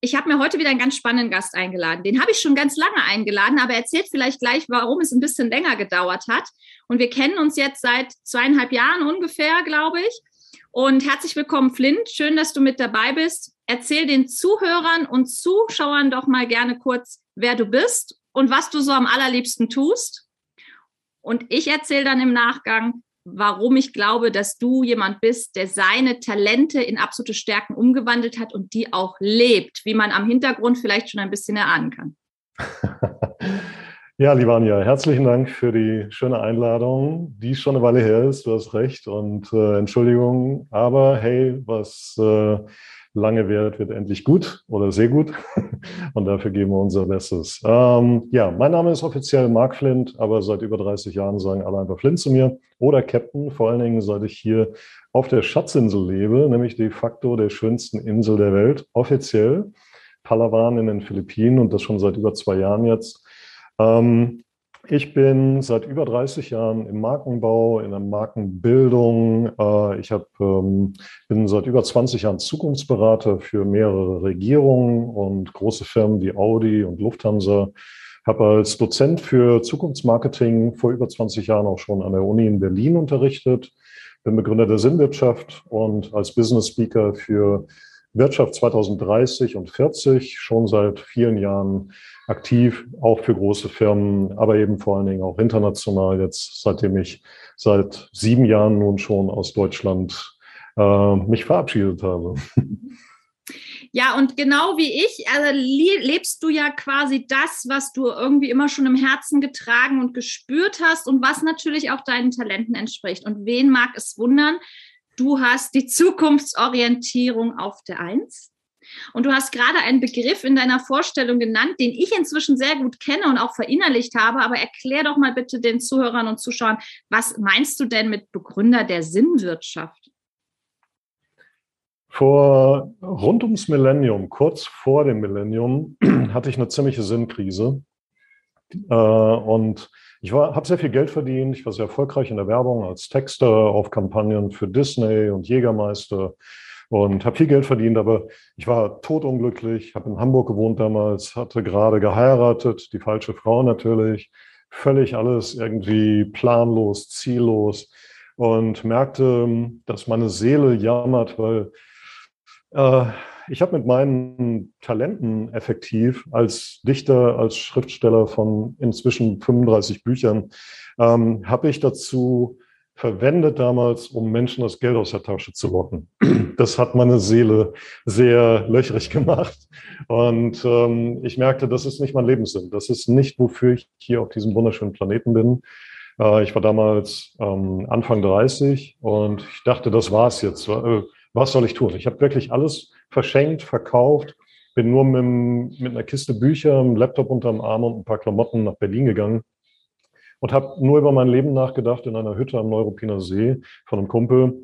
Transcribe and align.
ich 0.00 0.14
habe 0.14 0.28
mir 0.28 0.38
heute 0.38 0.58
wieder 0.58 0.70
einen 0.70 0.78
ganz 0.78 0.96
spannenden 0.96 1.30
Gast 1.30 1.54
eingeladen. 1.54 2.02
Den 2.02 2.20
habe 2.20 2.30
ich 2.30 2.38
schon 2.38 2.54
ganz 2.54 2.76
lange 2.76 3.04
eingeladen, 3.04 3.58
aber 3.58 3.72
er 3.72 3.80
erzählt 3.80 4.08
vielleicht 4.10 4.40
gleich, 4.40 4.64
warum 4.68 5.00
es 5.00 5.12
ein 5.12 5.20
bisschen 5.20 5.50
länger 5.50 5.76
gedauert 5.76 6.24
hat. 6.28 6.48
Und 6.88 6.98
wir 6.98 7.10
kennen 7.10 7.38
uns 7.38 7.56
jetzt 7.56 7.82
seit 7.82 8.12
zweieinhalb 8.22 8.72
Jahren 8.72 9.06
ungefähr, 9.06 9.62
glaube 9.64 10.00
ich. 10.00 10.20
Und 10.70 11.04
herzlich 11.04 11.36
willkommen, 11.36 11.74
Flint. 11.74 12.08
Schön, 12.08 12.36
dass 12.36 12.52
du 12.52 12.60
mit 12.60 12.80
dabei 12.80 13.12
bist. 13.12 13.54
Erzähl 13.66 14.06
den 14.06 14.26
Zuhörern 14.26 15.04
und 15.04 15.26
Zuschauern 15.26 16.10
doch 16.10 16.26
mal 16.26 16.46
gerne 16.46 16.78
kurz, 16.78 17.22
wer 17.34 17.54
du 17.54 17.66
bist 17.66 18.18
und 18.32 18.48
was 18.48 18.70
du 18.70 18.80
so 18.80 18.92
am 18.92 19.06
allerliebsten 19.06 19.68
tust. 19.68 20.28
Und 21.20 21.44
ich 21.50 21.68
erzähle 21.68 22.04
dann 22.04 22.20
im 22.20 22.32
Nachgang, 22.32 23.02
warum 23.24 23.76
ich 23.76 23.92
glaube, 23.92 24.30
dass 24.30 24.58
du 24.58 24.82
jemand 24.82 25.20
bist, 25.20 25.56
der 25.56 25.66
seine 25.66 26.20
Talente 26.20 26.82
in 26.82 26.98
absolute 26.98 27.34
Stärken 27.34 27.74
umgewandelt 27.74 28.38
hat 28.38 28.54
und 28.54 28.74
die 28.74 28.92
auch 28.92 29.16
lebt, 29.20 29.82
wie 29.84 29.94
man 29.94 30.10
am 30.10 30.28
Hintergrund 30.28 30.78
vielleicht 30.78 31.10
schon 31.10 31.20
ein 31.20 31.30
bisschen 31.30 31.56
erahnen 31.56 31.90
kann. 31.90 32.16
Ja, 34.20 34.34
Livania, 34.34 34.82
herzlichen 34.82 35.24
Dank 35.24 35.48
für 35.48 35.72
die 35.72 36.04
schöne 36.10 36.38
Einladung, 36.38 37.34
die 37.38 37.54
schon 37.54 37.74
eine 37.74 37.82
Weile 37.82 38.00
her 38.00 38.24
ist, 38.24 38.44
du 38.44 38.52
hast 38.52 38.74
recht 38.74 39.06
und 39.06 39.50
äh, 39.50 39.78
Entschuldigung, 39.78 40.68
aber 40.70 41.16
hey, 41.16 41.58
was 41.64 42.18
äh, 42.18 42.58
lange 43.14 43.48
währt, 43.48 43.78
wird 43.78 43.90
endlich 43.90 44.24
gut 44.24 44.64
oder 44.68 44.92
sehr 44.92 45.08
gut. 45.08 45.32
Und 46.14 46.24
dafür 46.26 46.50
geben 46.50 46.70
wir 46.70 46.80
unser 46.80 47.06
Bestes. 47.06 47.60
Ähm, 47.64 48.28
ja, 48.30 48.50
mein 48.50 48.72
Name 48.72 48.92
ist 48.92 49.02
offiziell 49.02 49.48
Mark 49.48 49.76
Flint, 49.76 50.14
aber 50.18 50.42
seit 50.42 50.62
über 50.62 50.76
30 50.76 51.14
Jahren 51.14 51.38
sagen 51.38 51.62
alle 51.62 51.80
einfach 51.80 51.98
Flint 51.98 52.18
zu 52.18 52.30
mir 52.30 52.58
oder 52.78 53.02
Captain, 53.02 53.50
vor 53.50 53.70
allen 53.70 53.80
Dingen 53.80 54.00
seit 54.00 54.22
ich 54.22 54.38
hier 54.38 54.72
auf 55.12 55.28
der 55.28 55.42
Schatzinsel 55.42 56.08
lebe, 56.08 56.48
nämlich 56.48 56.76
de 56.76 56.90
facto 56.90 57.36
der 57.36 57.50
schönsten 57.50 57.98
Insel 58.00 58.36
der 58.36 58.52
Welt, 58.52 58.86
offiziell. 58.92 59.72
Palawan 60.22 60.78
in 60.78 60.86
den 60.86 61.00
Philippinen 61.00 61.58
und 61.58 61.72
das 61.72 61.82
schon 61.82 61.98
seit 61.98 62.16
über 62.16 62.34
zwei 62.34 62.56
Jahren 62.56 62.84
jetzt. 62.84 63.24
Ähm, 63.78 64.44
ich 64.88 65.14
bin 65.14 65.62
seit 65.62 65.86
über 65.86 66.04
30 66.04 66.50
Jahren 66.50 66.86
im 66.86 67.00
Markenbau, 67.00 67.80
in 67.80 67.90
der 67.90 68.00
Markenbildung. 68.00 69.50
Äh, 69.58 70.00
ich 70.00 70.10
hab, 70.10 70.28
ähm, 70.40 70.94
bin 71.28 71.48
seit 71.48 71.66
über 71.66 71.82
20 71.82 72.22
Jahren 72.22 72.38
Zukunftsberater 72.38 73.40
für 73.40 73.64
mehrere 73.64 74.22
Regierungen 74.22 75.08
und 75.08 75.52
große 75.52 75.84
Firmen 75.84 76.20
wie 76.20 76.34
Audi 76.34 76.84
und 76.84 77.00
Lufthansa. 77.00 77.68
Habe 78.26 78.44
als 78.44 78.76
Dozent 78.78 79.20
für 79.20 79.62
Zukunftsmarketing 79.62 80.74
vor 80.74 80.92
über 80.92 81.08
20 81.08 81.46
Jahren 81.46 81.66
auch 81.66 81.78
schon 81.78 82.02
an 82.02 82.12
der 82.12 82.22
Uni 82.22 82.46
in 82.46 82.60
Berlin 82.60 82.96
unterrichtet. 82.96 83.72
Bin 84.24 84.36
Begründer 84.36 84.66
der 84.66 84.78
Sinnwirtschaft 84.78 85.62
und 85.68 86.12
als 86.12 86.34
Business 86.34 86.68
Speaker 86.68 87.14
für 87.14 87.66
Wirtschaft 88.12 88.54
2030 88.54 89.56
und 89.56 89.70
40 89.70 90.38
schon 90.38 90.66
seit 90.66 91.00
vielen 91.00 91.38
Jahren 91.38 91.92
aktiv, 92.26 92.86
auch 93.00 93.20
für 93.20 93.34
große 93.34 93.68
Firmen, 93.68 94.36
aber 94.38 94.56
eben 94.56 94.78
vor 94.78 94.98
allen 94.98 95.06
Dingen 95.06 95.22
auch 95.22 95.38
international 95.38 96.20
jetzt, 96.20 96.62
seitdem 96.62 96.96
ich 96.96 97.22
seit 97.56 98.08
sieben 98.12 98.44
Jahren 98.44 98.78
nun 98.78 98.98
schon 98.98 99.30
aus 99.30 99.52
Deutschland 99.52 100.36
äh, 100.76 101.16
mich 101.16 101.44
verabschiedet 101.44 102.02
habe. 102.02 102.34
Ja, 103.92 104.16
und 104.16 104.36
genau 104.36 104.76
wie 104.76 105.04
ich, 105.04 105.26
also 105.34 105.50
lebst 105.52 106.42
du 106.44 106.48
ja 106.48 106.70
quasi 106.70 107.26
das, 107.26 107.64
was 107.68 107.92
du 107.92 108.06
irgendwie 108.06 108.48
immer 108.48 108.68
schon 108.68 108.86
im 108.86 108.94
Herzen 108.94 109.40
getragen 109.40 110.00
und 110.00 110.14
gespürt 110.14 110.80
hast 110.80 111.08
und 111.08 111.22
was 111.22 111.42
natürlich 111.42 111.90
auch 111.90 112.02
deinen 112.02 112.30
Talenten 112.30 112.76
entspricht. 112.76 113.26
Und 113.26 113.44
wen 113.46 113.68
mag 113.68 113.90
es 113.96 114.16
wundern? 114.16 114.58
Du 115.16 115.40
hast 115.40 115.74
die 115.74 115.86
Zukunftsorientierung 115.86 117.58
auf 117.58 117.82
der 117.86 118.00
Eins. 118.00 118.50
Und 119.12 119.26
du 119.26 119.32
hast 119.32 119.52
gerade 119.52 119.78
einen 119.84 120.00
Begriff 120.00 120.42
in 120.44 120.56
deiner 120.56 120.80
Vorstellung 120.80 121.38
genannt, 121.38 121.74
den 121.78 121.90
ich 121.90 122.16
inzwischen 122.16 122.56
sehr 122.56 122.76
gut 122.76 122.98
kenne 122.98 123.24
und 123.26 123.38
auch 123.38 123.54
verinnerlicht 123.54 124.14
habe. 124.14 124.40
Aber 124.40 124.56
erklär 124.56 125.04
doch 125.04 125.16
mal 125.16 125.32
bitte 125.32 125.60
den 125.60 125.80
Zuhörern 125.80 126.26
und 126.26 126.40
Zuschauern, 126.40 126.78
was 127.08 127.36
meinst 127.38 127.78
du 127.80 127.84
denn 127.84 128.08
mit 128.08 128.32
Begründer 128.32 128.84
der 128.84 129.02
Sinnwirtschaft? 129.02 130.10
Vor 132.08 132.92
rund 133.00 133.44
ums 133.44 133.68
Millennium, 133.68 134.28
kurz 134.28 134.66
vor 134.66 135.04
dem 135.04 135.20
Millennium, 135.20 135.96
hatte 136.34 136.50
ich 136.50 136.56
eine 136.56 136.68
ziemliche 136.68 137.02
Sinnkrise. 137.02 137.82
Äh, 138.88 138.94
und 138.94 139.90
ich 140.20 140.32
habe 140.32 140.66
sehr 140.66 140.78
viel 140.78 140.90
Geld 140.90 141.10
verdient. 141.10 141.56
Ich 141.56 141.64
war 141.64 141.72
sehr 141.72 141.86
erfolgreich 141.86 142.30
in 142.30 142.36
der 142.36 142.46
Werbung 142.46 142.84
als 142.84 143.08
Texter 143.08 143.48
auf 143.48 143.90
Kampagnen 143.90 144.50
für 144.50 144.68
Disney 144.68 145.30
und 145.30 145.48
Jägermeister 145.48 146.34
und 146.90 147.24
habe 147.24 147.36
viel 147.36 147.46
Geld 147.46 147.64
verdient, 147.64 147.96
aber 147.96 148.26
ich 148.56 148.66
war 148.66 149.00
totunglücklich, 149.00 149.94
habe 149.94 150.10
in 150.10 150.18
Hamburg 150.18 150.48
gewohnt 150.48 150.80
damals, 150.80 151.36
hatte 151.36 151.62
gerade 151.62 152.00
geheiratet, 152.00 152.92
die 152.92 152.98
falsche 152.98 153.32
Frau 153.32 153.62
natürlich, 153.62 154.30
völlig 154.70 155.16
alles 155.16 155.54
irgendwie 155.54 156.24
planlos, 156.24 157.08
ziellos 157.08 157.90
und 158.36 158.84
merkte, 158.84 159.70
dass 159.86 160.08
meine 160.08 160.28
Seele 160.28 160.74
jammert, 160.74 161.38
weil 161.38 161.70
äh, 162.72 163.04
ich 163.50 163.60
habe 163.62 163.76
mit 163.76 163.86
meinen 163.86 164.72
Talenten 164.80 165.52
effektiv 165.52 166.24
als 166.30 166.80
Dichter, 166.82 167.38
als 167.38 167.56
Schriftsteller 167.56 168.26
von 168.28 168.76
inzwischen 168.78 169.40
35 169.40 170.04
Büchern, 170.04 170.50
ähm, 170.98 171.42
habe 171.44 171.68
ich 171.68 171.80
dazu 171.80 172.58
verwendet 172.94 173.58
damals, 173.58 174.08
um 174.08 174.30
Menschen 174.30 174.62
das 174.62 174.78
Geld 174.78 174.94
aus 174.94 175.10
der 175.10 175.22
Tasche 175.22 175.52
zu 175.52 175.68
locken. 175.68 176.08
Das 176.56 176.78
hat 176.78 176.94
meine 176.94 177.18
Seele 177.18 177.72
sehr 178.04 178.68
löchrig 178.68 179.08
gemacht. 179.08 179.56
Und 180.08 180.62
ähm, 180.66 181.24
ich 181.24 181.38
merkte, 181.38 181.66
das 181.66 181.86
ist 181.86 182.00
nicht 182.00 182.14
mein 182.14 182.26
Lebenssinn. 182.26 182.68
Das 182.70 182.90
ist 182.90 183.08
nicht, 183.08 183.38
wofür 183.38 183.72
ich 183.72 183.88
hier 183.96 184.20
auf 184.20 184.28
diesem 184.28 184.54
wunderschönen 184.54 184.92
Planeten 184.92 185.32
bin. 185.32 185.62
Äh, 186.20 186.42
ich 186.42 186.54
war 186.54 186.60
damals 186.60 187.34
ähm, 187.40 187.86
Anfang 187.88 188.20
30 188.20 188.98
und 189.00 189.40
ich 189.40 189.62
dachte, 189.64 189.90
das 189.90 190.12
war's 190.12 190.42
jetzt. 190.42 190.68
Äh, 190.68 191.02
was 191.32 191.52
soll 191.52 191.64
ich 191.64 191.72
tun? 191.72 191.94
Ich 191.96 192.04
habe 192.04 192.20
wirklich 192.20 192.52
alles 192.52 192.92
verschenkt, 193.10 193.62
verkauft, 193.62 194.36
bin 194.74 194.90
nur 194.90 195.04
mit, 195.04 195.80
mit 195.80 195.92
einer 195.92 196.04
Kiste 196.04 196.34
Bücher, 196.34 196.78
einem 196.78 196.96
Laptop 196.96 197.30
unterm 197.30 197.60
Arm 197.60 197.84
und 197.84 197.98
ein 197.98 198.04
paar 198.04 198.18
Klamotten 198.18 198.64
nach 198.64 198.76
Berlin 198.76 199.06
gegangen 199.06 199.42
und 200.40 200.52
habe 200.52 200.84
nur 200.84 200.98
über 200.98 201.12
mein 201.12 201.28
Leben 201.28 201.52
nachgedacht 201.52 202.06
in 202.06 202.16
einer 202.16 202.36
Hütte 202.36 202.58
am 202.58 202.70
Neuruppiner 202.70 203.20
See 203.20 203.60
von 203.86 203.98
einem 203.98 204.08
Kumpel. 204.08 204.62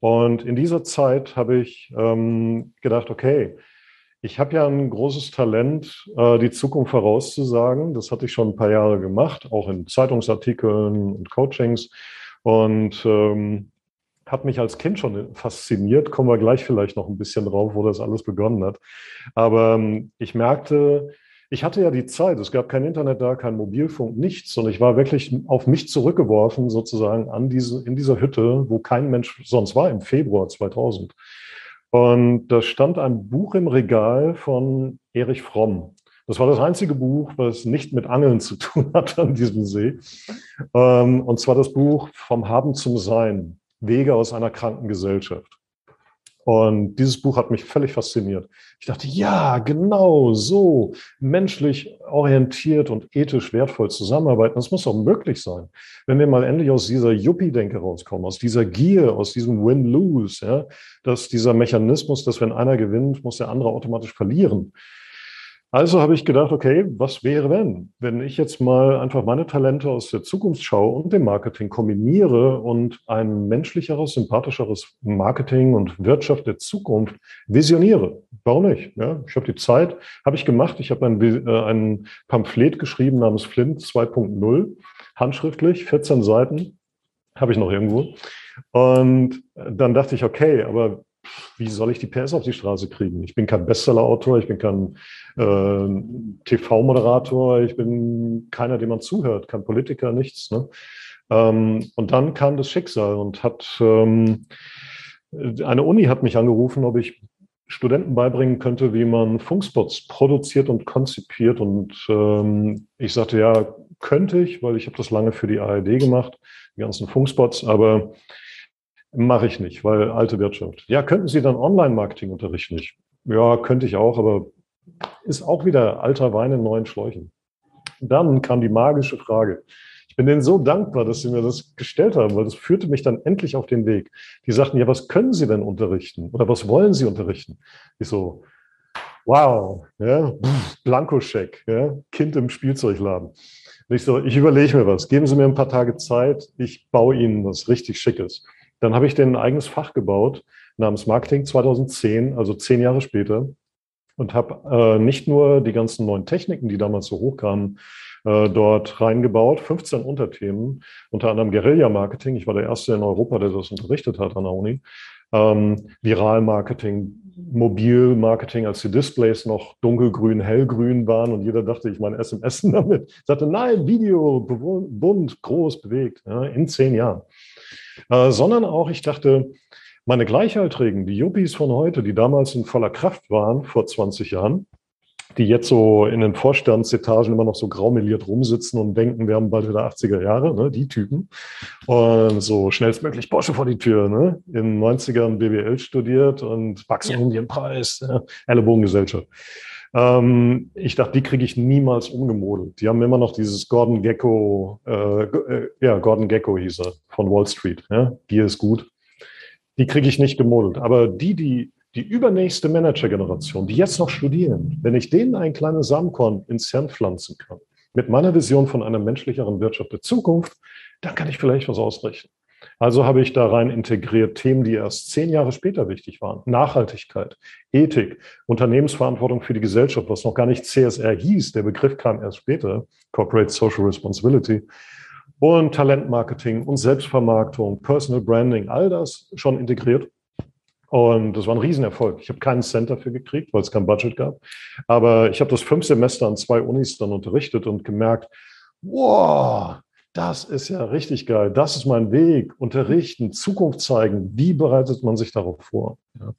Und 0.00 0.44
in 0.44 0.56
dieser 0.56 0.82
Zeit 0.82 1.36
habe 1.36 1.58
ich 1.58 1.92
ähm, 1.96 2.74
gedacht, 2.80 3.08
okay, 3.08 3.56
ich 4.20 4.38
habe 4.38 4.54
ja 4.54 4.66
ein 4.66 4.88
großes 4.88 5.32
Talent, 5.32 6.08
äh, 6.16 6.38
die 6.38 6.50
Zukunft 6.50 6.92
vorauszusagen. 6.92 7.92
Das 7.92 8.12
hatte 8.12 8.26
ich 8.26 8.32
schon 8.32 8.50
ein 8.50 8.56
paar 8.56 8.70
Jahre 8.70 9.00
gemacht, 9.00 9.48
auch 9.50 9.68
in 9.68 9.86
Zeitungsartikeln 9.86 11.12
und 11.12 11.30
Coachings. 11.30 11.90
Und 12.42 13.04
ähm, 13.04 13.71
hat 14.32 14.44
mich 14.44 14.58
als 14.58 14.78
Kind 14.78 14.98
schon 14.98 15.34
fasziniert. 15.34 16.10
Kommen 16.10 16.28
wir 16.28 16.38
gleich 16.38 16.64
vielleicht 16.64 16.96
noch 16.96 17.08
ein 17.08 17.18
bisschen 17.18 17.44
drauf, 17.44 17.74
wo 17.74 17.86
das 17.86 18.00
alles 18.00 18.22
begonnen 18.22 18.64
hat. 18.64 18.80
Aber 19.34 19.74
ähm, 19.74 20.10
ich 20.18 20.34
merkte, 20.34 21.14
ich 21.50 21.62
hatte 21.62 21.82
ja 21.82 21.90
die 21.90 22.06
Zeit, 22.06 22.38
es 22.38 22.50
gab 22.50 22.70
kein 22.70 22.86
Internet 22.86 23.20
da, 23.20 23.36
kein 23.36 23.58
Mobilfunk, 23.58 24.16
nichts. 24.16 24.56
Und 24.56 24.70
ich 24.70 24.80
war 24.80 24.96
wirklich 24.96 25.36
auf 25.48 25.66
mich 25.66 25.88
zurückgeworfen, 25.88 26.70
sozusagen 26.70 27.28
an 27.28 27.50
diese, 27.50 27.84
in 27.84 27.94
dieser 27.94 28.20
Hütte, 28.20 28.70
wo 28.70 28.78
kein 28.78 29.10
Mensch 29.10 29.42
sonst 29.44 29.76
war, 29.76 29.90
im 29.90 30.00
Februar 30.00 30.48
2000. 30.48 31.12
Und 31.90 32.48
da 32.48 32.62
stand 32.62 32.98
ein 32.98 33.28
Buch 33.28 33.54
im 33.54 33.68
Regal 33.68 34.34
von 34.34 34.98
Erich 35.12 35.42
Fromm. 35.42 35.94
Das 36.26 36.40
war 36.40 36.46
das 36.46 36.58
einzige 36.58 36.94
Buch, 36.94 37.32
was 37.36 37.66
nicht 37.66 37.92
mit 37.92 38.06
Angeln 38.06 38.40
zu 38.40 38.56
tun 38.56 38.90
hatte 38.94 39.20
an 39.20 39.34
diesem 39.34 39.66
See. 39.66 39.98
Ähm, 40.72 41.20
und 41.20 41.38
zwar 41.38 41.54
das 41.54 41.74
Buch 41.74 42.08
Vom 42.14 42.48
Haben 42.48 42.74
zum 42.74 42.96
Sein, 42.96 43.58
Wege 43.82 44.14
aus 44.14 44.32
einer 44.32 44.50
kranken 44.50 44.88
Gesellschaft. 44.88 45.58
Und 46.44 46.96
dieses 46.96 47.20
Buch 47.22 47.36
hat 47.36 47.52
mich 47.52 47.64
völlig 47.64 47.92
fasziniert. 47.92 48.48
Ich 48.80 48.86
dachte, 48.86 49.06
ja, 49.06 49.58
genau 49.58 50.34
so 50.34 50.92
menschlich 51.20 51.96
orientiert 52.00 52.90
und 52.90 53.14
ethisch 53.14 53.52
wertvoll 53.52 53.90
zusammenarbeiten. 53.90 54.56
Das 54.56 54.72
muss 54.72 54.82
doch 54.82 54.94
möglich 54.94 55.40
sein. 55.40 55.68
Wenn 56.06 56.18
wir 56.18 56.26
mal 56.26 56.42
endlich 56.42 56.70
aus 56.70 56.88
dieser 56.88 57.12
Yuppie-Denke 57.12 57.78
rauskommen, 57.78 58.24
aus 58.26 58.38
dieser 58.38 58.64
Gier, 58.64 59.12
aus 59.12 59.32
diesem 59.32 59.64
Win-Lose, 59.64 60.44
ja, 60.44 60.66
dass 61.04 61.28
dieser 61.28 61.54
Mechanismus, 61.54 62.24
dass 62.24 62.40
wenn 62.40 62.52
einer 62.52 62.76
gewinnt, 62.76 63.22
muss 63.22 63.36
der 63.36 63.48
andere 63.48 63.68
automatisch 63.68 64.12
verlieren. 64.12 64.72
Also 65.74 66.02
habe 66.02 66.12
ich 66.12 66.26
gedacht, 66.26 66.52
okay, 66.52 66.84
was 66.98 67.24
wäre 67.24 67.48
wenn, 67.48 67.94
wenn 67.98 68.20
ich 68.20 68.36
jetzt 68.36 68.60
mal 68.60 69.00
einfach 69.00 69.24
meine 69.24 69.46
Talente 69.46 69.88
aus 69.88 70.10
der 70.10 70.22
Zukunftsschau 70.22 70.90
und 70.90 71.14
dem 71.14 71.24
Marketing 71.24 71.70
kombiniere 71.70 72.60
und 72.60 73.00
ein 73.06 73.48
menschlicheres, 73.48 74.12
sympathischeres 74.12 74.98
Marketing 75.00 75.72
und 75.72 75.98
Wirtschaft 75.98 76.46
der 76.46 76.58
Zukunft 76.58 77.16
visioniere? 77.46 78.22
Warum 78.44 78.68
nicht? 78.68 78.94
Ja, 78.98 79.24
ich 79.26 79.34
habe 79.34 79.46
die 79.46 79.54
Zeit, 79.54 79.96
habe 80.26 80.36
ich 80.36 80.44
gemacht. 80.44 80.78
Ich 80.78 80.90
habe 80.90 81.06
ein, 81.06 81.18
äh, 81.22 81.62
ein 81.62 82.06
Pamphlet 82.28 82.78
geschrieben 82.78 83.20
namens 83.20 83.44
Flint 83.44 83.80
2.0, 83.80 84.76
handschriftlich, 85.16 85.86
14 85.86 86.22
Seiten, 86.22 86.78
habe 87.34 87.52
ich 87.52 87.56
noch 87.56 87.72
irgendwo. 87.72 88.14
Und 88.72 89.42
dann 89.54 89.94
dachte 89.94 90.16
ich, 90.16 90.22
okay, 90.22 90.64
aber 90.64 91.02
wie 91.56 91.68
soll 91.68 91.90
ich 91.90 91.98
die 91.98 92.06
PS 92.06 92.34
auf 92.34 92.42
die 92.42 92.52
Straße 92.52 92.88
kriegen? 92.88 93.22
Ich 93.22 93.34
bin 93.34 93.46
kein 93.46 93.66
Bestseller-Autor, 93.66 94.38
ich 94.38 94.48
bin 94.48 94.58
kein 94.58 94.96
äh, 95.36 96.44
TV-Moderator, 96.44 97.60
ich 97.62 97.76
bin 97.76 98.48
keiner, 98.50 98.78
dem 98.78 98.90
man 98.90 99.00
zuhört, 99.00 99.48
kein 99.48 99.64
Politiker, 99.64 100.12
nichts. 100.12 100.50
Ne? 100.50 100.68
Ähm, 101.30 101.90
und 101.96 102.12
dann 102.12 102.34
kam 102.34 102.56
das 102.56 102.70
Schicksal 102.70 103.14
und 103.14 103.42
hat 103.42 103.78
ähm, 103.80 104.46
eine 105.32 105.82
Uni 105.82 106.04
hat 106.04 106.22
mich 106.22 106.36
angerufen, 106.36 106.84
ob 106.84 106.96
ich 106.96 107.22
Studenten 107.66 108.14
beibringen 108.14 108.58
könnte, 108.58 108.92
wie 108.92 109.06
man 109.06 109.40
Funkspots 109.40 110.06
produziert 110.06 110.68
und 110.68 110.84
konzipiert. 110.84 111.58
Und 111.58 111.94
ähm, 112.10 112.86
ich 112.98 113.14
sagte, 113.14 113.38
ja, 113.38 113.74
könnte 113.98 114.40
ich, 114.40 114.62
weil 114.62 114.76
ich 114.76 114.86
habe 114.86 114.96
das 114.96 115.10
lange 115.10 115.32
für 115.32 115.46
die 115.46 115.58
ARD 115.58 115.98
gemacht, 115.98 116.38
die 116.76 116.80
ganzen 116.80 117.08
Funkspots, 117.08 117.64
aber 117.64 118.12
Mache 119.14 119.46
ich 119.46 119.60
nicht, 119.60 119.84
weil 119.84 120.10
alte 120.10 120.38
Wirtschaft. 120.38 120.84
Ja, 120.88 121.02
könnten 121.02 121.28
Sie 121.28 121.42
dann 121.42 121.54
Online-Marketing 121.54 122.30
unterrichten? 122.30 122.78
Ich, 122.78 122.96
ja, 123.24 123.58
könnte 123.58 123.86
ich 123.86 123.96
auch, 123.96 124.18
aber 124.18 124.46
ist 125.24 125.42
auch 125.42 125.64
wieder 125.64 126.02
alter 126.02 126.32
Wein 126.32 126.52
in 126.52 126.62
neuen 126.62 126.86
Schläuchen. 126.86 127.30
Dann 128.00 128.40
kam 128.42 128.60
die 128.60 128.68
magische 128.68 129.18
Frage. 129.18 129.62
Ich 130.08 130.16
bin 130.16 130.26
denen 130.26 130.42
so 130.42 130.58
dankbar, 130.58 131.04
dass 131.04 131.22
Sie 131.22 131.30
mir 131.30 131.42
das 131.42 131.74
gestellt 131.76 132.16
haben, 132.16 132.34
weil 132.34 132.44
das 132.44 132.54
führte 132.54 132.88
mich 132.88 133.02
dann 133.02 133.20
endlich 133.24 133.56
auf 133.56 133.66
den 133.66 133.86
Weg. 133.86 134.10
Die 134.46 134.52
sagten, 134.52 134.78
ja, 134.78 134.86
was 134.86 135.08
können 135.08 135.32
Sie 135.32 135.46
denn 135.46 135.62
unterrichten? 135.62 136.28
Oder 136.32 136.48
was 136.48 136.68
wollen 136.68 136.92
Sie 136.92 137.04
unterrichten? 137.04 137.58
Ich 137.98 138.08
so, 138.08 138.42
wow, 139.24 139.86
ja, 139.98 140.34
Blankoscheck, 140.84 141.64
ja, 141.66 141.96
Kind 142.10 142.36
im 142.36 142.48
Spielzeugladen. 142.48 143.28
Und 143.28 143.96
ich 143.96 144.04
so, 144.04 144.22
ich 144.22 144.36
überlege 144.36 144.76
mir 144.76 144.86
was. 144.86 145.08
Geben 145.08 145.26
Sie 145.26 145.36
mir 145.36 145.44
ein 145.44 145.54
paar 145.54 145.68
Tage 145.68 145.96
Zeit. 145.96 146.46
Ich 146.58 146.88
baue 146.90 147.16
Ihnen 147.16 147.44
was 147.44 147.68
richtig 147.68 147.98
Schickes. 147.98 148.44
Dann 148.82 148.96
habe 148.96 149.06
ich 149.06 149.14
den 149.14 149.36
ein 149.36 149.36
eigenes 149.36 149.68
Fach 149.68 149.94
gebaut 149.94 150.42
namens 150.76 151.06
Marketing 151.06 151.46
2010, 151.46 152.36
also 152.36 152.52
zehn 152.52 152.80
Jahre 152.80 153.00
später, 153.00 153.48
und 154.16 154.34
habe 154.34 154.96
äh, 154.98 154.98
nicht 154.98 155.28
nur 155.28 155.60
die 155.60 155.72
ganzen 155.72 156.04
neuen 156.04 156.26
Techniken, 156.26 156.68
die 156.68 156.78
damals 156.78 157.06
so 157.06 157.20
hochkamen, 157.20 157.78
äh, 158.24 158.48
dort 158.50 159.00
reingebaut, 159.00 159.60
15 159.60 160.02
Unterthemen, 160.02 160.82
unter 161.10 161.30
anderem 161.30 161.52
Guerilla-Marketing. 161.52 162.34
Ich 162.34 162.48
war 162.48 162.54
der 162.54 162.64
Erste 162.64 162.94
in 162.94 163.04
Europa, 163.04 163.38
der 163.38 163.50
das 163.50 163.70
unterrichtet 163.70 164.18
hat 164.18 164.36
an 164.36 164.42
der 164.42 164.52
Uni. 164.52 164.80
Ähm, 165.32 165.88
Viral-Marketing, 166.02 167.14
Mobil-Marketing, 167.52 168.66
als 168.66 168.82
die 168.82 168.90
Displays 168.90 169.46
noch 169.46 169.76
dunkelgrün, 169.80 170.40
hellgrün 170.40 171.06
waren 171.06 171.32
und 171.32 171.42
jeder 171.42 171.62
dachte, 171.62 171.88
ich 171.88 172.00
meine 172.00 172.18
SMS 172.18 172.60
damit. 172.64 173.10
Ich 173.10 173.22
sagte, 173.26 173.46
nein, 173.46 173.86
Video, 173.86 174.40
bunt, 174.40 175.40
groß, 175.40 175.80
bewegt, 175.80 176.22
ja, 176.26 176.42
in 176.44 176.66
zehn 176.66 176.94
Jahren. 176.94 177.22
Äh, 178.08 178.30
sondern 178.30 178.64
auch, 178.64 178.90
ich 178.90 179.02
dachte, 179.02 179.52
meine 180.04 180.24
Gleichaltrigen, 180.24 181.06
die 181.06 181.16
Yuppies 181.16 181.54
von 181.54 181.70
heute, 181.70 182.02
die 182.02 182.14
damals 182.14 182.54
in 182.54 182.64
voller 182.64 182.90
Kraft 182.90 183.30
waren, 183.30 183.64
vor 183.64 183.86
20 183.86 184.32
Jahren, 184.32 184.66
die 185.38 185.44
jetzt 185.44 185.68
so 185.68 186.06
in 186.06 186.20
den 186.20 186.34
Vorstandsetagen 186.34 187.32
immer 187.32 187.44
noch 187.44 187.54
so 187.54 187.68
graumeliert 187.68 188.26
rumsitzen 188.26 188.80
und 188.80 188.94
denken, 188.94 189.28
wir 189.28 189.36
haben 189.36 189.50
bald 189.50 189.68
wieder 189.68 189.86
80er 189.86 190.22
Jahre, 190.22 190.54
ne, 190.54 190.70
die 190.70 190.88
Typen. 190.88 191.28
Und 191.86 192.40
so 192.40 192.70
schnellstmöglich 192.70 193.30
Porsche 193.30 193.54
vor 193.54 193.64
die 193.64 193.78
Tür, 193.78 194.08
ne? 194.08 194.42
In 194.48 194.52
den 194.52 194.82
90ern 194.82 195.36
BWL 195.38 195.78
studiert 195.78 196.42
und 196.42 196.84
Maximilienpreis, 196.88 198.04
ja, 198.06 198.22
Ellenbogengesellschaft. 198.46 199.26
Ähm, 199.94 200.70
ich 200.74 200.94
dachte, 200.94 201.12
die 201.12 201.22
kriege 201.22 201.44
ich 201.44 201.56
niemals 201.56 202.08
umgemodelt. 202.08 202.80
Die 202.80 202.88
haben 202.88 203.02
immer 203.02 203.18
noch 203.18 203.32
dieses 203.32 203.68
Gordon 203.68 204.02
Gecko, 204.02 204.80
äh, 204.86 205.22
äh, 205.24 205.68
ja, 205.80 205.98
Gordon 205.98 206.28
Gecko 206.28 206.56
hieß 206.56 206.80
er, 206.80 206.92
von 207.08 207.30
Wall 207.30 207.46
Street. 207.46 207.84
Ja? 207.90 208.12
Die 208.30 208.38
ist 208.38 208.58
gut. 208.58 208.90
Die 209.78 209.86
kriege 209.86 210.08
ich 210.08 210.18
nicht 210.18 210.38
gemodelt. 210.38 210.78
Aber 210.78 211.08
die, 211.08 211.34
die, 211.34 211.72
die 211.94 212.02
übernächste 212.02 212.68
Manager-Generation, 212.68 213.66
die 213.66 213.76
jetzt 213.76 213.98
noch 213.98 214.08
studieren, 214.08 214.78
wenn 214.82 214.94
ich 214.94 215.10
denen 215.10 215.34
ein 215.34 215.52
kleines 215.52 215.88
Samenkorn 215.88 216.44
ins 216.48 216.70
Hirn 216.70 216.88
pflanzen 216.88 217.36
kann, 217.36 217.58
mit 217.94 218.08
meiner 218.08 218.34
Vision 218.34 218.66
von 218.66 218.82
einer 218.82 218.98
menschlicheren 218.98 219.60
Wirtschaft 219.60 219.92
der 219.92 220.00
Zukunft, 220.00 220.56
dann 221.02 221.14
kann 221.14 221.28
ich 221.28 221.36
vielleicht 221.36 221.68
was 221.68 221.78
ausrichten. 221.78 222.30
Also 222.78 223.04
habe 223.04 223.20
ich 223.20 223.32
da 223.32 223.46
rein 223.46 223.70
integriert 223.70 224.36
Themen, 224.36 224.64
die 224.64 224.74
erst 224.74 225.10
zehn 225.10 225.30
Jahre 225.30 225.52
später 225.52 225.88
wichtig 225.88 226.20
waren. 226.20 226.42
Nachhaltigkeit, 226.46 227.36
Ethik, 227.72 228.18
Unternehmensverantwortung 228.46 229.42
für 229.42 229.54
die 229.54 229.60
Gesellschaft, 229.60 230.08
was 230.08 230.24
noch 230.24 230.34
gar 230.34 230.46
nicht 230.46 230.64
CSR 230.64 231.16
hieß. 231.16 231.52
Der 231.52 231.62
Begriff 231.62 231.96
kam 231.96 232.22
erst 232.22 232.38
später. 232.38 232.86
Corporate 233.12 233.52
Social 233.52 233.84
Responsibility. 233.84 234.62
Und 235.38 235.74
Talentmarketing 235.74 236.62
und 236.62 236.76
Selbstvermarktung, 236.76 237.82
Personal 237.82 238.20
Branding, 238.20 238.68
all 238.68 238.88
das 238.88 239.30
schon 239.34 239.58
integriert. 239.58 240.08
Und 240.88 241.32
das 241.32 241.46
war 241.46 241.54
ein 241.54 241.60
Riesenerfolg. 241.60 242.20
Ich 242.20 242.28
habe 242.28 242.38
keinen 242.38 242.62
Cent 242.62 242.90
dafür 242.90 243.12
gekriegt, 243.12 243.52
weil 243.52 243.62
es 243.62 243.70
kein 243.70 243.86
Budget 243.86 244.16
gab. 244.16 244.38
Aber 244.86 245.30
ich 245.30 245.40
habe 245.40 245.50
das 245.50 245.62
fünf 245.62 245.86
Semester 245.86 246.26
an 246.26 246.36
zwei 246.36 246.60
Unis 246.60 246.98
dann 246.98 247.12
unterrichtet 247.12 247.66
und 247.66 247.82
gemerkt, 247.82 248.28
wow, 248.82 249.76
das 250.12 250.44
ist 250.44 250.68
ja 250.68 250.84
richtig 250.84 251.26
geil. 251.26 251.50
Das 251.50 251.76
ist 251.76 251.86
mein 251.86 252.12
Weg. 252.12 252.52
Unterrichten, 252.58 253.32
Zukunft 253.32 253.80
zeigen. 253.80 254.30
Wie 254.34 254.52
bereitet 254.52 255.02
man 255.02 255.16
sich 255.16 255.32
darauf 255.32 255.62
vor? 255.62 255.98
Ja. 256.20 256.34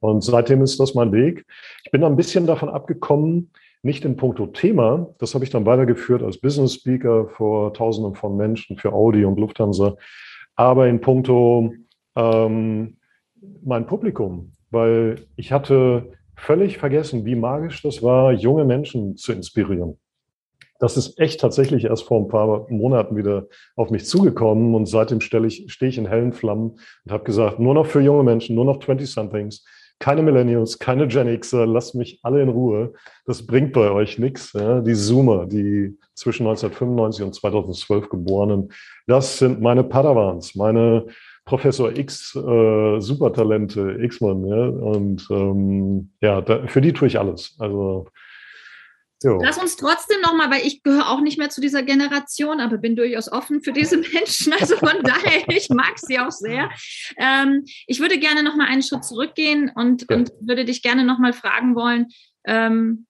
Und 0.00 0.22
seitdem 0.22 0.62
ist 0.62 0.78
das 0.78 0.94
mein 0.94 1.10
Weg. 1.12 1.44
Ich 1.84 1.90
bin 1.90 2.04
ein 2.04 2.16
bisschen 2.16 2.46
davon 2.46 2.68
abgekommen, 2.68 3.50
nicht 3.82 4.04
in 4.04 4.16
puncto 4.16 4.46
Thema. 4.46 5.08
Das 5.18 5.34
habe 5.34 5.44
ich 5.44 5.50
dann 5.50 5.66
weitergeführt 5.66 6.22
als 6.22 6.38
Business 6.38 6.74
Speaker 6.74 7.28
vor 7.28 7.74
Tausenden 7.74 8.14
von 8.14 8.36
Menschen 8.36 8.76
für 8.76 8.92
Audi 8.92 9.24
und 9.24 9.40
Lufthansa. 9.40 9.96
Aber 10.54 10.86
in 10.86 11.00
puncto 11.00 11.72
ähm, 12.14 12.96
mein 13.64 13.86
Publikum, 13.86 14.52
weil 14.70 15.26
ich 15.34 15.50
hatte 15.50 16.12
völlig 16.36 16.78
vergessen, 16.78 17.24
wie 17.24 17.34
magisch 17.34 17.82
das 17.82 18.02
war, 18.02 18.32
junge 18.32 18.64
Menschen 18.64 19.16
zu 19.16 19.32
inspirieren 19.32 19.98
das 20.78 20.96
ist 20.96 21.18
echt 21.18 21.40
tatsächlich 21.40 21.84
erst 21.84 22.04
vor 22.04 22.20
ein 22.20 22.28
paar 22.28 22.66
Monaten 22.70 23.16
wieder 23.16 23.46
auf 23.76 23.90
mich 23.90 24.06
zugekommen 24.06 24.74
und 24.74 24.86
seitdem 24.86 25.20
stelle 25.20 25.46
ich, 25.46 25.72
stehe 25.72 25.88
ich 25.88 25.98
in 25.98 26.06
hellen 26.06 26.32
Flammen 26.32 26.78
und 27.04 27.12
habe 27.12 27.24
gesagt, 27.24 27.58
nur 27.58 27.74
noch 27.74 27.86
für 27.86 28.00
junge 28.00 28.22
Menschen, 28.22 28.54
nur 28.54 28.64
noch 28.64 28.78
20-somethings, 28.78 29.62
keine 29.98 30.22
Millennials, 30.22 30.78
keine 30.78 31.08
Gen 31.08 31.40
Xer, 31.40 31.66
lasst 31.66 31.94
mich 31.94 32.20
alle 32.22 32.42
in 32.42 32.50
Ruhe. 32.50 32.92
Das 33.24 33.46
bringt 33.46 33.72
bei 33.72 33.90
euch 33.90 34.18
nichts. 34.18 34.52
Ja? 34.52 34.80
Die 34.80 34.94
Zoomer, 34.94 35.46
die 35.46 35.96
zwischen 36.14 36.46
1995 36.46 37.24
und 37.24 37.34
2012 37.34 38.10
geborenen, 38.10 38.72
das 39.06 39.38
sind 39.38 39.60
meine 39.60 39.84
Padawans, 39.84 40.54
meine 40.54 41.06
Professor 41.46 41.96
X 41.96 42.34
äh, 42.36 43.00
Supertalente, 43.00 43.98
X-Mann. 44.02 44.46
Ja? 44.46 44.68
Und 44.68 45.26
ähm, 45.30 46.10
ja, 46.20 46.42
da, 46.42 46.66
für 46.66 46.82
die 46.82 46.92
tue 46.92 47.08
ich 47.08 47.18
alles. 47.18 47.56
Also 47.58 48.06
so. 49.18 49.38
Lass 49.42 49.56
uns 49.56 49.76
trotzdem 49.76 50.20
nochmal, 50.20 50.50
weil 50.50 50.66
ich 50.66 50.82
gehöre 50.82 51.08
auch 51.08 51.20
nicht 51.20 51.38
mehr 51.38 51.48
zu 51.48 51.60
dieser 51.62 51.82
Generation, 51.82 52.60
aber 52.60 52.76
bin 52.76 52.96
durchaus 52.96 53.32
offen 53.32 53.62
für 53.62 53.72
diese 53.72 53.96
Menschen. 54.12 54.52
Also 54.52 54.76
von 54.76 55.02
daher, 55.02 55.48
ich 55.48 55.70
mag 55.70 55.98
sie 55.98 56.18
auch 56.18 56.30
sehr. 56.30 56.70
Ähm, 57.16 57.64
ich 57.86 58.00
würde 58.00 58.18
gerne 58.18 58.42
nochmal 58.42 58.68
einen 58.68 58.82
Schritt 58.82 59.04
zurückgehen 59.04 59.70
und, 59.74 60.06
ja. 60.10 60.16
und 60.16 60.32
würde 60.40 60.64
dich 60.66 60.82
gerne 60.82 61.04
nochmal 61.04 61.32
fragen 61.32 61.74
wollen. 61.74 62.08
Ähm, 62.46 63.06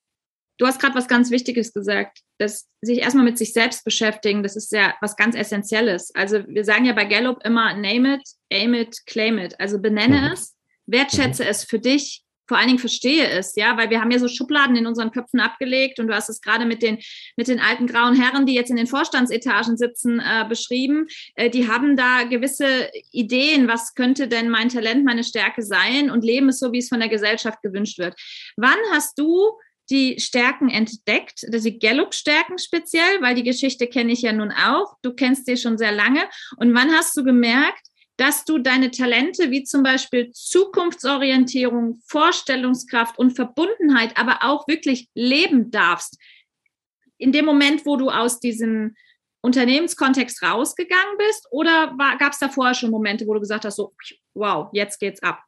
du 0.59 0.67
hast 0.67 0.81
gerade 0.81 0.95
was 0.95 1.09
ganz 1.09 1.31
Wichtiges 1.31 1.73
gesagt, 1.73 2.21
dass 2.39 2.69
sich 2.83 2.99
erstmal 2.99 3.25
mit 3.25 3.39
sich 3.39 3.53
selbst 3.53 3.85
beschäftigen, 3.85 4.43
das 4.43 4.55
ist 4.55 4.71
ja 4.71 4.95
was 5.01 5.17
ganz 5.17 5.35
Essentielles. 5.35 6.15
Also 6.15 6.47
wir 6.47 6.65
sagen 6.65 6.85
ja 6.85 6.93
bei 6.93 7.05
Gallup 7.07 7.45
immer, 7.45 7.75
name 7.75 8.17
it, 8.17 8.29
aim 8.53 8.75
it, 8.75 8.97
claim 9.07 9.39
it. 9.39 9.59
Also 9.59 9.81
benenne 9.81 10.21
mhm. 10.21 10.33
es, 10.33 10.57
wertschätze 10.87 11.43
mhm. 11.43 11.49
es 11.49 11.65
für 11.65 11.81
dich 11.81 12.26
vor 12.47 12.59
allen 12.59 12.69
Dingen 12.69 12.79
verstehe 12.79 13.29
es, 13.29 13.55
ja, 13.57 13.77
weil 13.77 13.91
wir 13.91 14.01
haben 14.01 14.11
ja 14.11 14.19
so 14.19 14.29
Schubladen 14.29 14.77
in 14.77 14.87
unseren 14.87 15.11
Köpfen 15.11 15.41
abgelegt 15.41 15.99
und 15.99 16.07
du 16.09 16.15
hast 16.15 16.29
es 16.29 16.41
gerade 16.41 16.65
mit 16.65 16.83
den, 16.83 16.99
mit 17.37 17.49
den 17.49 17.61
alten 17.61 17.87
grauen 17.87 18.15
Herren, 18.15 18.47
die 18.47 18.55
jetzt 18.55 18.71
in 18.71 18.77
den 18.77 18.87
Vorstandsetagen 18.87 19.77
sitzen, 19.77 20.21
äh, 20.21 20.45
beschrieben. 20.49 21.07
Äh, 21.35 21.51
die 21.51 21.69
haben 21.69 21.97
da 21.97 22.25
gewisse 22.25 22.91
Ideen, 23.11 23.69
was 23.69 23.95
könnte 23.95 24.29
denn 24.29 24.49
mein 24.49 24.69
Talent, 24.69 25.05
meine 25.05 25.25
Stärke 25.25 25.63
sein 25.63 26.11
und 26.11 26.25
leben 26.25 26.49
es 26.49 26.59
so, 26.59 26.73
wie 26.73 26.79
es 26.79 26.89
von 26.89 27.01
der 27.01 27.09
Gesellschaft 27.09 27.63
gewünscht 27.63 27.99
wird. 27.99 28.15
Wann 28.57 28.79
hast 28.93 29.19
du 29.19 29.53
die 29.91 30.19
Stärken 30.19 30.69
entdeckt, 30.69 31.45
die 31.49 31.79
Gallup-Stärken 31.79 32.59
speziell, 32.59 33.21
weil 33.21 33.35
die 33.35 33.45
Geschichte 33.45 33.87
kenne 33.87 34.13
ich 34.13 34.23
ja 34.23 34.33
nun 34.33 34.51
auch. 34.51 34.97
Du 35.03 35.15
kennst 35.15 35.47
sie 35.47 35.57
schon 35.57 35.79
sehr 35.79 35.93
lange. 35.93 36.23
Und 36.57 36.75
wann 36.75 36.91
hast 36.93 37.17
du 37.17 37.23
gemerkt, 37.23 37.87
dass 38.17 38.45
du 38.45 38.59
deine 38.59 38.91
Talente 38.91 39.51
wie 39.51 39.65
zum 39.65 39.83
Beispiel 39.83 40.31
Zukunftsorientierung, 40.33 42.01
Vorstellungskraft 42.07 43.19
und 43.19 43.33
Verbundenheit 43.33 44.17
aber 44.17 44.39
auch 44.43 44.67
wirklich 44.69 45.09
leben 45.15 45.71
darfst. 45.71 46.19
In 47.19 47.33
dem 47.33 47.45
Moment, 47.45 47.85
wo 47.85 47.97
du 47.97 48.11
aus 48.11 48.41
diesem 48.41 48.95
Unternehmenskontext 49.43 50.43
rausgegangen 50.43 51.17
bist 51.19 51.47
oder 51.51 51.95
gab 52.19 52.33
es 52.33 52.39
da 52.39 52.49
vorher 52.49 52.75
schon 52.75 52.91
Momente, 52.91 53.27
wo 53.27 53.35
du 53.35 53.41
gesagt 53.41 53.65
hast, 53.65 53.77
so, 53.77 53.95
wow, 54.35 54.69
jetzt 54.73 54.99
geht's 54.99 55.23
ab? 55.23 55.41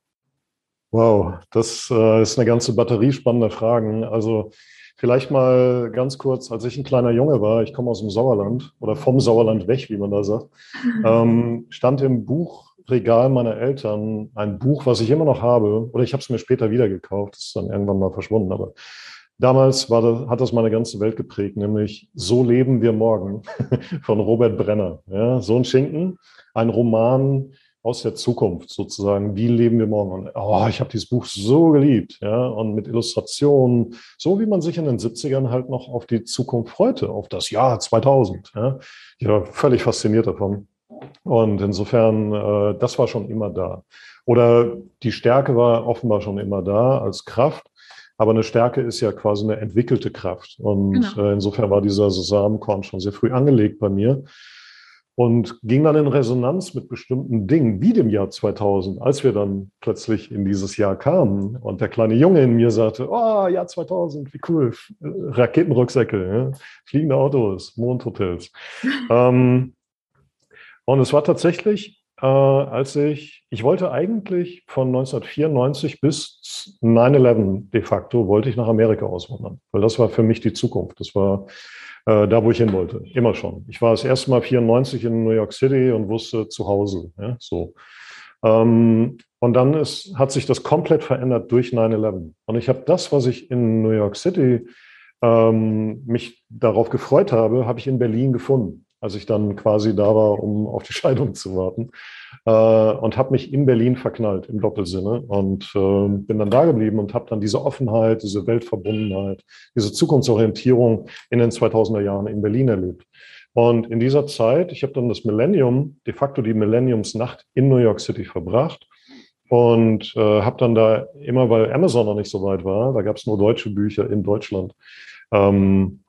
Wow, 0.91 1.41
das 1.51 1.89
äh, 1.91 2.23
ist 2.23 2.39
eine 2.39 2.47
ganze 2.47 2.75
Batterie 2.75 3.13
spannender 3.13 3.51
Fragen. 3.51 4.05
Also 4.05 4.53
vielleicht 4.99 5.31
mal 5.31 5.91
ganz 5.91 6.19
kurz, 6.19 6.53
als 6.53 6.65
ich 6.65 6.77
ein 6.77 6.85
kleiner 6.85 7.11
Junge 7.11 7.41
war, 7.41 7.63
ich 7.63 7.73
komme 7.73 7.91
aus 7.91 8.01
dem 8.01 8.11
Sauerland 8.11 8.75
oder 8.81 8.97
vom 8.97 9.21
Sauerland 9.21 9.67
weg, 9.67 9.89
wie 9.89 9.97
man 9.97 10.11
da 10.11 10.23
sagt, 10.23 10.49
ähm, 11.05 11.67
stand 11.71 12.03
im 12.03 12.27
Buchregal 12.27 13.31
meiner 13.31 13.57
Eltern 13.57 14.31
ein 14.35 14.59
Buch, 14.59 14.85
was 14.85 15.01
ich 15.01 15.11
immer 15.11 15.25
noch 15.25 15.41
habe, 15.41 15.89
oder 15.93 16.05
ich 16.05 16.13
habe 16.13 16.21
es 16.21 16.29
mir 16.29 16.39
später 16.39 16.71
wieder 16.71 16.89
gekauft, 16.89 17.37
ist 17.37 17.57
dann 17.57 17.71
irgendwann 17.71 18.01
mal 18.01 18.13
verschwunden, 18.13 18.53
aber 18.53 18.75
damals 19.39 19.89
war 19.89 20.03
das, 20.03 20.29
hat 20.29 20.41
das 20.41 20.53
meine 20.53 20.71
ganze 20.71 20.99
Welt 20.99 21.17
geprägt, 21.17 21.57
nämlich 21.57 22.11
So 22.15 22.45
leben 22.45 22.83
wir 22.83 22.93
morgen 22.93 23.43
von 24.03 24.19
Robert 24.19 24.59
Brenner. 24.59 24.99
Ja, 25.07 25.41
so 25.41 25.57
ein 25.57 25.65
Schinken, 25.65 26.19
ein 26.55 26.71
Roman, 26.71 27.53
aus 27.89 28.03
der 28.03 28.15
Zukunft 28.15 28.69
sozusagen. 28.69 29.35
Wie 29.35 29.49
leben 29.49 29.79
wir 29.79 29.87
morgen? 29.87 30.13
Und 30.13 30.31
oh, 30.35 30.67
ich 30.69 30.81
habe 30.81 30.91
dieses 30.91 31.09
Buch 31.09 31.25
so 31.25 31.71
geliebt, 31.71 32.19
ja, 32.21 32.47
und 32.47 32.75
mit 32.75 32.87
Illustrationen, 32.87 33.95
so 34.19 34.39
wie 34.39 34.47
man 34.47 34.61
sich 34.61 34.77
in 34.77 34.85
den 34.85 34.99
70ern 34.99 35.49
halt 35.49 35.71
noch 35.71 35.89
auf 35.89 36.07
die 36.07 36.25
Zukunft 36.25 36.71
freute, 36.71 37.09
auf 37.09 37.29
das 37.29 37.51
Jahr 37.51 37.81
2000. 37.81 38.53
Ja. 38.55 38.79
Ich 39.19 39.27
war 39.27 39.47
völlig 39.47 39.83
fasziniert 39.83 40.27
davon. 40.27 40.69
Und 41.25 41.63
insofern, 41.63 42.33
äh, 42.33 42.79
das 42.79 42.99
war 42.99 43.09
schon 43.09 43.31
immer 43.31 43.49
da. 43.49 43.83
Oder 44.27 44.77
die 45.03 45.13
Stärke 45.13 45.57
war 45.57 45.87
offenbar 45.87 46.21
schon 46.21 46.39
immer 46.39 46.63
da 46.63 46.99
als 46.99 47.25
Kraft. 47.25 47.67
Aber 48.19 48.33
eine 48.33 48.43
Stärke 48.43 48.83
ist 48.83 49.01
ja 49.01 49.13
quasi 49.13 49.45
eine 49.45 49.61
entwickelte 49.61 50.11
Kraft. 50.11 50.59
Und 50.61 50.93
genau. 50.93 51.29
äh, 51.29 51.33
insofern 51.33 51.71
war 51.71 51.81
dieser 51.81 52.11
Samenkorn 52.11 52.83
schon 52.83 53.01
sehr 53.01 53.13
früh 53.13 53.33
angelegt 53.33 53.79
bei 53.79 53.89
mir 53.89 54.25
und 55.19 55.59
ging 55.65 55.83
dann 55.83 55.97
in 55.97 56.07
Resonanz 56.07 56.75
mit 56.75 56.89
bestimmten 56.89 57.49
Dingen, 57.49 57.83
wie 57.83 57.93
dem 57.93 58.09
Jahr 58.09 58.31
2000, 58.31 59.03
als 59.03 59.25
wir 59.25 59.33
dann 59.33 59.73
plötzlich 59.81 60.31
in 60.31 60.45
dieses 60.45 60.77
Jahr 60.77 60.95
kamen 60.95 61.57
und 61.57 61.81
der 61.81 61.89
kleine 61.89 62.15
Junge 62.15 62.43
in 62.43 62.55
mir 62.55 62.71
sagte, 62.71 63.09
oh, 63.11 63.49
Jahr 63.49 63.67
2000, 63.67 64.33
wie 64.33 64.41
cool, 64.49 64.73
Raketenrucksäcke, 65.01 66.53
ja? 66.53 66.59
fliegende 66.85 67.17
Autos, 67.17 67.77
Mondhotels. 67.77 68.53
ähm, 69.11 69.75
und 70.85 71.01
es 71.01 71.13
war 71.13 71.25
tatsächlich, 71.25 72.01
äh, 72.23 72.27
als 72.27 72.95
ich, 72.95 73.45
ich 73.51 73.65
wollte 73.65 73.91
eigentlich 73.91 74.63
von 74.69 74.87
1994 74.87 76.01
bis 76.01 76.79
9-11 76.81 77.71
de 77.73 77.83
facto, 77.83 78.29
wollte 78.29 78.51
ich 78.51 78.57
nach 78.57 78.69
Amerika 78.69 79.07
auswandern, 79.07 79.61
weil 79.73 79.83
das 79.83 79.99
war 79.99 80.11
für 80.11 80.23
mich 80.23 80.39
die 80.39 80.53
Zukunft. 80.53 81.01
Das 81.01 81.17
war 81.17 81.47
äh, 81.47 81.51
da, 82.27 82.43
wo 82.43 82.51
ich 82.51 82.59
hin 82.59 82.73
wollte. 82.73 83.03
Immer 83.13 83.35
schon. 83.35 83.65
Ich 83.69 83.83
war 83.83 83.91
das 83.91 84.05
erste 84.05 84.31
Mal 84.31 84.41
94 84.41 85.05
in 85.05 85.25
New 85.25 85.31
York 85.31 85.53
City 85.53 85.91
und 85.91 86.09
wusste 86.09 86.49
zu 86.49 86.67
Hause. 86.67 87.13
Ja, 87.19 87.37
so. 87.39 87.75
Ähm, 88.43 89.19
und 89.41 89.53
dann 89.53 89.75
ist, 89.75 90.15
hat 90.17 90.33
sich 90.33 90.47
das 90.47 90.63
komplett 90.63 91.05
verändert 91.05 91.53
durch 91.53 91.73
9-11. 91.73 92.33
Und 92.47 92.57
ich 92.57 92.69
habe 92.69 92.83
das, 92.87 93.13
was 93.13 93.27
ich 93.27 93.51
in 93.51 93.83
New 93.83 93.91
York 93.91 94.17
City 94.17 94.67
ähm, 95.23 96.03
mich 96.07 96.43
darauf 96.49 96.91
gefreut 96.91 97.33
habe, 97.33 97.67
habe 97.67 97.79
ich 97.79 97.87
in 97.87 97.99
Berlin 97.99 98.33
gefunden 98.33 98.87
als 99.01 99.15
ich 99.15 99.27
dann 99.27 99.57
quasi 99.57 99.95
da 99.95 100.15
war, 100.15 100.43
um 100.43 100.67
auf 100.67 100.83
die 100.83 100.93
Scheidung 100.95 101.35
zu 101.35 101.57
warten. 101.57 101.91
Äh, 102.45 102.51
und 102.51 103.17
habe 103.17 103.33
mich 103.33 103.53
in 103.53 103.67
Berlin 103.67 103.97
verknallt 103.97 104.47
im 104.47 104.61
Doppelsinne 104.61 105.23
und 105.23 105.71
äh, 105.75 106.09
bin 106.09 106.39
dann 106.39 106.51
da 106.51 106.65
geblieben 106.65 106.99
und 106.99 107.15
habe 107.15 107.27
dann 107.29 107.41
diese 107.41 107.65
Offenheit, 107.65 108.23
diese 108.23 108.47
Weltverbundenheit, 108.47 109.45
diese 109.77 109.93
Zukunftsorientierung 109.93 111.09
in 111.31 111.39
den 111.39 111.51
2000er 111.51 112.01
Jahren 112.01 112.27
in 112.27 112.43
Berlin 112.43 112.69
erlebt. 112.69 113.07
Und 113.55 113.91
in 113.91 113.99
dieser 113.99 114.27
Zeit, 114.27 114.73
ich 114.73 114.83
habe 114.83 114.93
dann 114.93 115.09
das 115.09 115.25
Millennium, 115.25 115.99
de 116.07 116.15
facto 116.15 116.43
die 116.43 116.55
Millenniumsnacht 116.55 117.45
in 117.55 117.69
New 117.69 117.79
York 117.79 118.01
City 118.01 118.25
verbracht 118.25 118.87
und 119.49 120.15
äh, 120.17 120.43
habe 120.43 120.57
dann 120.59 120.75
da 120.75 121.07
immer, 121.21 121.51
weil 121.51 121.73
Amazon 121.73 122.07
noch 122.07 122.15
nicht 122.15 122.31
so 122.31 122.43
weit 122.43 122.65
war, 122.65 122.93
da 122.93 123.03
gab 123.03 123.17
es 123.17 123.27
nur 123.27 123.39
deutsche 123.39 123.71
Bücher 123.71 124.11
in 124.11 124.23
Deutschland, 124.23 124.75
ähm, 125.33 126.01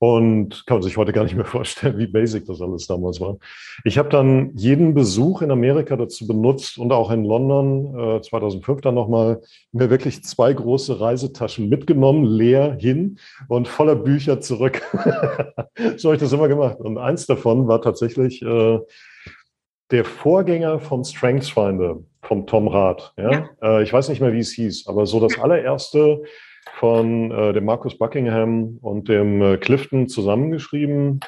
und 0.00 0.64
kann 0.66 0.78
man 0.78 0.82
sich 0.82 0.96
heute 0.96 1.12
gar 1.12 1.24
nicht 1.24 1.36
mehr 1.36 1.44
vorstellen, 1.56 1.98
wie 1.98 2.06
basic 2.06 2.46
das 2.46 2.62
alles 2.62 2.86
damals 2.86 3.20
war. 3.20 3.36
Ich 3.84 3.98
habe 3.98 4.08
dann 4.08 4.50
jeden 4.56 4.94
Besuch 4.94 5.42
in 5.42 5.50
Amerika 5.50 5.94
dazu 5.94 6.26
benutzt 6.26 6.78
und 6.78 6.90
auch 6.90 7.10
in 7.10 7.22
London 7.22 8.16
äh, 8.16 8.22
2005 8.22 8.80
dann 8.80 8.94
nochmal 8.94 9.42
mir 9.72 9.90
wirklich 9.90 10.24
zwei 10.24 10.54
große 10.54 11.00
Reisetaschen 11.00 11.68
mitgenommen, 11.68 12.24
leer 12.24 12.78
hin 12.80 13.18
und 13.48 13.68
voller 13.68 13.94
Bücher 13.94 14.40
zurück. 14.40 14.80
so 15.98 16.08
habe 16.08 16.16
ich 16.16 16.22
das 16.22 16.32
immer 16.32 16.48
gemacht. 16.48 16.80
Und 16.80 16.96
eins 16.96 17.26
davon 17.26 17.68
war 17.68 17.82
tatsächlich 17.82 18.40
äh, 18.40 18.78
der 19.90 20.04
Vorgänger 20.06 20.80
vom 20.80 21.04
StrengthsFinder, 21.04 21.98
vom 22.22 22.46
Tom 22.46 22.68
Rath. 22.68 23.12
Ja? 23.18 23.30
ja. 23.32 23.48
Äh, 23.62 23.82
ich 23.82 23.92
weiß 23.92 24.08
nicht 24.08 24.22
mehr, 24.22 24.32
wie 24.32 24.38
es 24.38 24.52
hieß, 24.52 24.86
aber 24.86 25.04
so 25.04 25.20
das 25.20 25.38
allererste 25.38 26.22
von 26.74 27.30
äh, 27.30 27.52
dem 27.52 27.64
Markus 27.64 27.98
Buckingham 27.98 28.78
und 28.80 29.08
dem 29.08 29.42
äh, 29.42 29.56
Clifton 29.56 30.08
zusammengeschrieben. 30.08 31.20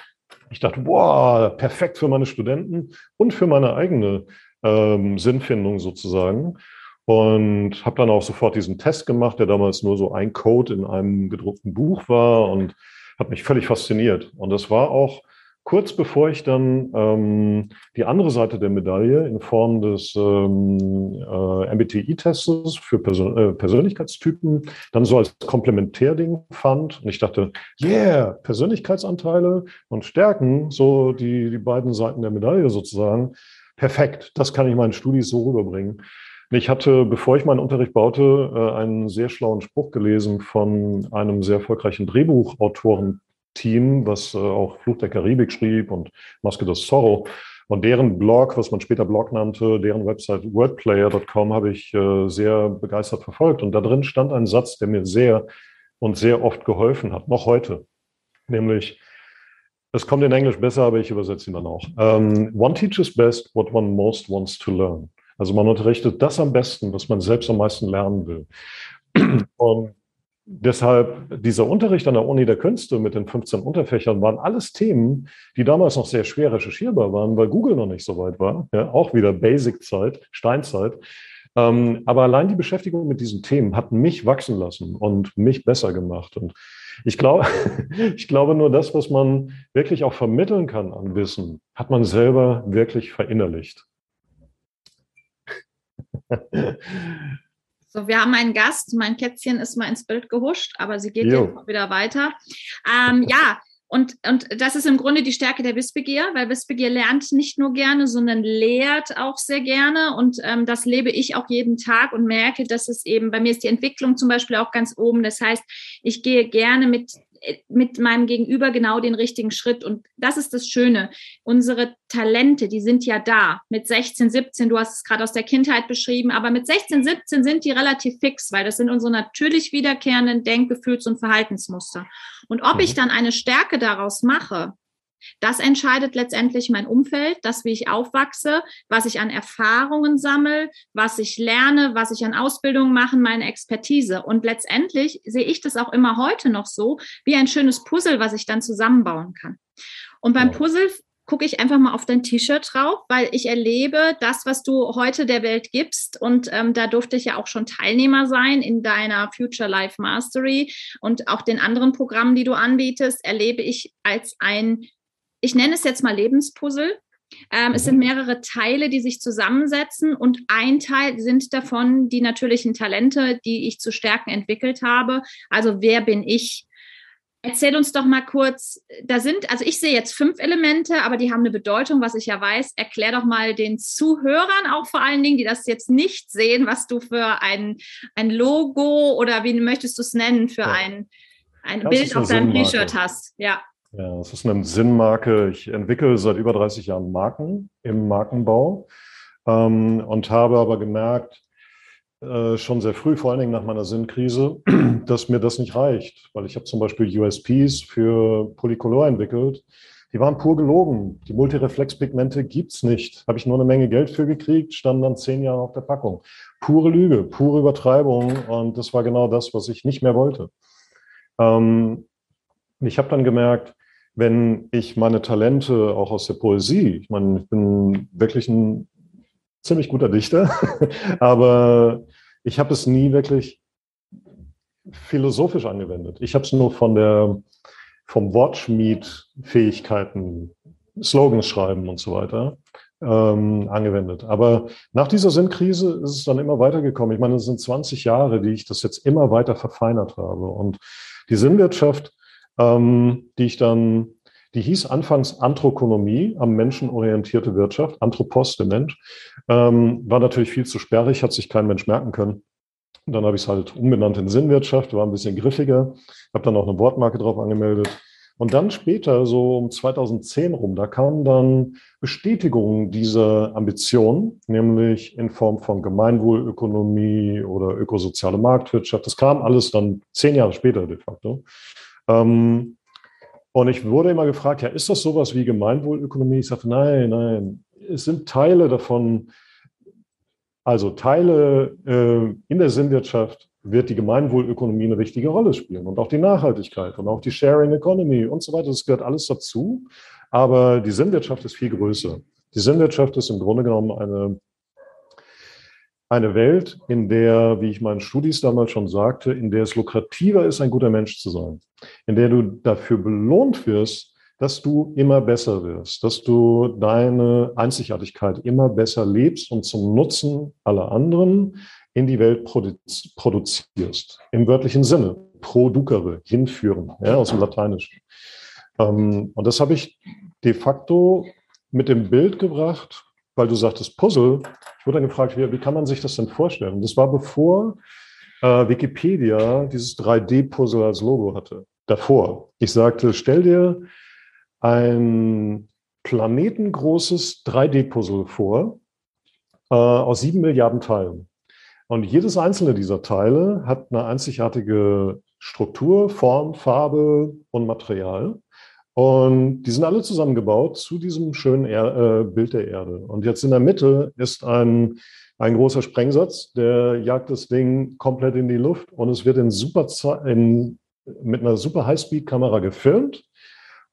Ich 0.51 0.61
dachte, 0.61 0.81
boah, 0.81 1.55
perfekt 1.57 1.99
für 1.99 2.09
meine 2.09 2.27
Studenten 2.27 2.93
und 3.17 3.33
für 3.33 3.47
meine 3.47 3.75
eigene 3.75 4.27
ähm, 4.63 5.19
Sinnfindung 5.19 5.79
sozusagen. 5.79 6.59
Und 7.05 7.85
habe 7.85 7.97
dann 7.97 8.11
auch 8.11 8.23
sofort 8.23 8.55
diesen 8.55 8.79
Test 8.79 9.07
gemacht, 9.07 9.39
der 9.39 9.47
damals 9.47 9.83
nur 9.83 9.97
so 9.97 10.13
ein 10.13 10.33
Code 10.33 10.73
in 10.75 10.85
einem 10.85 11.31
gedruckten 11.31 11.75
Buch 11.75 12.09
war 12.09 12.49
und 12.49 12.77
hat 13.19 13.29
mich 13.29 13.43
völlig 13.43 13.67
fasziniert. 13.67 14.33
Und 14.37 14.51
das 14.51 14.71
war 14.71 14.91
auch 14.91 15.23
kurz 15.65 15.93
bevor 15.93 16.29
ich 16.31 16.43
dann 16.43 16.91
ähm, 16.95 17.69
die 17.97 18.05
andere 18.05 18.31
Seite 18.31 18.59
der 18.59 18.71
Medaille 18.71 19.27
in 19.27 19.41
Form 19.41 19.81
des 19.81 20.15
ähm, 20.17 21.15
äh, 21.15 21.75
MBTI-Tests 21.75 22.77
für 22.77 22.99
Persön 22.99 23.37
äh, 23.37 23.53
Persönlichkeitstypen 23.53 24.63
dann 24.93 25.05
so 25.05 25.19
als 25.19 25.37
Komplementärding 25.39 26.39
fand. 26.51 27.03
Und 27.03 27.09
ich 27.09 27.19
dachte, 27.19 27.53
yeah, 27.83 28.39
Persönlichkeitsanteile 28.43 29.65
und 29.89 30.05
Stärken, 30.05 30.71
so 30.71 31.13
die, 31.13 31.51
die 31.51 31.59
beiden 31.59 31.95
Seiten 31.95 32.23
der 32.23 32.31
Medaille 32.31 32.69
sozusagen. 32.71 33.35
Perfekt, 33.77 34.33
das 34.35 34.53
kann 34.53 34.69
ich 34.69 34.75
meinen 34.75 34.93
Studis 34.93 35.29
so 35.29 35.45
rüberbringen. 35.45 36.03
Ich 36.51 36.69
hatte, 36.69 37.07
bevor 37.07 37.39
ich 37.39 37.47
meinen 37.47 37.61
Unterricht 37.61 37.95
baute, 37.95 38.53
äh, 38.55 38.73
einen 38.77 39.09
sehr 39.09 39.29
schlauen 39.29 39.63
Spruch 39.63 39.91
gelesen 39.91 40.41
von 40.41 41.09
einem 41.13 41.43
sehr 41.43 41.57
erfolgreichen 41.57 42.07
Drehbuchautoren 42.07 43.21
Team, 43.55 44.07
was 44.07 44.35
äh, 44.35 44.39
auch 44.39 44.79
Fluch 44.81 44.99
der 44.99 45.09
Karibik 45.09 45.53
schrieb 45.53 45.91
und 45.91 46.11
Maske 46.43 46.65
des 46.65 46.87
Zorro. 46.87 47.27
Und 47.69 47.85
deren 47.85 48.19
Blog, 48.19 48.57
was 48.59 48.71
man 48.71 48.81
später 48.81 49.05
Blog 49.05 49.33
nannte, 49.33 49.81
deren 49.81 50.05
Website 50.05 50.43
wordplayer.com 50.53 51.53
habe 51.53 51.71
ich 51.71 51.95
äh, 51.95 52.29
sehr 52.29 52.69
begeistert 52.69 53.25
verfolgt. 53.25 53.63
Und 53.63 53.73
da 53.73 53.81
drin 53.81 54.03
stand 54.03 54.33
ein 54.33 54.47
Satz, 54.47 54.79
der 54.79 54.89
mir 54.89 55.07
sehr 55.07 55.47
und 55.99 56.19
sehr 56.19 56.45
oft 56.45 56.65
geholfen 56.65 57.13
hat, 57.13 57.29
noch 57.29 57.47
heute. 57.47 57.87
Nämlich, 58.49 59.01
es 59.93 60.07
kommt 60.07 60.25
in 60.25 60.33
Englisch 60.33 60.59
besser, 60.59 60.83
aber 60.83 60.99
ich 60.99 61.11
übersetze 61.11 61.51
ihn 61.51 61.55
dann 61.55 61.67
auch. 61.67 61.85
Um, 61.97 62.51
one 62.55 62.75
teaches 62.75 63.15
best 63.15 63.51
what 63.55 63.73
one 63.73 63.89
most 63.89 64.29
wants 64.29 64.59
to 64.59 64.71
learn. 64.71 65.11
Also 65.39 65.55
man 65.55 65.69
unterrichtet 65.69 66.21
das 66.21 66.41
am 66.41 66.53
besten, 66.53 66.93
was 66.93 67.09
man 67.09 67.21
selbst 67.21 67.49
am 67.51 67.59
meisten 67.59 67.89
lernen 67.89 68.27
will. 68.27 68.47
Und 69.57 69.95
Deshalb 70.55 71.43
dieser 71.43 71.67
Unterricht 71.67 72.07
an 72.07 72.13
der 72.13 72.27
Uni 72.27 72.45
der 72.45 72.57
Künste 72.57 72.99
mit 72.99 73.15
den 73.15 73.27
15 73.27 73.61
Unterfächern 73.61 74.21
waren 74.21 74.39
alles 74.39 74.73
Themen, 74.73 75.29
die 75.57 75.65
damals 75.65 75.97
noch 75.97 76.05
sehr 76.05 76.25
schwer 76.25 76.53
recherchierbar 76.53 77.11
waren, 77.11 77.39
weil 77.39 77.49
Google 77.49 77.75
noch 77.75 77.87
nicht 77.87 78.05
so 78.05 78.19
weit 78.19 78.39
war. 78.39 78.69
Ja, 78.75 78.93
auch 78.93 79.15
wieder 79.15 79.33
Basic-Zeit, 79.33 80.21
Steinzeit. 80.31 80.93
Ähm, 81.57 82.03
aber 82.05 82.25
allein 82.25 82.49
die 82.49 82.55
Beschäftigung 82.55 83.09
mit 83.09 83.23
diesen 83.23 83.43
Themen 83.43 83.75
hat 83.77 83.93
mich 83.93 84.27
wachsen 84.27 84.59
lassen 84.59 84.95
und 84.95 85.35
mich 85.39 85.65
besser 85.65 85.95
gemacht. 85.95 86.37
Und 86.37 86.53
ich 87.07 87.17
glaube, 87.17 87.47
ich 88.17 88.29
glaube 88.29 88.55
nur 88.55 88.71
das, 88.71 88.93
was 88.93 89.09
man 89.09 89.55
wirklich 89.73 90.05
auch 90.05 90.13
vermitteln 90.13 90.67
kann 90.67 90.93
an 90.93 91.15
Wissen, 91.15 91.63
hat 91.75 91.89
man 91.89 92.05
selber 92.05 92.63
wirklich 92.67 93.13
verinnerlicht. 93.13 93.87
So, 97.93 98.09
wir 98.09 98.21
haben 98.21 98.33
einen 98.35 98.55
Gast. 98.55 98.95
Mein 98.95 99.19
Kätzchen 99.19 99.59
ist 99.59 99.77
mal 99.77 99.89
ins 99.89 100.07
Bild 100.07 100.31
gehuscht, 100.31 100.73
aber 100.79 100.99
sie 100.99 101.13
geht 101.13 101.27
jo. 101.27 101.45
jetzt 101.45 101.69
wieder 101.69 101.91
weiter. 101.91 102.33
Ähm, 102.91 103.27
ja, 103.29 103.61
und, 103.87 104.15
und 104.27 104.47
das 104.59 104.75
ist 104.75 104.87
im 104.87 104.97
Grunde 104.97 105.23
die 105.23 105.35
Stärke 105.35 105.63
der 105.63 105.77
Wissbegier, 105.77 106.25
weil 106.33 106.49
Wissbegier 106.49 106.89
lernt 106.89 107.31
nicht 107.33 107.59
nur 107.59 107.75
gerne, 107.75 108.07
sondern 108.07 108.43
lehrt 108.43 109.19
auch 109.19 109.37
sehr 109.37 109.61
gerne. 109.61 110.17
Und 110.17 110.39
ähm, 110.43 110.65
das 110.65 110.87
lebe 110.87 111.11
ich 111.11 111.37
auch 111.37 111.45
jeden 111.51 111.77
Tag 111.77 112.15
und 112.15 112.25
merke, 112.25 112.65
dass 112.65 112.89
es 112.89 113.05
eben, 113.05 113.31
bei 113.31 113.41
mir 113.41 113.51
ist 113.51 113.63
die 113.63 113.69
Entwicklung 113.69 114.17
zum 114.17 114.31
Beispiel 114.31 114.57
auch 114.57 114.71
ganz 114.71 114.95
oben. 114.97 115.23
Das 115.23 115.43
heißt, 115.43 115.63
ich 116.03 116.23
gehe 116.23 116.49
gerne 116.49 116.87
mit 116.87 117.13
mit 117.69 117.99
meinem 117.99 118.27
Gegenüber 118.27 118.71
genau 118.71 119.01
den 119.01 119.15
richtigen 119.15 119.51
Schritt. 119.51 119.85
Und 119.85 120.07
das 120.17 120.37
ist 120.37 120.53
das 120.53 120.69
Schöne. 120.69 121.11
Unsere 121.43 121.97
Talente, 122.09 122.69
die 122.69 122.81
sind 122.81 123.05
ja 123.05 123.19
da. 123.19 123.61
Mit 123.69 123.87
16, 123.87 124.31
17, 124.31 124.69
du 124.69 124.79
hast 124.79 124.97
es 124.97 125.05
gerade 125.05 125.25
aus 125.25 125.33
der 125.33 125.43
Kindheit 125.43 125.89
beschrieben, 125.89 126.31
aber 126.31 126.51
mit 126.51 126.67
16, 126.67 127.05
17 127.05 127.45
sind 127.45 127.65
die 127.65 127.71
relativ 127.71 128.19
fix, 128.21 128.53
weil 128.53 128.65
das 128.65 128.77
sind 128.77 128.91
unsere 128.91 129.11
natürlich 129.11 129.73
wiederkehrenden 129.73 130.45
Denk-, 130.45 130.69
Gefühls- 130.69 131.07
und 131.07 131.19
Verhaltensmuster. 131.19 132.07
Und 132.49 132.63
ob 132.63 132.81
ich 132.81 132.93
mhm. 132.93 132.97
dann 132.97 133.11
eine 133.11 133.33
Stärke 133.33 133.79
daraus 133.79 134.23
mache, 134.23 134.75
das 135.41 135.61
entscheidet 135.61 136.15
letztendlich 136.15 136.71
mein 136.71 136.87
Umfeld, 136.87 137.39
das, 137.43 137.65
wie 137.65 137.73
ich 137.73 137.89
aufwachse, 137.89 138.63
was 138.89 139.07
ich 139.07 139.21
an 139.21 139.31
Erfahrungen 139.31 140.19
sammle, 140.19 140.71
was 140.93 141.19
ich 141.19 141.39
lerne, 141.39 141.95
was 141.95 142.11
ich 142.11 142.25
an 142.25 142.35
Ausbildung 142.35 142.93
mache, 142.93 143.17
meine 143.17 143.47
Expertise. 143.47 144.23
Und 144.23 144.45
letztendlich 144.45 145.21
sehe 145.25 145.45
ich 145.45 145.61
das 145.61 145.77
auch 145.77 145.93
immer 145.93 146.17
heute 146.17 146.51
noch 146.51 146.67
so 146.67 146.99
wie 147.25 147.35
ein 147.35 147.47
schönes 147.47 147.85
Puzzle, 147.85 148.21
was 148.21 148.33
ich 148.33 148.47
dann 148.47 148.63
zusammenbauen 148.63 149.35
kann. 149.35 149.59
Und 150.21 150.35
beim 150.35 150.51
Puzzle 150.53 150.91
gucke 151.27 151.45
ich 151.45 151.61
einfach 151.61 151.79
mal 151.79 151.95
auf 151.95 152.05
dein 152.05 152.23
T-Shirt 152.23 152.69
drauf, 152.73 153.01
weil 153.09 153.29
ich 153.33 153.47
erlebe 153.47 154.17
das, 154.21 154.45
was 154.45 154.63
du 154.63 154.95
heute 154.95 155.25
der 155.25 155.43
Welt 155.43 155.71
gibst. 155.73 156.21
Und 156.21 156.49
ähm, 156.53 156.75
da 156.75 156.87
durfte 156.87 157.17
ich 157.17 157.25
ja 157.25 157.37
auch 157.37 157.47
schon 157.47 157.67
Teilnehmer 157.67 158.27
sein 158.27 158.61
in 158.61 158.83
deiner 158.83 159.31
Future 159.35 159.69
Life 159.69 160.01
Mastery 160.01 160.73
und 161.01 161.29
auch 161.29 161.43
den 161.43 161.59
anderen 161.59 161.93
Programmen, 161.93 162.35
die 162.35 162.45
du 162.45 162.53
anbietest, 162.53 163.25
erlebe 163.25 163.63
ich 163.63 163.93
als 164.03 164.37
ein 164.41 164.83
ich 165.43 165.55
nenne 165.55 165.75
es 165.75 165.85
jetzt 165.85 166.03
mal 166.03 166.15
Lebenspuzzle. 166.15 166.99
Ähm, 167.51 167.73
es 167.75 167.85
sind 167.85 167.95
mhm. 167.95 168.07
mehrere 168.07 168.41
Teile, 168.41 168.89
die 168.89 169.01
sich 169.01 169.21
zusammensetzen 169.21 170.15
und 170.15 170.41
ein 170.49 170.81
Teil 170.81 171.19
sind 171.19 171.53
davon 171.53 172.09
die 172.09 172.21
natürlichen 172.21 172.75
Talente, 172.75 173.41
die 173.45 173.67
ich 173.67 173.81
zu 173.81 173.91
stärken 173.91 174.31
entwickelt 174.31 174.83
habe. 174.83 175.23
Also 175.51 175.81
wer 175.81 176.01
bin 176.01 176.23
ich? 176.23 176.67
Erzähl 177.45 177.75
uns 177.75 177.91
doch 177.91 178.05
mal 178.05 178.21
kurz, 178.21 178.85
da 179.03 179.19
sind, 179.19 179.51
also 179.51 179.65
ich 179.65 179.81
sehe 179.81 179.93
jetzt 179.93 180.15
fünf 180.15 180.39
Elemente, 180.39 181.03
aber 181.03 181.17
die 181.17 181.33
haben 181.33 181.41
eine 181.41 181.51
Bedeutung, 181.51 182.01
was 182.01 182.15
ich 182.15 182.27
ja 182.27 182.41
weiß. 182.41 182.75
Erklär 182.77 183.11
doch 183.11 183.25
mal 183.25 183.55
den 183.55 183.81
Zuhörern 183.81 184.71
auch 184.71 184.87
vor 184.87 185.03
allen 185.03 185.25
Dingen, 185.25 185.39
die 185.39 185.45
das 185.45 185.67
jetzt 185.67 185.91
nicht 185.91 186.31
sehen, 186.31 186.67
was 186.67 186.87
du 186.87 187.01
für 187.01 187.43
ein, 187.43 187.79
ein 188.15 188.31
Logo 188.31 189.15
oder 189.19 189.43
wie 189.43 189.55
möchtest 189.55 189.99
du 189.99 190.03
es 190.03 190.13
nennen, 190.13 190.49
für 190.49 190.63
ja. 190.63 190.71
ein, 190.71 191.09
ein 191.65 191.83
Bild 191.89 192.15
auf 192.15 192.29
deinem 192.29 192.55
T-Shirt 192.55 192.95
hast. 192.95 193.35
Ja. 193.39 193.61
Ja, 193.95 194.21
es 194.21 194.33
ist 194.33 194.47
eine 194.47 194.65
Sinnmarke. 194.65 195.51
Ich 195.51 195.69
entwickle 195.69 196.17
seit 196.17 196.39
über 196.39 196.55
30 196.55 196.87
Jahren 196.87 197.13
Marken 197.13 197.69
im 197.83 198.09
Markenbau 198.09 198.89
ähm, 199.47 200.01
und 200.01 200.31
habe 200.31 200.57
aber 200.57 200.79
gemerkt, 200.79 201.43
äh, 202.23 202.57
schon 202.57 202.81
sehr 202.81 202.95
früh, 202.95 203.19
vor 203.19 203.33
allen 203.33 203.41
Dingen 203.41 203.53
nach 203.53 203.65
meiner 203.65 203.85
Sinnkrise, 203.85 204.63
dass 205.05 205.29
mir 205.29 205.41
das 205.41 205.59
nicht 205.59 205.75
reicht, 205.75 206.31
weil 206.33 206.47
ich 206.47 206.57
habe 206.57 206.65
zum 206.65 206.81
Beispiel 206.81 207.21
USPs 207.21 207.83
für 207.83 208.55
Polycolor 208.57 209.09
entwickelt. 209.09 209.63
Die 210.15 210.21
waren 210.21 210.39
pur 210.39 210.57
gelogen. 210.57 211.21
Die 211.29 211.35
Multireflexpigmente 211.35 212.45
gibt's 212.45 212.83
nicht. 212.83 213.27
Habe 213.27 213.37
ich 213.37 213.45
nur 213.45 213.57
eine 213.57 213.65
Menge 213.67 213.91
Geld 213.91 214.09
für 214.09 214.25
gekriegt, 214.27 214.73
standen 214.73 215.03
dann 215.03 215.17
zehn 215.19 215.43
Jahre 215.43 215.61
auf 215.61 215.75
der 215.75 215.81
Packung. 215.83 216.23
Pure 216.61 216.89
Lüge, 216.89 217.25
pure 217.25 217.61
Übertreibung 217.61 218.37
und 218.49 218.79
das 218.79 218.95
war 218.95 219.03
genau 219.03 219.29
das, 219.29 219.53
was 219.53 219.69
ich 219.69 219.85
nicht 219.85 220.03
mehr 220.03 220.15
wollte. 220.15 220.49
Ähm, 221.39 222.07
ich 222.81 222.97
habe 222.97 223.11
dann 223.11 223.25
gemerkt, 223.25 223.75
wenn 224.15 224.69
ich 224.73 224.97
meine 224.97 225.23
Talente 225.23 225.95
auch 225.95 226.11
aus 226.11 226.27
der 226.27 226.35
Poesie, 226.35 226.97
ich 226.97 227.11
meine, 227.11 227.41
ich 227.41 227.49
bin 227.49 228.09
wirklich 228.13 228.49
ein 228.49 228.89
ziemlich 229.63 229.89
guter 229.89 230.09
Dichter, 230.09 230.51
aber 231.21 232.03
ich 232.45 232.59
habe 232.59 232.73
es 232.73 232.87
nie 232.87 233.13
wirklich 233.13 233.61
philosophisch 234.91 235.67
angewendet. 235.67 236.17
Ich 236.21 236.35
habe 236.35 236.45
es 236.45 236.53
nur 236.53 236.73
von 236.73 236.95
der 236.95 237.41
vom 238.07 238.35
Wortschmied-Fähigkeiten, 238.35 240.55
Slogans 241.01 241.47
schreiben 241.47 241.89
und 241.89 241.99
so 241.99 242.13
weiter 242.13 242.59
ähm, 243.01 243.71
angewendet. 243.71 244.25
Aber 244.25 244.67
nach 244.93 245.09
dieser 245.09 245.31
Sinnkrise 245.31 246.03
ist 246.03 246.19
es 246.19 246.25
dann 246.25 246.39
immer 246.39 246.59
weitergekommen. 246.59 247.15
Ich 247.15 247.21
meine, 247.21 247.37
es 247.37 247.47
sind 247.47 247.61
20 247.61 248.05
Jahre, 248.05 248.43
die 248.43 248.51
ich 248.51 248.67
das 248.67 248.83
jetzt 248.83 249.07
immer 249.07 249.31
weiter 249.31 249.57
verfeinert 249.57 250.17
habe. 250.17 250.47
Und 250.47 250.77
die 251.31 251.37
Sinnwirtschaft 251.37 252.13
ähm, 252.59 253.31
die 253.39 253.45
ich 253.45 253.57
dann, 253.57 254.09
die 254.55 254.61
hieß 254.61 254.87
anfangs 254.87 255.41
Anthrokonomie, 255.41 256.37
am 256.39 256.51
Menschen 256.51 256.91
orientierte 256.91 257.55
Wirtschaft, 257.55 258.01
Anthropos, 258.01 258.57
der 258.57 258.67
Mensch, 258.67 258.99
ähm, 259.49 260.03
war 260.09 260.21
natürlich 260.21 260.51
viel 260.51 260.67
zu 260.67 260.79
sperrig, 260.79 261.23
hat 261.23 261.33
sich 261.33 261.49
kein 261.49 261.67
Mensch 261.67 261.87
merken 261.87 262.13
können. 262.13 262.43
Dann 263.07 263.25
habe 263.25 263.37
ich 263.37 263.43
es 263.43 263.49
halt 263.49 263.75
umbenannt 263.77 264.17
in 264.19 264.29
Sinnwirtschaft, 264.29 264.95
war 264.95 265.05
ein 265.05 265.11
bisschen 265.11 265.35
griffiger, 265.35 265.95
habe 266.33 266.45
dann 266.45 266.57
auch 266.57 266.69
eine 266.69 266.79
Wortmarke 266.79 267.19
drauf 267.19 267.39
angemeldet. 267.39 267.89
Und 268.39 268.55
dann 268.55 268.71
später, 268.71 269.27
so 269.27 269.59
um 269.59 269.71
2010 269.71 270.55
rum, 270.55 270.75
da 270.75 270.87
kamen 270.87 271.25
dann 271.25 271.77
Bestätigungen 272.01 272.91
dieser 272.91 273.55
Ambition, 273.55 274.41
nämlich 274.47 275.17
in 275.19 275.31
Form 275.31 275.59
von 275.59 275.83
Gemeinwohlökonomie 275.83 277.43
oder 277.43 277.77
ökosoziale 277.77 278.39
Marktwirtschaft. 278.39 279.07
Das 279.07 279.17
kam 279.17 279.43
alles 279.43 279.71
dann 279.71 280.03
zehn 280.13 280.35
Jahre 280.35 280.53
später 280.53 280.87
de 280.87 280.97
facto. 280.97 281.45
Ähm, 282.09 282.77
und 283.53 283.69
ich 283.69 283.85
wurde 283.85 284.11
immer 284.11 284.27
gefragt, 284.27 284.63
ja, 284.63 284.69
ist 284.69 284.89
das 284.89 285.03
sowas 285.03 285.35
wie 285.35 285.45
Gemeinwohlökonomie? 285.45 286.39
Ich 286.39 286.47
sagte, 286.47 286.69
nein, 286.69 287.11
nein, 287.11 287.65
es 287.89 288.05
sind 288.05 288.29
Teile 288.29 288.69
davon, 288.69 289.31
also 290.65 290.91
Teile 290.91 291.77
äh, 291.87 292.35
in 292.49 292.59
der 292.59 292.71
Sinnwirtschaft 292.71 293.49
wird 293.63 293.91
die 293.91 293.95
Gemeinwohlökonomie 293.95 294.87
eine 294.87 294.99
wichtige 294.99 295.29
Rolle 295.29 295.55
spielen 295.55 295.87
und 295.87 295.99
auch 295.99 296.09
die 296.09 296.19
Nachhaltigkeit 296.19 296.99
und 296.99 297.09
auch 297.09 297.21
die 297.21 297.31
Sharing 297.31 297.73
Economy 297.73 298.27
und 298.27 298.43
so 298.43 298.53
weiter. 298.53 298.69
Das 298.69 298.85
gehört 298.85 299.03
alles 299.03 299.27
dazu. 299.27 299.85
Aber 300.31 300.81
die 300.81 300.91
Sinnwirtschaft 300.91 301.45
ist 301.45 301.57
viel 301.57 301.71
größer. 301.71 302.19
Die 302.55 302.59
Sinnwirtschaft 302.59 303.17
ist 303.17 303.31
im 303.31 303.39
Grunde 303.39 303.63
genommen 303.63 303.93
eine 303.93 304.41
eine 306.13 306.35
Welt, 306.35 306.79
in 306.89 307.09
der, 307.09 307.63
wie 307.63 307.71
ich 307.71 307.81
meinen 307.81 308.01
Studis 308.01 308.43
damals 308.43 308.71
schon 308.71 308.87
sagte, 308.87 309.33
in 309.33 309.51
der 309.51 309.63
es 309.63 309.77
lukrativer 309.77 310.45
ist, 310.45 310.61
ein 310.61 310.69
guter 310.69 310.91
Mensch 310.91 311.19
zu 311.19 311.31
sein, 311.31 311.61
in 312.07 312.17
der 312.17 312.29
du 312.29 312.43
dafür 312.43 312.99
belohnt 312.99 313.67
wirst, 313.67 314.15
dass 314.39 314.61
du 314.61 314.93
immer 314.95 315.23
besser 315.23 315.65
wirst, 315.65 316.05
dass 316.05 316.23
du 316.23 316.77
deine 316.79 317.53
Einzigartigkeit 317.57 318.41
immer 318.41 318.69
besser 318.69 319.07
lebst 319.07 319.51
und 319.51 319.65
zum 319.65 319.95
Nutzen 319.95 320.53
aller 320.65 320.93
anderen 320.93 321.57
in 321.95 322.07
die 322.07 322.19
Welt 322.19 322.45
produzierst. 322.45 324.21
Im 324.33 324.47
wörtlichen 324.47 324.85
Sinne, 324.85 325.17
producere, 325.41 326.21
hinführen, 326.27 326.93
ja, 327.03 327.15
aus 327.15 327.31
dem 327.31 327.41
Lateinischen. 327.41 328.01
Ähm, 328.79 329.31
und 329.35 329.47
das 329.47 329.61
habe 329.61 329.73
ich 329.73 329.99
de 330.45 330.53
facto 330.53 331.25
mit 331.71 331.89
dem 331.89 332.11
Bild 332.11 332.39
gebracht, 332.39 333.03
weil 333.35 333.49
du 333.49 333.55
sagtest 333.55 333.97
Puzzle. 333.97 334.43
Ich 334.79 334.87
wurde 334.87 335.01
dann 335.01 335.09
gefragt, 335.09 335.37
wie, 335.37 335.51
wie 335.53 335.59
kann 335.59 335.75
man 335.75 335.87
sich 335.87 336.01
das 336.01 336.17
denn 336.17 336.29
vorstellen? 336.29 336.81
Das 336.83 336.97
war 336.97 337.11
bevor 337.11 337.77
äh, 338.43 338.69
Wikipedia 338.69 339.65
dieses 339.67 339.97
3D-Puzzle 339.99 340.83
als 340.83 341.01
Logo 341.01 341.35
hatte. 341.35 341.67
Davor. 341.87 342.51
Ich 342.59 342.73
sagte, 342.73 343.13
stell 343.13 343.43
dir 343.43 343.83
ein 344.61 345.69
planetengroßes 346.03 347.45
3D-Puzzle 347.47 348.27
vor 348.27 348.81
äh, 349.71 349.75
aus 349.75 350.21
sieben 350.21 350.41
Milliarden 350.41 350.81
Teilen. 350.81 351.29
Und 351.89 352.05
jedes 352.05 352.37
einzelne 352.37 352.75
dieser 352.75 353.03
Teile 353.03 353.65
hat 353.67 353.89
eine 353.91 354.05
einzigartige 354.05 355.23
Struktur, 355.39 356.09
Form, 356.09 356.55
Farbe 356.55 357.35
und 357.51 357.67
Material. 357.67 358.41
Und 358.95 359.63
die 359.63 359.71
sind 359.71 359.85
alle 359.85 360.03
zusammengebaut 360.03 360.77
zu 360.77 360.99
diesem 360.99 361.33
schönen 361.33 361.65
er 361.65 362.21
äh, 362.21 362.25
Bild 362.25 362.53
der 362.53 362.69
Erde. 362.69 362.99
Und 362.99 363.25
jetzt 363.25 363.43
in 363.43 363.51
der 363.51 363.61
Mitte 363.61 364.13
ist 364.17 364.45
ein, 364.45 364.99
ein 365.39 365.57
großer 365.57 365.81
Sprengsatz, 365.81 366.53
der 366.53 367.01
jagt 367.01 367.31
das 367.31 367.49
Ding 367.49 367.97
komplett 367.97 368.35
in 368.37 368.49
die 368.49 368.57
Luft 368.57 368.93
und 368.93 369.09
es 369.09 369.25
wird 369.25 369.39
in 369.39 369.51
super 369.51 369.87
in, 370.27 370.79
mit 371.23 371.41
einer 371.41 371.57
super 371.57 371.87
Highspeed-Kamera 371.87 372.59
gefilmt 372.59 373.25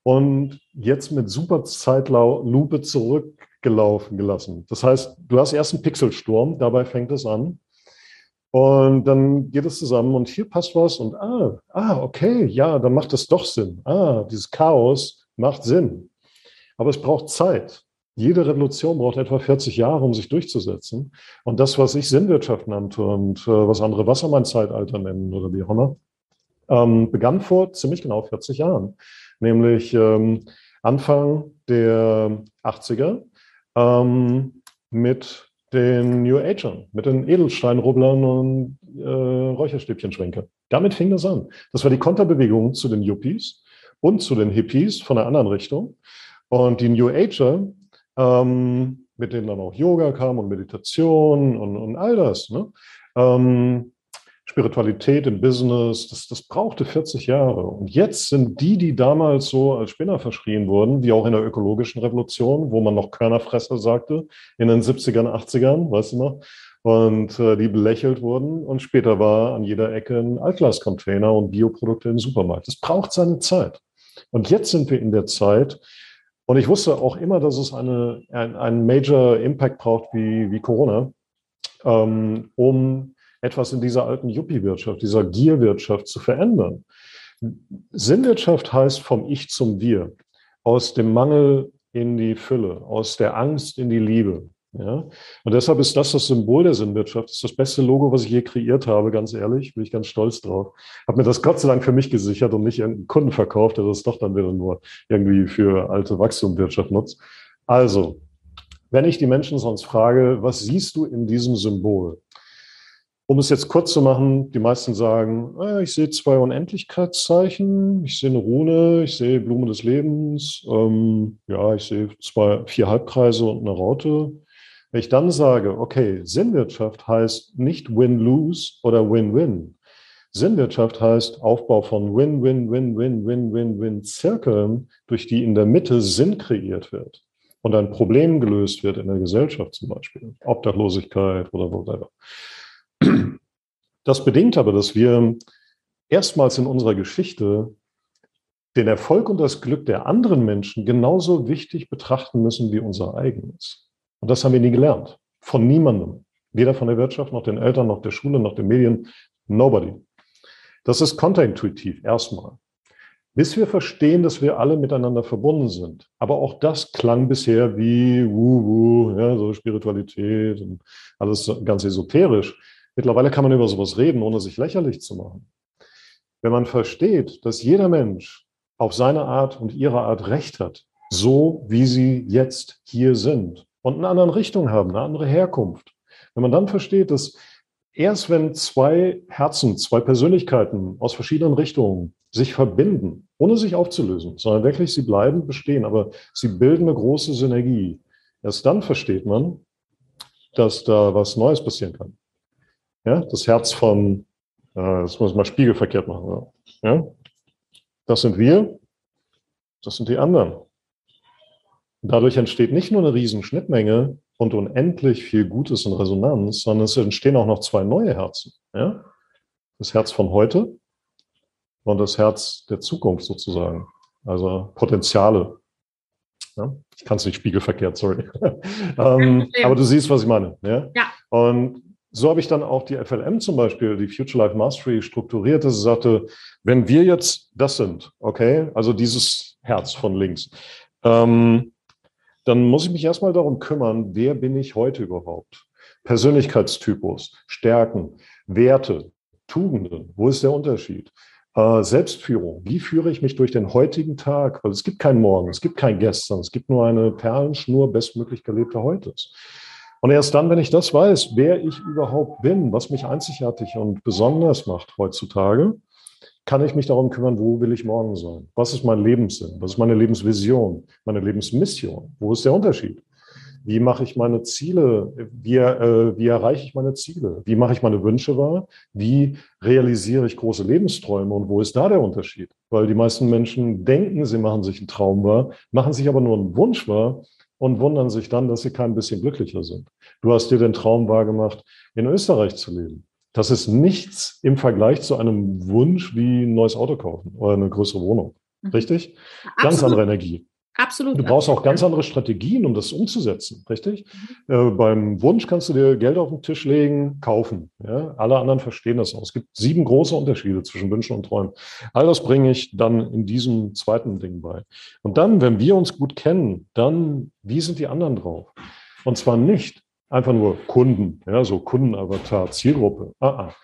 und 0.03 0.59
jetzt 0.73 1.11
mit 1.11 1.29
super 1.29 1.63
Zeitlupe 1.63 2.81
zurückgelaufen 2.81 4.17
gelassen. 4.17 4.65
Das 4.69 4.83
heißt, 4.83 5.17
du 5.27 5.39
hast 5.39 5.53
erst 5.53 5.73
einen 5.73 5.83
Pixelsturm, 5.83 6.59
dabei 6.59 6.83
fängt 6.83 7.11
es 7.11 7.25
an. 7.25 7.59
Und 8.51 9.03
dann 9.03 9.51
geht 9.51 9.65
es 9.65 9.77
zusammen 9.77 10.15
und 10.15 10.27
hier 10.27 10.49
passt 10.49 10.75
was 10.75 10.97
und 10.97 11.15
ah, 11.15 11.59
ah, 11.69 12.01
okay, 12.01 12.45
ja, 12.45 12.79
dann 12.79 12.93
macht 12.93 13.13
es 13.13 13.27
doch 13.27 13.45
Sinn. 13.45 13.81
Ah, 13.85 14.23
dieses 14.23 14.49
Chaos 14.49 15.27
macht 15.35 15.63
Sinn. 15.63 16.09
Aber 16.77 16.89
es 16.89 16.99
braucht 16.99 17.29
Zeit. 17.29 17.83
Jede 18.15 18.45
Revolution 18.45 18.97
braucht 18.97 19.17
etwa 19.17 19.39
40 19.39 19.77
Jahre, 19.77 20.03
um 20.03 20.13
sich 20.13 20.29
durchzusetzen. 20.29 21.13
Und 21.43 21.59
das, 21.59 21.77
was 21.77 21.95
ich 21.95 22.09
Sinnwirtschaft 22.09 22.67
nannte 22.67 23.03
und 23.03 23.47
äh, 23.47 23.67
was 23.67 23.81
andere 23.81 24.07
Wassermann-Zeitalter 24.07 24.97
nennen 24.97 25.33
oder 25.33 25.53
wie 25.53 25.63
auch 25.63 25.69
immer, 25.69 25.95
ähm, 26.69 27.11
begann 27.11 27.39
vor 27.39 27.71
ziemlich 27.73 28.01
genau 28.01 28.23
40 28.23 28.57
Jahren. 28.57 28.97
Nämlich 29.39 29.93
ähm, 29.93 30.45
Anfang 30.81 31.51
der 31.67 32.43
80er 32.63 33.23
ähm, 33.75 34.63
mit 34.89 35.48
den 35.73 36.23
New 36.23 36.37
Agern, 36.37 36.87
mit 36.91 37.05
den 37.05 37.27
Edelsteinrubblern 37.27 38.23
und 38.23 38.77
äh, 38.97 39.03
Räucherstäbchenschränke. 39.03 40.47
Damit 40.69 40.93
fing 40.93 41.09
das 41.09 41.25
an. 41.25 41.49
Das 41.71 41.83
war 41.83 41.91
die 41.91 41.99
Konterbewegung 41.99 42.73
zu 42.73 42.87
den 42.89 43.01
Yuppies 43.01 43.63
und 43.99 44.21
zu 44.21 44.35
den 44.35 44.49
Hippies 44.49 45.01
von 45.01 45.17
der 45.17 45.27
anderen 45.27 45.47
Richtung. 45.47 45.97
Und 46.49 46.81
die 46.81 46.89
New 46.89 47.09
Ager, 47.09 47.67
ähm, 48.17 49.05
mit 49.17 49.33
denen 49.33 49.47
dann 49.47 49.59
auch 49.59 49.73
Yoga 49.73 50.11
kam 50.11 50.39
und 50.39 50.49
Meditation 50.49 51.57
und, 51.57 51.77
und 51.77 51.95
all 51.95 52.15
das, 52.15 52.49
ne? 52.49 52.71
ähm, 53.15 53.91
Spiritualität 54.49 55.27
im 55.27 55.41
Business, 55.41 56.07
das, 56.07 56.27
das 56.27 56.41
brauchte 56.41 56.83
40 56.83 57.27
Jahre. 57.27 57.61
Und 57.61 57.91
jetzt 57.91 58.29
sind 58.29 58.59
die, 58.59 58.79
die 58.79 58.95
damals 58.95 59.45
so 59.45 59.75
als 59.75 59.91
Spinner 59.91 60.17
verschrien 60.17 60.67
wurden, 60.67 61.03
wie 61.03 61.11
auch 61.11 61.27
in 61.27 61.33
der 61.33 61.45
ökologischen 61.45 62.01
Revolution, 62.01 62.71
wo 62.71 62.81
man 62.81 62.95
noch 62.95 63.11
Körnerfresser 63.11 63.77
sagte, 63.77 64.25
in 64.57 64.67
den 64.67 64.81
70ern, 64.81 65.27
80ern, 65.27 65.91
weißt 65.91 66.13
du 66.13 66.17
noch, 66.17 66.39
und 66.81 67.39
äh, 67.39 67.57
die 67.57 67.67
belächelt 67.67 68.23
wurden. 68.23 68.65
Und 68.65 68.81
später 68.81 69.19
war 69.19 69.53
an 69.53 69.63
jeder 69.63 69.93
Ecke 69.93 70.17
ein 70.17 70.39
Altglascontainer 70.39 71.31
und 71.31 71.51
Bioprodukte 71.51 72.09
im 72.09 72.17
Supermarkt. 72.17 72.67
Das 72.67 72.77
braucht 72.77 73.13
seine 73.13 73.37
Zeit. 73.37 73.79
Und 74.31 74.49
jetzt 74.49 74.71
sind 74.71 74.89
wir 74.89 74.99
in 74.99 75.11
der 75.11 75.27
Zeit, 75.27 75.79
und 76.47 76.57
ich 76.57 76.67
wusste 76.67 76.95
auch 76.95 77.17
immer, 77.17 77.39
dass 77.39 77.59
es 77.59 77.71
eine, 77.71 78.23
ein, 78.31 78.55
einen 78.55 78.87
Major 78.87 79.37
Impact 79.37 79.77
braucht 79.77 80.09
wie, 80.11 80.49
wie 80.49 80.59
Corona, 80.59 81.11
ähm, 81.85 82.49
um 82.55 83.13
etwas 83.41 83.73
in 83.73 83.81
dieser 83.81 84.05
alten 84.05 84.29
Yuppie-Wirtschaft, 84.29 85.01
dieser 85.01 85.23
Gierwirtschaft 85.23 86.07
zu 86.07 86.19
verändern. 86.19 86.83
Sinnwirtschaft 87.91 88.73
heißt 88.73 88.99
vom 89.01 89.25
Ich 89.29 89.49
zum 89.49 89.79
Wir, 89.79 90.13
aus 90.63 90.93
dem 90.93 91.13
Mangel 91.13 91.71
in 91.93 92.17
die 92.17 92.35
Fülle, 92.35 92.81
aus 92.81 93.17
der 93.17 93.37
Angst 93.37 93.77
in 93.77 93.89
die 93.89 93.99
Liebe. 93.99 94.49
Ja? 94.73 95.07
Und 95.43 95.53
deshalb 95.53 95.79
ist 95.79 95.95
das 95.95 96.11
das 96.11 96.27
Symbol 96.27 96.63
der 96.63 96.73
Sinnwirtschaft. 96.73 97.29
Das 97.29 97.35
ist 97.35 97.43
das 97.43 97.55
beste 97.55 97.81
Logo, 97.81 98.11
was 98.11 98.25
ich 98.25 98.31
je 98.31 98.41
kreiert 98.41 98.87
habe, 98.87 99.11
ganz 99.11 99.33
ehrlich. 99.33 99.73
Bin 99.73 99.83
ich 99.83 99.91
ganz 99.91 100.07
stolz 100.07 100.41
drauf. 100.41 100.73
Habe 101.07 101.17
mir 101.17 101.23
das 101.23 101.41
Gott 101.41 101.59
sei 101.59 101.69
Dank 101.69 101.83
für 101.83 101.91
mich 101.91 102.09
gesichert 102.09 102.53
und 102.53 102.63
nicht 102.63 102.79
irgendeinen 102.79 103.07
Kunden 103.07 103.31
verkauft, 103.31 103.77
der 103.77 103.85
das 103.85 104.03
doch 104.03 104.19
dann 104.19 104.35
wieder 104.35 104.51
nur 104.51 104.81
irgendwie 105.07 105.47
für 105.47 105.89
alte 105.89 106.19
Wachstumwirtschaft 106.19 106.91
nutzt. 106.91 107.19
Also, 107.65 108.19
wenn 108.91 109.05
ich 109.05 109.17
die 109.17 109.27
Menschen 109.27 109.59
sonst 109.59 109.85
frage, 109.85 110.39
was 110.41 110.59
siehst 110.59 110.95
du 110.95 111.05
in 111.05 111.27
diesem 111.27 111.55
Symbol? 111.55 112.21
Um 113.29 113.37
es 113.37 113.49
jetzt 113.49 113.67
kurz 113.67 113.93
zu 113.93 114.01
machen, 114.01 114.51
die 114.53 114.57
meisten 114.57 114.95
sagen, 114.95 115.53
äh, 115.61 115.83
ich 115.83 115.93
sehe 115.93 116.09
zwei 116.09 116.39
Unendlichkeitszeichen, 116.39 118.03
ich 118.03 118.19
sehe 118.19 118.31
eine 118.31 118.39
Rune, 118.39 119.03
ich 119.03 119.17
sehe 119.17 119.39
Blume 119.39 119.67
des 119.67 119.83
Lebens, 119.83 120.65
ähm, 120.67 121.37
ja, 121.45 121.75
ich 121.75 121.83
sehe 121.83 122.09
zwei, 122.19 122.63
vier 122.65 122.87
Halbkreise 122.87 123.45
und 123.45 123.59
eine 123.59 123.69
Raute. 123.69 124.31
Wenn 124.89 124.99
ich 124.99 125.09
dann 125.09 125.29
sage, 125.29 125.77
okay, 125.77 126.21
Sinnwirtschaft 126.23 127.07
heißt 127.07 127.59
nicht 127.59 127.95
Win-Lose 127.95 128.79
oder 128.81 129.07
Win-Win. 129.07 129.77
Sinnwirtschaft 130.31 130.99
heißt 130.99 131.43
Aufbau 131.43 131.83
von 131.83 132.15
Win-Win-Win-Win-Win-Win-Win-Zirkeln, 132.15 134.89
durch 135.05 135.27
die 135.27 135.43
in 135.43 135.53
der 135.53 135.67
Mitte 135.67 136.01
Sinn 136.01 136.39
kreiert 136.39 136.91
wird 136.91 137.23
und 137.61 137.75
ein 137.75 137.91
Problem 137.91 138.39
gelöst 138.39 138.83
wird 138.83 138.97
in 138.97 139.05
der 139.05 139.19
Gesellschaft 139.19 139.75
zum 139.75 139.89
Beispiel, 139.89 140.33
Obdachlosigkeit 140.43 141.53
oder 141.53 141.71
whatever. 141.71 142.09
Das 144.03 144.25
bedingt 144.25 144.57
aber, 144.57 144.71
dass 144.71 144.95
wir 144.95 145.35
erstmals 146.09 146.57
in 146.57 146.65
unserer 146.65 146.95
Geschichte 146.95 147.75
den 148.75 148.87
Erfolg 148.87 149.29
und 149.29 149.39
das 149.39 149.61
Glück 149.61 149.85
der 149.85 150.05
anderen 150.05 150.45
Menschen 150.45 150.85
genauso 150.85 151.47
wichtig 151.47 151.89
betrachten 151.89 152.41
müssen 152.41 152.71
wie 152.71 152.79
unser 152.79 153.15
eigenes. 153.15 153.89
Und 154.19 154.29
das 154.29 154.43
haben 154.43 154.53
wir 154.53 154.59
nie 154.59 154.71
gelernt. 154.71 155.19
Von 155.41 155.67
niemandem. 155.67 156.25
Weder 156.51 156.73
von 156.73 156.87
der 156.87 156.97
Wirtschaft, 156.97 157.31
noch 157.31 157.43
den 157.43 157.57
Eltern, 157.57 157.87
noch 157.87 158.01
der 158.01 158.11
Schule, 158.11 158.39
noch 158.39 158.55
den 158.55 158.67
Medien. 158.67 159.07
Nobody. 159.47 159.93
Das 160.83 161.01
ist 161.01 161.17
kontraintuitiv 161.17 162.03
erstmal. 162.03 162.57
Bis 163.35 163.55
wir 163.55 163.67
verstehen, 163.67 164.23
dass 164.23 164.41
wir 164.41 164.59
alle 164.59 164.75
miteinander 164.75 165.23
verbunden 165.23 165.69
sind. 165.69 166.09
Aber 166.17 166.35
auch 166.35 166.59
das 166.59 166.91
klang 166.91 167.27
bisher 167.27 167.77
wie 167.77 168.27
Wuhu, 168.27 169.17
ja, 169.17 169.37
so 169.37 169.53
Spiritualität 169.53 170.61
und 170.61 170.81
alles 171.19 171.49
ganz 171.63 171.83
esoterisch. 171.83 172.57
Mittlerweile 172.99 173.31
kann 173.31 173.45
man 173.45 173.53
über 173.53 173.69
sowas 173.69 173.97
reden, 173.97 174.21
ohne 174.21 174.41
sich 174.41 174.57
lächerlich 174.57 174.99
zu 174.99 175.15
machen. 175.15 175.49
Wenn 176.41 176.51
man 176.51 176.65
versteht, 176.65 177.45
dass 177.45 177.63
jeder 177.63 177.87
Mensch 177.87 178.45
auf 178.77 178.93
seine 178.93 179.23
Art 179.23 179.61
und 179.61 179.73
ihre 179.73 180.01
Art 180.01 180.27
Recht 180.27 180.59
hat, 180.59 180.83
so 181.09 181.63
wie 181.69 181.85
sie 181.85 182.25
jetzt 182.27 182.81
hier 182.83 183.15
sind 183.15 183.65
und 183.83 183.95
eine 183.95 184.09
andere 184.09 184.35
Richtung 184.35 184.69
haben, 184.69 184.89
eine 184.89 184.99
andere 184.99 185.25
Herkunft. 185.25 185.93
Wenn 186.35 186.41
man 186.41 186.51
dann 186.51 186.67
versteht, 186.67 187.09
dass 187.09 187.37
erst 187.93 188.29
wenn 188.29 188.53
zwei 188.53 189.21
Herzen, 189.29 189.77
zwei 189.77 190.01
Persönlichkeiten 190.01 190.97
aus 190.99 191.13
verschiedenen 191.13 191.53
Richtungen 191.53 192.13
sich 192.31 192.53
verbinden, 192.53 193.29
ohne 193.37 193.55
sich 193.55 193.75
aufzulösen, 193.75 194.37
sondern 194.37 194.63
wirklich 194.63 194.93
sie 194.93 195.03
bleiben 195.03 195.47
bestehen, 195.47 195.85
aber 195.85 196.09
sie 196.33 196.49
bilden 196.49 196.89
eine 196.89 196.95
große 196.95 197.33
Synergie, 197.33 198.01
erst 198.43 198.65
dann 198.65 198.81
versteht 198.81 199.25
man, 199.25 199.65
dass 200.53 200.83
da 200.83 201.13
was 201.13 201.37
Neues 201.37 201.63
passieren 201.63 201.93
kann. 201.93 202.18
Ja, 203.05 203.21
das 203.21 203.47
Herz 203.47 203.71
von, 203.71 204.25
äh, 204.75 205.01
das 205.01 205.19
muss 205.19 205.33
man 205.33 205.45
spiegelverkehrt 205.45 206.07
machen. 206.07 206.47
Ja? 206.83 207.05
Das 208.05 208.21
sind 208.21 208.37
wir, 208.37 208.79
das 209.83 209.97
sind 209.97 210.09
die 210.09 210.17
anderen. 210.17 210.53
Dadurch 212.01 212.37
entsteht 212.37 212.71
nicht 212.71 212.91
nur 212.91 213.01
eine 213.01 213.13
riesen 213.13 213.43
Schnittmenge 213.43 214.17
und 214.37 214.53
unendlich 214.53 215.23
viel 215.23 215.47
Gutes 215.47 215.85
in 215.85 215.93
Resonanz, 215.93 216.63
sondern 216.63 216.85
es 216.85 216.95
entstehen 216.95 217.35
auch 217.35 217.45
noch 217.45 217.59
zwei 217.59 217.83
neue 217.83 218.13
Herzen. 218.13 218.53
Ja? 218.73 219.03
Das 219.77 219.93
Herz 219.93 220.11
von 220.11 220.29
heute 220.29 220.77
und 221.83 221.97
das 221.97 222.17
Herz 222.17 222.65
der 222.69 222.79
Zukunft 222.79 223.25
sozusagen. 223.25 223.87
Also 224.25 224.71
Potenziale. 224.75 225.57
Ja? 226.55 226.73
Ich 226.95 227.05
kann 227.05 227.17
es 227.17 227.25
nicht 227.25 227.35
spiegelverkehrt, 227.35 227.97
sorry. 227.97 228.29
ähm, 228.97 229.51
aber 229.63 229.75
du 229.75 229.83
siehst, 229.83 230.09
was 230.09 230.21
ich 230.21 230.27
meine. 230.27 230.57
Ja. 230.61 230.89
ja. 230.95 231.11
Und 231.29 231.88
so 232.11 232.29
habe 232.29 232.39
ich 232.39 232.47
dann 232.47 232.63
auch 232.63 232.83
die 232.83 232.97
FLM 232.97 233.39
zum 233.39 233.55
Beispiel, 233.55 233.97
die 233.97 234.07
Future 234.07 234.43
Life 234.45 234.55
Mastery, 234.55 235.01
strukturiert, 235.01 235.63
dass 235.63 235.75
sie 235.75 235.83
sagte, 235.83 236.25
wenn 236.63 236.87
wir 236.87 237.03
jetzt 237.03 237.51
das 237.55 237.77
sind, 237.77 238.11
okay, 238.19 238.69
also 238.73 238.93
dieses 238.93 239.57
Herz 239.61 239.93
von 239.93 240.15
links, 240.15 240.49
ähm, 241.03 241.73
dann 242.45 242.63
muss 242.67 242.85
ich 242.85 242.91
mich 242.91 243.03
erstmal 243.03 243.33
darum 243.33 243.59
kümmern, 243.59 244.15
wer 244.15 244.33
bin 244.33 244.57
ich 244.57 244.75
heute 244.75 245.03
überhaupt? 245.03 245.65
Persönlichkeitstypus, 246.03 247.35
Stärken, 247.47 248.17
Werte, 248.47 249.11
Tugenden, 249.47 250.13
wo 250.15 250.29
ist 250.29 250.41
der 250.41 250.51
Unterschied? 250.51 251.11
Äh, 251.55 251.83
Selbstführung, 251.83 252.61
wie 252.63 252.79
führe 252.79 253.11
ich 253.11 253.21
mich 253.21 253.35
durch 253.35 253.51
den 253.51 253.73
heutigen 253.73 254.17
Tag? 254.17 254.63
Weil 254.63 254.71
es 254.71 254.83
gibt 254.83 254.99
keinen 254.99 255.21
Morgen, 255.21 255.49
es 255.49 255.61
gibt 255.61 255.77
kein 255.77 255.99
Gestern, 255.99 256.39
es 256.39 256.51
gibt 256.51 256.69
nur 256.69 256.85
eine 256.85 257.11
Perlenschnur 257.11 257.91
bestmöglich 257.91 258.43
gelebter 258.43 258.81
Heutes. 258.81 259.33
Und 260.01 260.11
erst 260.11 260.33
dann, 260.33 260.49
wenn 260.49 260.59
ich 260.59 260.69
das 260.69 260.93
weiß, 260.93 261.31
wer 261.35 261.63
ich 261.63 261.77
überhaupt 261.79 262.41
bin, 262.41 262.71
was 262.71 262.89
mich 262.89 263.05
einzigartig 263.05 263.75
und 263.75 264.03
besonders 264.03 264.65
macht 264.65 264.97
heutzutage, 264.97 265.75
kann 266.45 266.65
ich 266.65 266.73
mich 266.73 266.87
darum 266.87 267.09
kümmern, 267.09 267.37
wo 267.37 267.59
will 267.59 267.73
ich 267.73 267.83
morgen 267.85 268.15
sein? 268.15 268.47
Was 268.55 268.73
ist 268.73 268.83
mein 268.83 269.03
Lebenssinn? 269.03 269.57
Was 269.59 269.71
ist 269.71 269.77
meine 269.77 269.93
Lebensvision? 269.93 270.83
Meine 271.05 271.19
Lebensmission? 271.19 272.15
Wo 272.19 272.33
ist 272.33 272.45
der 272.45 272.53
Unterschied? 272.53 273.03
Wie 273.65 273.79
mache 273.79 274.03
ich 274.03 274.15
meine 274.15 274.41
Ziele? 274.41 275.13
Wie, 275.31 275.57
äh, 275.57 276.17
wie 276.17 276.27
erreiche 276.27 276.65
ich 276.65 276.73
meine 276.73 276.93
Ziele? 276.93 277.41
Wie 277.45 277.55
mache 277.55 277.73
ich 277.73 277.83
meine 277.83 278.01
Wünsche 278.01 278.37
wahr? 278.37 278.67
Wie 278.93 279.37
realisiere 279.61 280.25
ich 280.25 280.37
große 280.37 280.63
Lebensträume? 280.63 281.35
Und 281.35 281.49
wo 281.49 281.59
ist 281.61 281.75
da 281.75 281.89
der 281.89 282.01
Unterschied? 282.01 282.49
Weil 282.69 282.87
die 282.87 282.95
meisten 282.95 283.29
Menschen 283.29 283.83
denken, 283.83 284.25
sie 284.25 284.37
machen 284.37 284.63
sich 284.63 284.79
einen 284.79 284.87
Traum 284.87 285.23
wahr, 285.23 285.51
machen 285.71 285.93
sich 285.93 286.07
aber 286.07 286.21
nur 286.21 286.37
einen 286.37 286.55
Wunsch 286.55 286.87
wahr 286.87 287.21
und 287.59 287.79
wundern 287.79 288.09
sich 288.09 288.29
dann, 288.29 288.47
dass 288.47 288.61
sie 288.61 288.71
kein 288.71 288.95
bisschen 288.95 289.21
glücklicher 289.21 289.63
sind. 289.63 289.87
Du 290.21 290.33
hast 290.33 290.49
dir 290.49 290.57
den 290.57 290.73
Traum 290.73 291.07
wahrgemacht, 291.07 291.63
in 291.93 292.07
Österreich 292.07 292.55
zu 292.55 292.71
leben. 292.71 293.05
Das 293.33 293.51
ist 293.51 293.67
nichts 293.67 294.39
im 294.41 294.57
Vergleich 294.57 295.01
zu 295.01 295.17
einem 295.17 295.67
Wunsch 295.67 296.15
wie 296.15 296.43
ein 296.43 296.55
neues 296.55 296.75
Auto 296.75 296.97
kaufen 296.97 297.35
oder 297.37 297.53
eine 297.53 297.69
größere 297.69 298.01
Wohnung. 298.01 298.35
Mhm. 298.61 298.71
Richtig? 298.71 299.15
Absolut. 299.43 299.57
Ganz 299.61 299.83
andere 299.83 300.03
Energie. 300.03 300.47
Absolut. 300.75 301.17
Du 301.17 301.23
brauchst 301.23 301.49
auch 301.49 301.61
ganz 301.61 301.83
andere 301.83 302.03
Strategien, 302.03 302.65
um 302.65 302.73
das 302.73 302.93
umzusetzen, 302.93 303.65
richtig? 303.69 304.05
Mhm. 304.47 304.53
Äh, 304.55 304.71
beim 304.71 305.21
Wunsch 305.21 305.45
kannst 305.45 305.69
du 305.69 305.73
dir 305.73 305.97
Geld 305.97 306.17
auf 306.17 306.29
den 306.29 306.41
Tisch 306.41 306.63
legen, 306.63 307.19
kaufen. 307.19 307.69
Ja? 307.83 308.13
Alle 308.17 308.37
anderen 308.37 308.59
verstehen 308.59 308.97
das 308.97 309.13
auch. 309.13 309.23
Es 309.23 309.33
gibt 309.33 309.47
sieben 309.53 309.83
große 309.83 310.15
Unterschiede 310.15 310.63
zwischen 310.63 310.89
Wünschen 310.89 311.17
und 311.17 311.25
Träumen. 311.25 311.51
All 311.93 312.05
das 312.05 312.23
bringe 312.23 312.51
ich 312.51 312.75
dann 312.77 313.11
in 313.11 313.25
diesem 313.25 313.75
zweiten 313.75 314.19
Ding 314.19 314.41
bei. 314.41 314.63
Und 315.01 315.17
dann, 315.17 315.41
wenn 315.41 315.59
wir 315.59 315.75
uns 315.75 315.97
gut 315.97 316.15
kennen, 316.15 316.67
dann, 316.73 317.31
wie 317.43 317.61
sind 317.61 317.79
die 317.79 317.87
anderen 317.87 318.15
drauf? 318.15 318.47
Und 319.03 319.17
zwar 319.17 319.37
nicht 319.37 319.81
einfach 320.09 320.33
nur 320.33 320.57
Kunden, 320.67 321.21
ja, 321.27 321.43
so 321.43 321.59
Kundenavatar, 321.59 322.51
Zielgruppe. 322.51 323.13
Ah, 323.19 323.27
ah. 323.27 323.55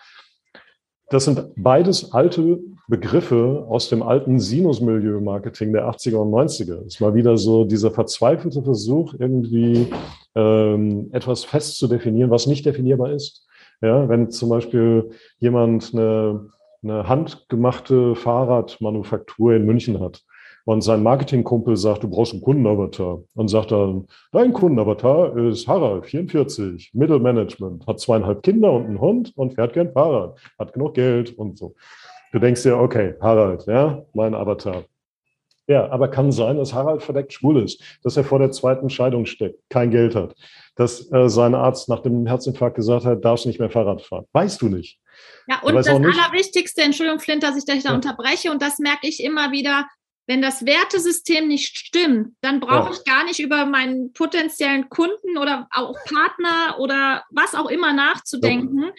Das 1.08 1.24
sind 1.24 1.52
beides 1.56 2.12
alte 2.12 2.58
Begriffe 2.88 3.64
aus 3.68 3.88
dem 3.88 4.02
alten 4.02 4.40
Sinus-Milieu-Marketing 4.40 5.72
der 5.72 5.88
80er 5.88 6.16
und 6.16 6.30
90er. 6.30 6.76
Das 6.76 6.86
ist 6.86 7.00
mal 7.00 7.14
wieder 7.14 7.36
so 7.36 7.64
dieser 7.64 7.90
verzweifelte 7.90 8.62
Versuch, 8.62 9.14
irgendwie 9.18 9.88
ähm, 10.34 11.08
etwas 11.12 11.44
fest 11.44 11.78
zu 11.78 11.86
definieren, 11.86 12.30
was 12.30 12.46
nicht 12.46 12.66
definierbar 12.66 13.12
ist. 13.12 13.46
Ja, 13.82 14.08
wenn 14.08 14.30
zum 14.30 14.48
Beispiel 14.48 15.10
jemand 15.38 15.92
eine, 15.92 16.48
eine 16.82 17.08
handgemachte 17.08 18.14
Fahrradmanufaktur 18.14 19.54
in 19.54 19.66
München 19.66 20.00
hat 20.00 20.22
und 20.66 20.80
sein 20.80 21.04
Marketingkumpel 21.04 21.76
sagt, 21.76 22.02
du 22.02 22.08
brauchst 22.08 22.32
einen 22.32 22.42
Kundenavatar. 22.42 23.22
Und 23.34 23.48
sagt 23.48 23.70
dann, 23.70 24.08
dein 24.32 24.52
Kundenavatar 24.52 25.36
ist 25.36 25.68
Harald, 25.68 26.06
44, 26.06 26.90
Mittelmanagement, 26.92 27.86
hat 27.86 28.00
zweieinhalb 28.00 28.42
Kinder 28.42 28.72
und 28.72 28.86
einen 28.86 29.00
Hund 29.00 29.32
und 29.36 29.54
fährt 29.54 29.74
gern 29.74 29.92
Fahrrad, 29.92 30.36
hat 30.58 30.72
genug 30.72 30.94
Geld 30.94 31.38
und 31.38 31.56
so. 31.56 31.76
Du 32.32 32.40
denkst 32.40 32.64
dir, 32.64 32.76
okay, 32.78 33.14
Harald, 33.20 33.64
ja, 33.66 34.02
mein 34.12 34.34
Avatar. 34.34 34.82
Ja, 35.68 35.88
aber 35.88 36.08
kann 36.08 36.32
sein, 36.32 36.56
dass 36.56 36.74
Harald 36.74 37.00
verdeckt 37.00 37.32
schwul 37.32 37.62
ist, 37.62 37.80
dass 38.02 38.16
er 38.16 38.24
vor 38.24 38.40
der 38.40 38.50
zweiten 38.50 38.90
Scheidung 38.90 39.24
steckt, 39.24 39.60
kein 39.70 39.92
Geld 39.92 40.16
hat, 40.16 40.34
dass 40.74 41.12
äh, 41.12 41.28
sein 41.28 41.54
Arzt 41.54 41.88
nach 41.88 42.00
dem 42.00 42.26
Herzinfarkt 42.26 42.74
gesagt 42.74 43.04
hat, 43.04 43.24
darfst 43.24 43.46
nicht 43.46 43.60
mehr 43.60 43.70
Fahrrad 43.70 44.02
fahren. 44.02 44.26
Weißt 44.32 44.60
du 44.62 44.68
nicht. 44.68 44.98
Ja, 45.46 45.60
und 45.62 45.74
das 45.74 45.86
Allerwichtigste, 45.86 46.82
Entschuldigung, 46.82 47.20
Flint, 47.20 47.44
dass 47.44 47.56
ich 47.56 47.64
dich 47.64 47.84
da 47.84 47.90
ja. 47.90 47.94
unterbreche, 47.94 48.50
und 48.50 48.60
das 48.60 48.80
merke 48.80 49.06
ich 49.06 49.22
immer 49.22 49.52
wieder, 49.52 49.86
wenn 50.26 50.42
das 50.42 50.66
Wertesystem 50.66 51.46
nicht 51.46 51.76
stimmt, 51.76 52.34
dann 52.40 52.60
brauche 52.60 52.92
ich 52.92 53.04
gar 53.04 53.24
nicht 53.24 53.38
über 53.38 53.64
meinen 53.64 54.12
potenziellen 54.12 54.88
Kunden 54.88 55.38
oder 55.38 55.68
auch 55.70 55.94
Partner 56.04 56.78
oder 56.78 57.24
was 57.30 57.54
auch 57.54 57.70
immer 57.70 57.92
nachzudenken. 57.92 58.90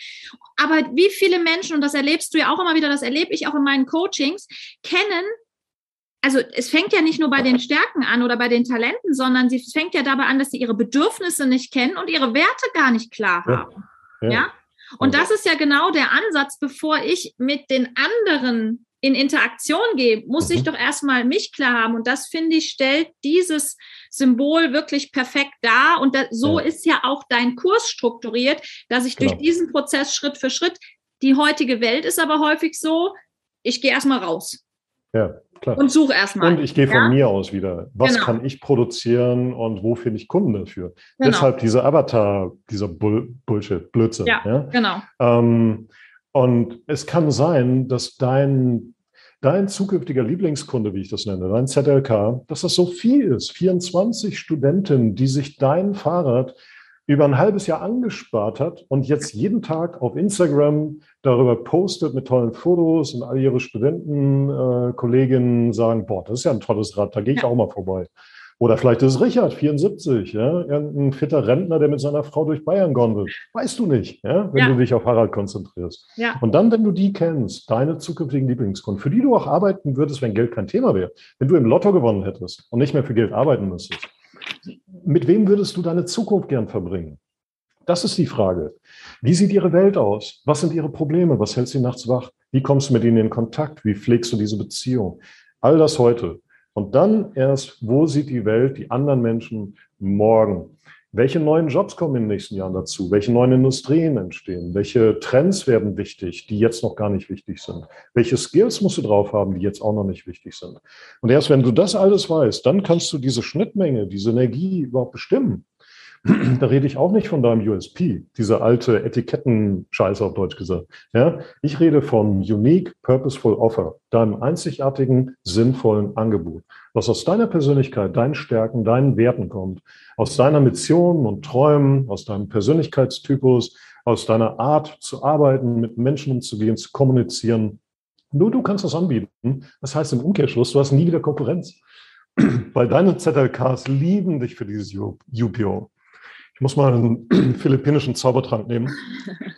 Aber 0.56 0.90
wie 0.94 1.10
viele 1.10 1.40
Menschen, 1.40 1.76
und 1.76 1.82
das 1.82 1.94
erlebst 1.94 2.34
du 2.34 2.38
ja 2.38 2.54
auch 2.54 2.60
immer 2.60 2.76
wieder, 2.76 2.90
das 2.90 3.02
erlebe 3.02 3.34
ich 3.34 3.48
auch 3.48 3.56
in 3.56 3.64
meinen 3.64 3.86
Coachings, 3.86 4.48
kennen 4.84 5.26
also 6.22 6.40
es 6.40 6.70
fängt 6.70 6.94
ja 6.94 7.02
nicht 7.02 7.20
nur 7.20 7.30
bei 7.30 7.42
den 7.42 7.60
Stärken 7.60 8.04
an 8.04 8.24
oder 8.24 8.38
bei 8.38 8.50
den 8.50 8.64
Talenten, 8.64 9.14
sondern 9.14 9.50
sie 9.50 9.64
fängt 9.72 9.94
ja 9.94 10.02
dabei 10.02 10.24
an, 10.24 10.40
dass 10.40 10.50
sie 10.50 10.58
ihre 10.58 10.74
Bedürfnisse 10.74 11.46
nicht 11.46 11.72
kennen 11.72 11.96
und 11.96 12.10
ihre 12.10 12.34
Werte 12.34 12.66
gar 12.74 12.92
nicht 12.92 13.12
klar 13.12 13.46
haben. 13.46 13.84
Ja. 14.22 14.30
ja? 14.30 14.54
Und 14.98 15.14
das 15.14 15.32
ist 15.32 15.46
ja 15.46 15.54
genau 15.54 15.92
der 15.92 16.12
Ansatz, 16.12 16.60
bevor 16.60 16.98
ich 17.04 17.36
mit 17.38 17.70
den 17.70 17.96
anderen 17.96 18.87
in 19.02 19.16
Interaktion 19.16 19.96
gehe, 19.96 20.24
muss 20.28 20.50
ich 20.50 20.62
mhm. 20.62 20.66
doch 20.66 20.78
erstmal 20.78 21.24
mich 21.24 21.52
klar 21.52 21.84
haben. 21.84 21.96
Und 21.96 22.08
das, 22.08 22.28
finde 22.28 22.56
ich, 22.56 22.70
stellt 22.70 23.10
dieses 23.24 23.78
Symbol 24.10 24.74
wirklich 24.74 25.12
perfekt 25.12 25.54
dar. 25.62 26.02
Und 26.02 26.16
da, 26.16 26.26
so 26.32 26.60
ja. 26.60 26.66
ist 26.66 26.86
ja 26.86 27.02
auch 27.04 27.24
dein 27.30 27.56
Kurs 27.56 27.90
strukturiert, 27.90 28.62
dass 28.90 29.06
ich 29.06 29.16
genau. 29.16 29.32
durch 29.32 29.42
diesen 29.42 29.72
Prozess 29.72 30.16
Schritt 30.16 30.38
für 30.38 30.50
Schritt, 30.50 30.80
die 31.22 31.36
heutige 31.36 31.82
Welt 31.82 32.06
ist 32.06 32.20
aber 32.20 32.40
häufig 32.40 32.80
so, 32.80 33.14
ich 33.64 33.82
gehe 33.82 33.92
erstmal 33.92 34.20
raus. 34.20 34.64
Ja, 35.14 35.36
klar. 35.62 35.78
Und 35.78 35.92
suche 35.92 36.14
erstmal. 36.14 36.54
Und 36.54 36.64
ich 36.64 36.74
gehe 36.74 36.88
von 36.88 36.96
ja? 36.96 37.10
mir 37.10 37.28
aus 37.28 37.54
wieder. 37.54 37.90
Was 37.94 38.14
genau. 38.14 38.26
kann 38.26 38.46
ich 38.46 38.62
produzieren 38.62 39.54
und 39.54 39.84
wo 39.84 39.96
finde 39.96 40.20
ich 40.20 40.28
Kunden 40.28 40.54
dafür? 40.54 40.94
Genau. 41.18 41.32
Deshalb 41.32 41.60
dieser 41.60 41.86
Avatar, 41.86 42.52
dieser 42.70 42.88
Bull 42.88 43.36
Bullshit, 43.46 43.92
Blödsinn. 43.92 44.28
Ja, 44.28 44.42
ja? 44.46 44.60
genau. 44.72 45.02
Ähm, 45.20 45.88
und 46.38 46.82
es 46.86 47.08
kann 47.08 47.32
sein, 47.32 47.88
dass 47.88 48.16
dein, 48.16 48.94
dein 49.42 49.68
zukünftiger 49.68 50.22
Lieblingskunde, 50.22 50.94
wie 50.94 51.02
ich 51.02 51.10
das 51.10 51.26
nenne, 51.26 51.50
dein 51.50 51.66
ZLK, 51.66 52.46
dass 52.46 52.62
das 52.62 52.76
so 52.76 52.86
viel 52.86 53.32
ist. 53.32 53.54
24 53.54 54.38
Studenten, 54.38 55.16
die 55.16 55.26
sich 55.26 55.58
dein 55.58 55.96
Fahrrad 55.96 56.54
über 57.08 57.26
ein 57.26 57.40
halbes 57.40 57.66
Jahr 57.66 57.82
angespart 57.82 58.60
hat 58.60 58.86
und 58.88 59.08
jetzt 59.08 59.34
jeden 59.34 59.64
Tag 59.64 60.00
auf 60.00 60.16
Instagram 60.16 61.00
darüber 61.24 61.56
postet 61.64 62.14
mit 62.14 62.28
tollen 62.28 62.54
Fotos 62.54 63.16
und 63.16 63.24
all 63.24 63.40
ihre 63.40 63.60
Studentenkolleginnen 63.60 65.72
äh, 65.72 65.74
sagen, 65.74 66.06
boah, 66.06 66.24
das 66.24 66.42
ist 66.42 66.44
ja 66.44 66.52
ein 66.52 66.60
tolles 66.60 66.98
Rad, 66.98 67.16
da 67.16 67.22
gehe 67.22 67.34
ich 67.34 67.44
auch 67.44 67.56
mal 67.56 67.72
vorbei. 67.72 68.06
Oder 68.60 68.78
vielleicht 68.78 69.04
ist 69.04 69.16
es 69.16 69.22
Richard, 69.22 69.54
74, 69.54 70.34
ja, 70.34 70.62
irgendein 70.62 71.14
fitter 71.14 71.46
Rentner, 71.46 71.78
der 71.78 71.90
mit 71.90 72.00
seiner 72.00 72.24
Frau 72.24 72.44
durch 72.44 72.66
Bayern 72.66 72.94
gondelt. 72.94 73.32
Weißt 73.54 73.78
du 73.78 73.86
nicht, 73.86 74.24
ja, 74.24 74.52
wenn 74.52 74.64
ja. 74.64 74.70
du 74.70 74.78
dich 74.78 74.96
auf 74.96 75.06
Harald 75.06 75.32
konzentrierst. 75.32 76.08
Ja. 76.16 76.36
Und 76.42 76.56
dann, 76.56 76.72
wenn 76.72 76.84
du 76.84 76.92
die 76.92 77.14
kennst, 77.14 77.70
deine 77.70 78.00
zukünftigen 78.00 78.48
Lieblingskunden, 78.48 79.02
für 79.02 79.12
die 79.12 79.22
du 79.22 79.36
auch 79.36 79.46
arbeiten 79.46 79.96
würdest, 79.96 80.24
wenn 80.24 80.34
Geld 80.34 80.54
kein 80.54 80.66
Thema 80.66 80.96
wäre, 80.96 81.12
wenn 81.38 81.48
du 81.48 81.56
im 81.56 81.66
Lotto 81.66 81.92
gewonnen 81.92 82.24
hättest 82.24 82.66
und 82.72 82.80
nicht 82.80 82.96
mehr 82.96 83.04
für 83.04 83.14
Geld 83.14 83.32
arbeiten 83.32 83.70
müsstest, 83.70 84.08
mit 85.06 85.28
wem 85.28 85.48
würdest 85.48 85.78
du 85.78 85.84
deine 85.84 86.06
Zukunft 86.06 86.50
gern 86.50 86.68
verbringen? 86.68 87.20
Das 87.86 88.04
ist 88.04 88.18
die 88.18 88.26
Frage. 88.26 88.76
Wie 89.22 89.34
sieht 89.34 89.54
ihre 89.54 89.72
Welt 89.72 89.98
aus? 89.98 90.42
Was 90.46 90.62
sind 90.62 90.74
ihre 90.74 90.90
Probleme? 90.90 91.40
Was 91.40 91.56
hält 91.56 91.70
sie 91.70 91.80
nachts 91.80 92.08
wach? 92.08 92.32
Wie 92.52 92.62
kommst 92.62 92.90
du 92.90 92.94
mit 92.94 93.04
ihnen 93.04 93.18
in 93.18 93.30
Kontakt? 93.30 93.86
Wie 93.86 93.96
pflegst 93.96 94.34
du 94.34 94.38
diese 94.38 94.58
Beziehung? 94.58 95.22
All 95.62 95.78
das 95.78 95.98
heute. 96.00 96.42
Und 96.78 96.94
dann 96.94 97.32
erst, 97.34 97.80
wo 97.82 98.06
sieht 98.06 98.30
die 98.30 98.46
Welt 98.46 98.78
die 98.78 98.92
anderen 98.92 99.24
Menschen 99.24 99.80
morgen? 99.98 100.78
Welche 101.12 101.40
neuen 101.40 101.70
Jobs 101.70 101.96
kommen 101.96 102.16
in 102.18 102.22
den 102.22 102.28
nächsten 102.28 102.54
Jahren 102.54 102.76
dazu? 102.76 103.10
Welche 103.10 103.32
neuen 103.32 103.52
Industrien 103.52 104.16
entstehen? 104.16 104.76
Welche 104.76 105.20
Trends 105.20 105.66
werden 105.66 105.98
wichtig, 105.98 106.46
die 106.46 106.60
jetzt 106.60 106.84
noch 106.84 106.96
gar 106.96 107.10
nicht 107.10 107.32
wichtig 107.32 107.64
sind? 107.64 107.88
Welche 108.14 108.38
Skills 108.38 108.80
musst 108.82 109.00
du 109.00 109.02
drauf 109.02 109.34
haben, 109.34 109.56
die 109.56 109.62
jetzt 109.62 109.82
auch 109.82 109.92
noch 109.94 110.04
nicht 110.04 110.28
wichtig 110.28 110.54
sind? 110.54 110.78
Und 111.22 111.32
erst 111.32 111.50
wenn 111.50 111.64
du 111.64 111.72
das 111.72 111.96
alles 111.96 112.30
weißt, 112.30 112.64
dann 112.64 112.84
kannst 112.84 113.12
du 113.12 113.18
diese 113.18 113.42
Schnittmenge, 113.42 114.06
diese 114.06 114.30
Energie 114.30 114.82
überhaupt 114.82 115.14
bestimmen 115.14 115.66
da 116.60 116.66
rede 116.68 116.88
ich 116.88 116.98
auch 116.98 117.12
nicht 117.12 117.30
von 117.30 117.42
deinem 117.42 117.68
USP, 117.68 118.26
diese 118.38 118.62
alte 118.62 119.04
Etikettenscheiße 119.04 120.26
auf 120.26 120.34
Deutsch 120.34 120.58
gesagt. 120.58 120.88
Ja, 121.14 121.40
ich 121.62 121.80
rede 121.80 122.02
von 122.02 122.40
Unique 122.40 122.94
Purposeful 123.02 123.54
Offer, 123.54 123.96
deinem 124.10 124.42
einzigartigen, 124.42 125.36
sinnvollen 125.44 126.18
Angebot, 126.18 126.64
was 126.94 127.08
aus 127.08 127.24
deiner 127.24 127.48
Persönlichkeit, 127.48 128.16
deinen 128.18 128.36
Stärken, 128.36 128.84
deinen 128.84 129.16
Werten 129.16 129.48
kommt, 129.48 129.82
aus 130.18 130.36
deiner 130.36 130.60
Mission 130.60 131.26
und 131.26 131.46
Träumen, 131.46 132.10
aus 132.10 132.26
deinem 132.26 132.50
Persönlichkeitstypus, 132.50 133.78
aus 134.04 134.26
deiner 134.26 134.60
Art 134.60 134.98
zu 135.00 135.24
arbeiten, 135.24 135.80
mit 135.80 135.98
Menschen 135.98 136.34
umzugehen, 136.34 136.78
zu 136.78 136.92
kommunizieren. 136.92 137.80
Nur 138.32 138.52
du 138.52 138.62
kannst 138.62 138.84
das 138.84 138.96
anbieten. 138.96 139.66
Das 139.80 139.96
heißt 139.96 140.14
im 140.14 140.20
Umkehrschluss, 140.20 140.74
du 140.74 140.80
hast 140.80 140.92
nie 140.92 141.08
wieder 141.08 141.22
Konkurrenz. 141.22 141.80
Weil 142.74 142.88
deine 142.88 143.18
ZLKs 143.18 143.88
lieben 143.88 144.40
dich 144.40 144.56
für 144.56 144.66
dieses 144.66 144.94
UPO. 144.94 145.90
Ich 146.58 146.62
muss 146.62 146.76
mal 146.76 146.92
einen 146.92 147.30
philippinischen 147.60 148.16
Zaubertrank 148.16 148.68
nehmen. 148.68 148.92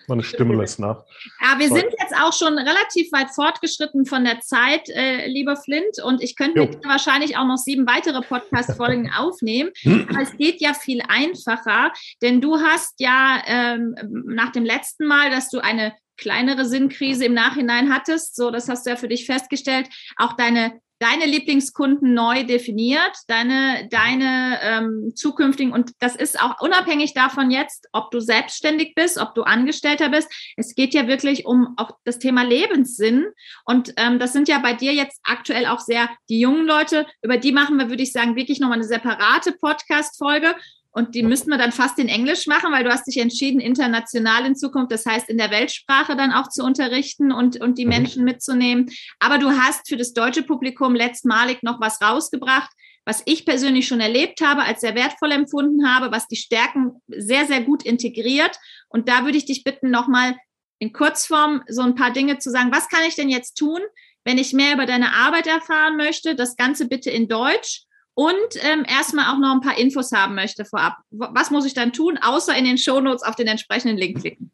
Meine 0.09 0.21
Stimme 0.21 0.53
lässt 0.61 0.81
nach. 0.81 1.05
Ja, 1.41 1.57
wir 1.57 1.69
sind 1.69 1.85
jetzt 1.97 2.13
auch 2.21 2.33
schon 2.33 2.57
relativ 2.57 3.09
weit 3.13 3.29
fortgeschritten 3.33 4.05
von 4.05 4.25
der 4.25 4.41
Zeit, 4.41 4.89
äh, 4.89 5.25
lieber 5.27 5.55
Flint. 5.55 6.03
Und 6.03 6.21
ich 6.21 6.35
könnte 6.35 6.59
mit 6.59 6.83
wahrscheinlich 6.83 7.37
auch 7.37 7.45
noch 7.45 7.55
sieben 7.55 7.87
weitere 7.87 8.19
Podcast-Folgen 8.21 9.11
aufnehmen. 9.17 9.69
Aber 10.09 10.21
es 10.21 10.35
geht 10.35 10.59
ja 10.59 10.73
viel 10.73 11.01
einfacher, 11.07 11.93
denn 12.21 12.41
du 12.41 12.57
hast 12.57 12.95
ja 12.99 13.43
ähm, 13.47 13.95
nach 14.27 14.51
dem 14.51 14.65
letzten 14.65 15.07
Mal, 15.07 15.29
dass 15.29 15.49
du 15.49 15.59
eine 15.59 15.93
kleinere 16.17 16.65
Sinnkrise 16.65 17.23
im 17.23 17.33
Nachhinein 17.33 17.93
hattest, 17.93 18.35
so 18.35 18.51
das 18.51 18.67
hast 18.67 18.85
du 18.85 18.89
ja 18.89 18.97
für 18.97 19.07
dich 19.07 19.25
festgestellt, 19.25 19.87
auch 20.17 20.33
deine 20.33 20.81
deine 20.99 21.25
Lieblingskunden 21.25 22.13
neu 22.13 22.43
definiert, 22.43 23.15
deine, 23.27 23.87
deine 23.89 24.59
ähm, 24.61 25.13
zukünftigen, 25.15 25.73
und 25.73 25.91
das 25.99 26.15
ist 26.15 26.41
auch 26.41 26.59
unabhängig 26.61 27.13
davon 27.13 27.51
jetzt, 27.51 27.87
ob 27.93 28.11
du 28.11 28.19
selbstständig 28.19 28.93
bist, 28.95 29.17
ob 29.17 29.33
du 29.33 29.43
Angestellter 29.43 30.09
bist. 30.09 30.29
Es 30.57 30.75
geht 30.75 30.93
ja 30.93 31.07
wirklich 31.07 31.45
um 31.45 31.73
auch 31.77 31.91
das 32.03 32.19
Thema 32.19 32.43
Lebenssinn. 32.43 33.27
Und 33.65 33.93
ähm, 33.97 34.19
das 34.19 34.33
sind 34.33 34.47
ja 34.47 34.59
bei 34.59 34.73
dir 34.73 34.93
jetzt 34.93 35.19
aktuell 35.23 35.65
auch 35.65 35.79
sehr 35.79 36.09
die 36.29 36.39
jungen 36.39 36.65
Leute, 36.65 37.05
über 37.21 37.37
die 37.37 37.51
machen 37.51 37.77
wir, 37.77 37.89
würde 37.89 38.03
ich 38.03 38.11
sagen, 38.11 38.35
wirklich 38.35 38.59
nochmal 38.59 38.77
eine 38.77 38.87
separate 38.87 39.53
Podcast-Folge. 39.53 40.53
Und 40.91 41.13
die 41.13 41.23
müssten 41.23 41.51
wir 41.51 41.57
dann 41.57 41.71
fast 41.71 41.99
in 41.99 42.07
Englisch 42.07 42.47
machen, 42.47 42.71
weil 42.71 42.83
du 42.83 42.91
hast 42.91 43.05
dich 43.05 43.17
entschieden, 43.17 43.59
international 43.59 44.45
in 44.45 44.55
Zukunft, 44.55 44.91
das 44.91 45.05
heißt 45.05 45.29
in 45.29 45.37
der 45.37 45.51
Weltsprache 45.51 46.15
dann 46.15 46.31
auch 46.31 46.49
zu 46.49 46.63
unterrichten 46.63 47.31
und, 47.31 47.61
und 47.61 47.77
die 47.77 47.85
mhm. 47.85 47.89
Menschen 47.89 48.23
mitzunehmen. 48.23 48.89
Aber 49.19 49.37
du 49.37 49.51
hast 49.51 49.87
für 49.87 49.97
das 49.97 50.13
deutsche 50.13 50.43
Publikum 50.43 50.95
letztmalig 50.95 51.61
noch 51.61 51.79
was 51.79 52.01
rausgebracht, 52.01 52.71
was 53.05 53.21
ich 53.25 53.45
persönlich 53.45 53.87
schon 53.87 54.01
erlebt 54.01 54.41
habe, 54.41 54.63
als 54.63 54.81
sehr 54.81 54.95
wertvoll 54.95 55.31
empfunden 55.31 55.87
habe, 55.87 56.11
was 56.11 56.27
die 56.27 56.35
Stärken 56.35 57.01
sehr, 57.07 57.45
sehr 57.45 57.61
gut 57.61 57.83
integriert. 57.83 58.57
Und 58.87 59.07
da 59.09 59.25
würde 59.25 59.37
ich 59.37 59.45
dich 59.45 59.63
bitten, 59.63 59.91
nochmal 59.91 60.35
in 60.79 60.91
Kurzform 60.91 61.63
so 61.67 61.81
ein 61.81 61.95
paar 61.95 62.11
Dinge 62.11 62.39
zu 62.39 62.49
sagen. 62.49 62.71
Was 62.71 62.87
kann 62.87 63.01
ich 63.07 63.15
denn 63.15 63.29
jetzt 63.29 63.55
tun, 63.55 63.79
wenn 64.23 64.37
ich 64.37 64.53
mehr 64.53 64.73
über 64.73 64.85
deine 64.85 65.13
Arbeit 65.13 65.45
erfahren 65.45 65.97
möchte? 65.97 66.35
Das 66.35 66.55
Ganze 66.55 66.87
bitte 66.87 67.09
in 67.11 67.27
Deutsch 67.27 67.83
und 68.19 68.61
ähm, 68.69 68.83
erstmal 68.85 69.33
auch 69.33 69.39
noch 69.39 69.53
ein 69.53 69.61
paar 69.61 69.79
Infos 69.79 70.11
haben 70.11 70.35
möchte 70.35 70.65
vorab. 70.65 70.97
Was 71.09 71.51
muss 71.51 71.65
ich 71.65 71.73
dann 71.73 71.93
tun, 71.93 72.19
außer 72.21 72.53
in 72.53 72.65
den 72.65 72.77
Shownotes 72.77 73.23
auf 73.23 73.37
den 73.37 73.47
entsprechenden 73.47 73.97
Link 73.97 74.19
klicken? 74.19 74.51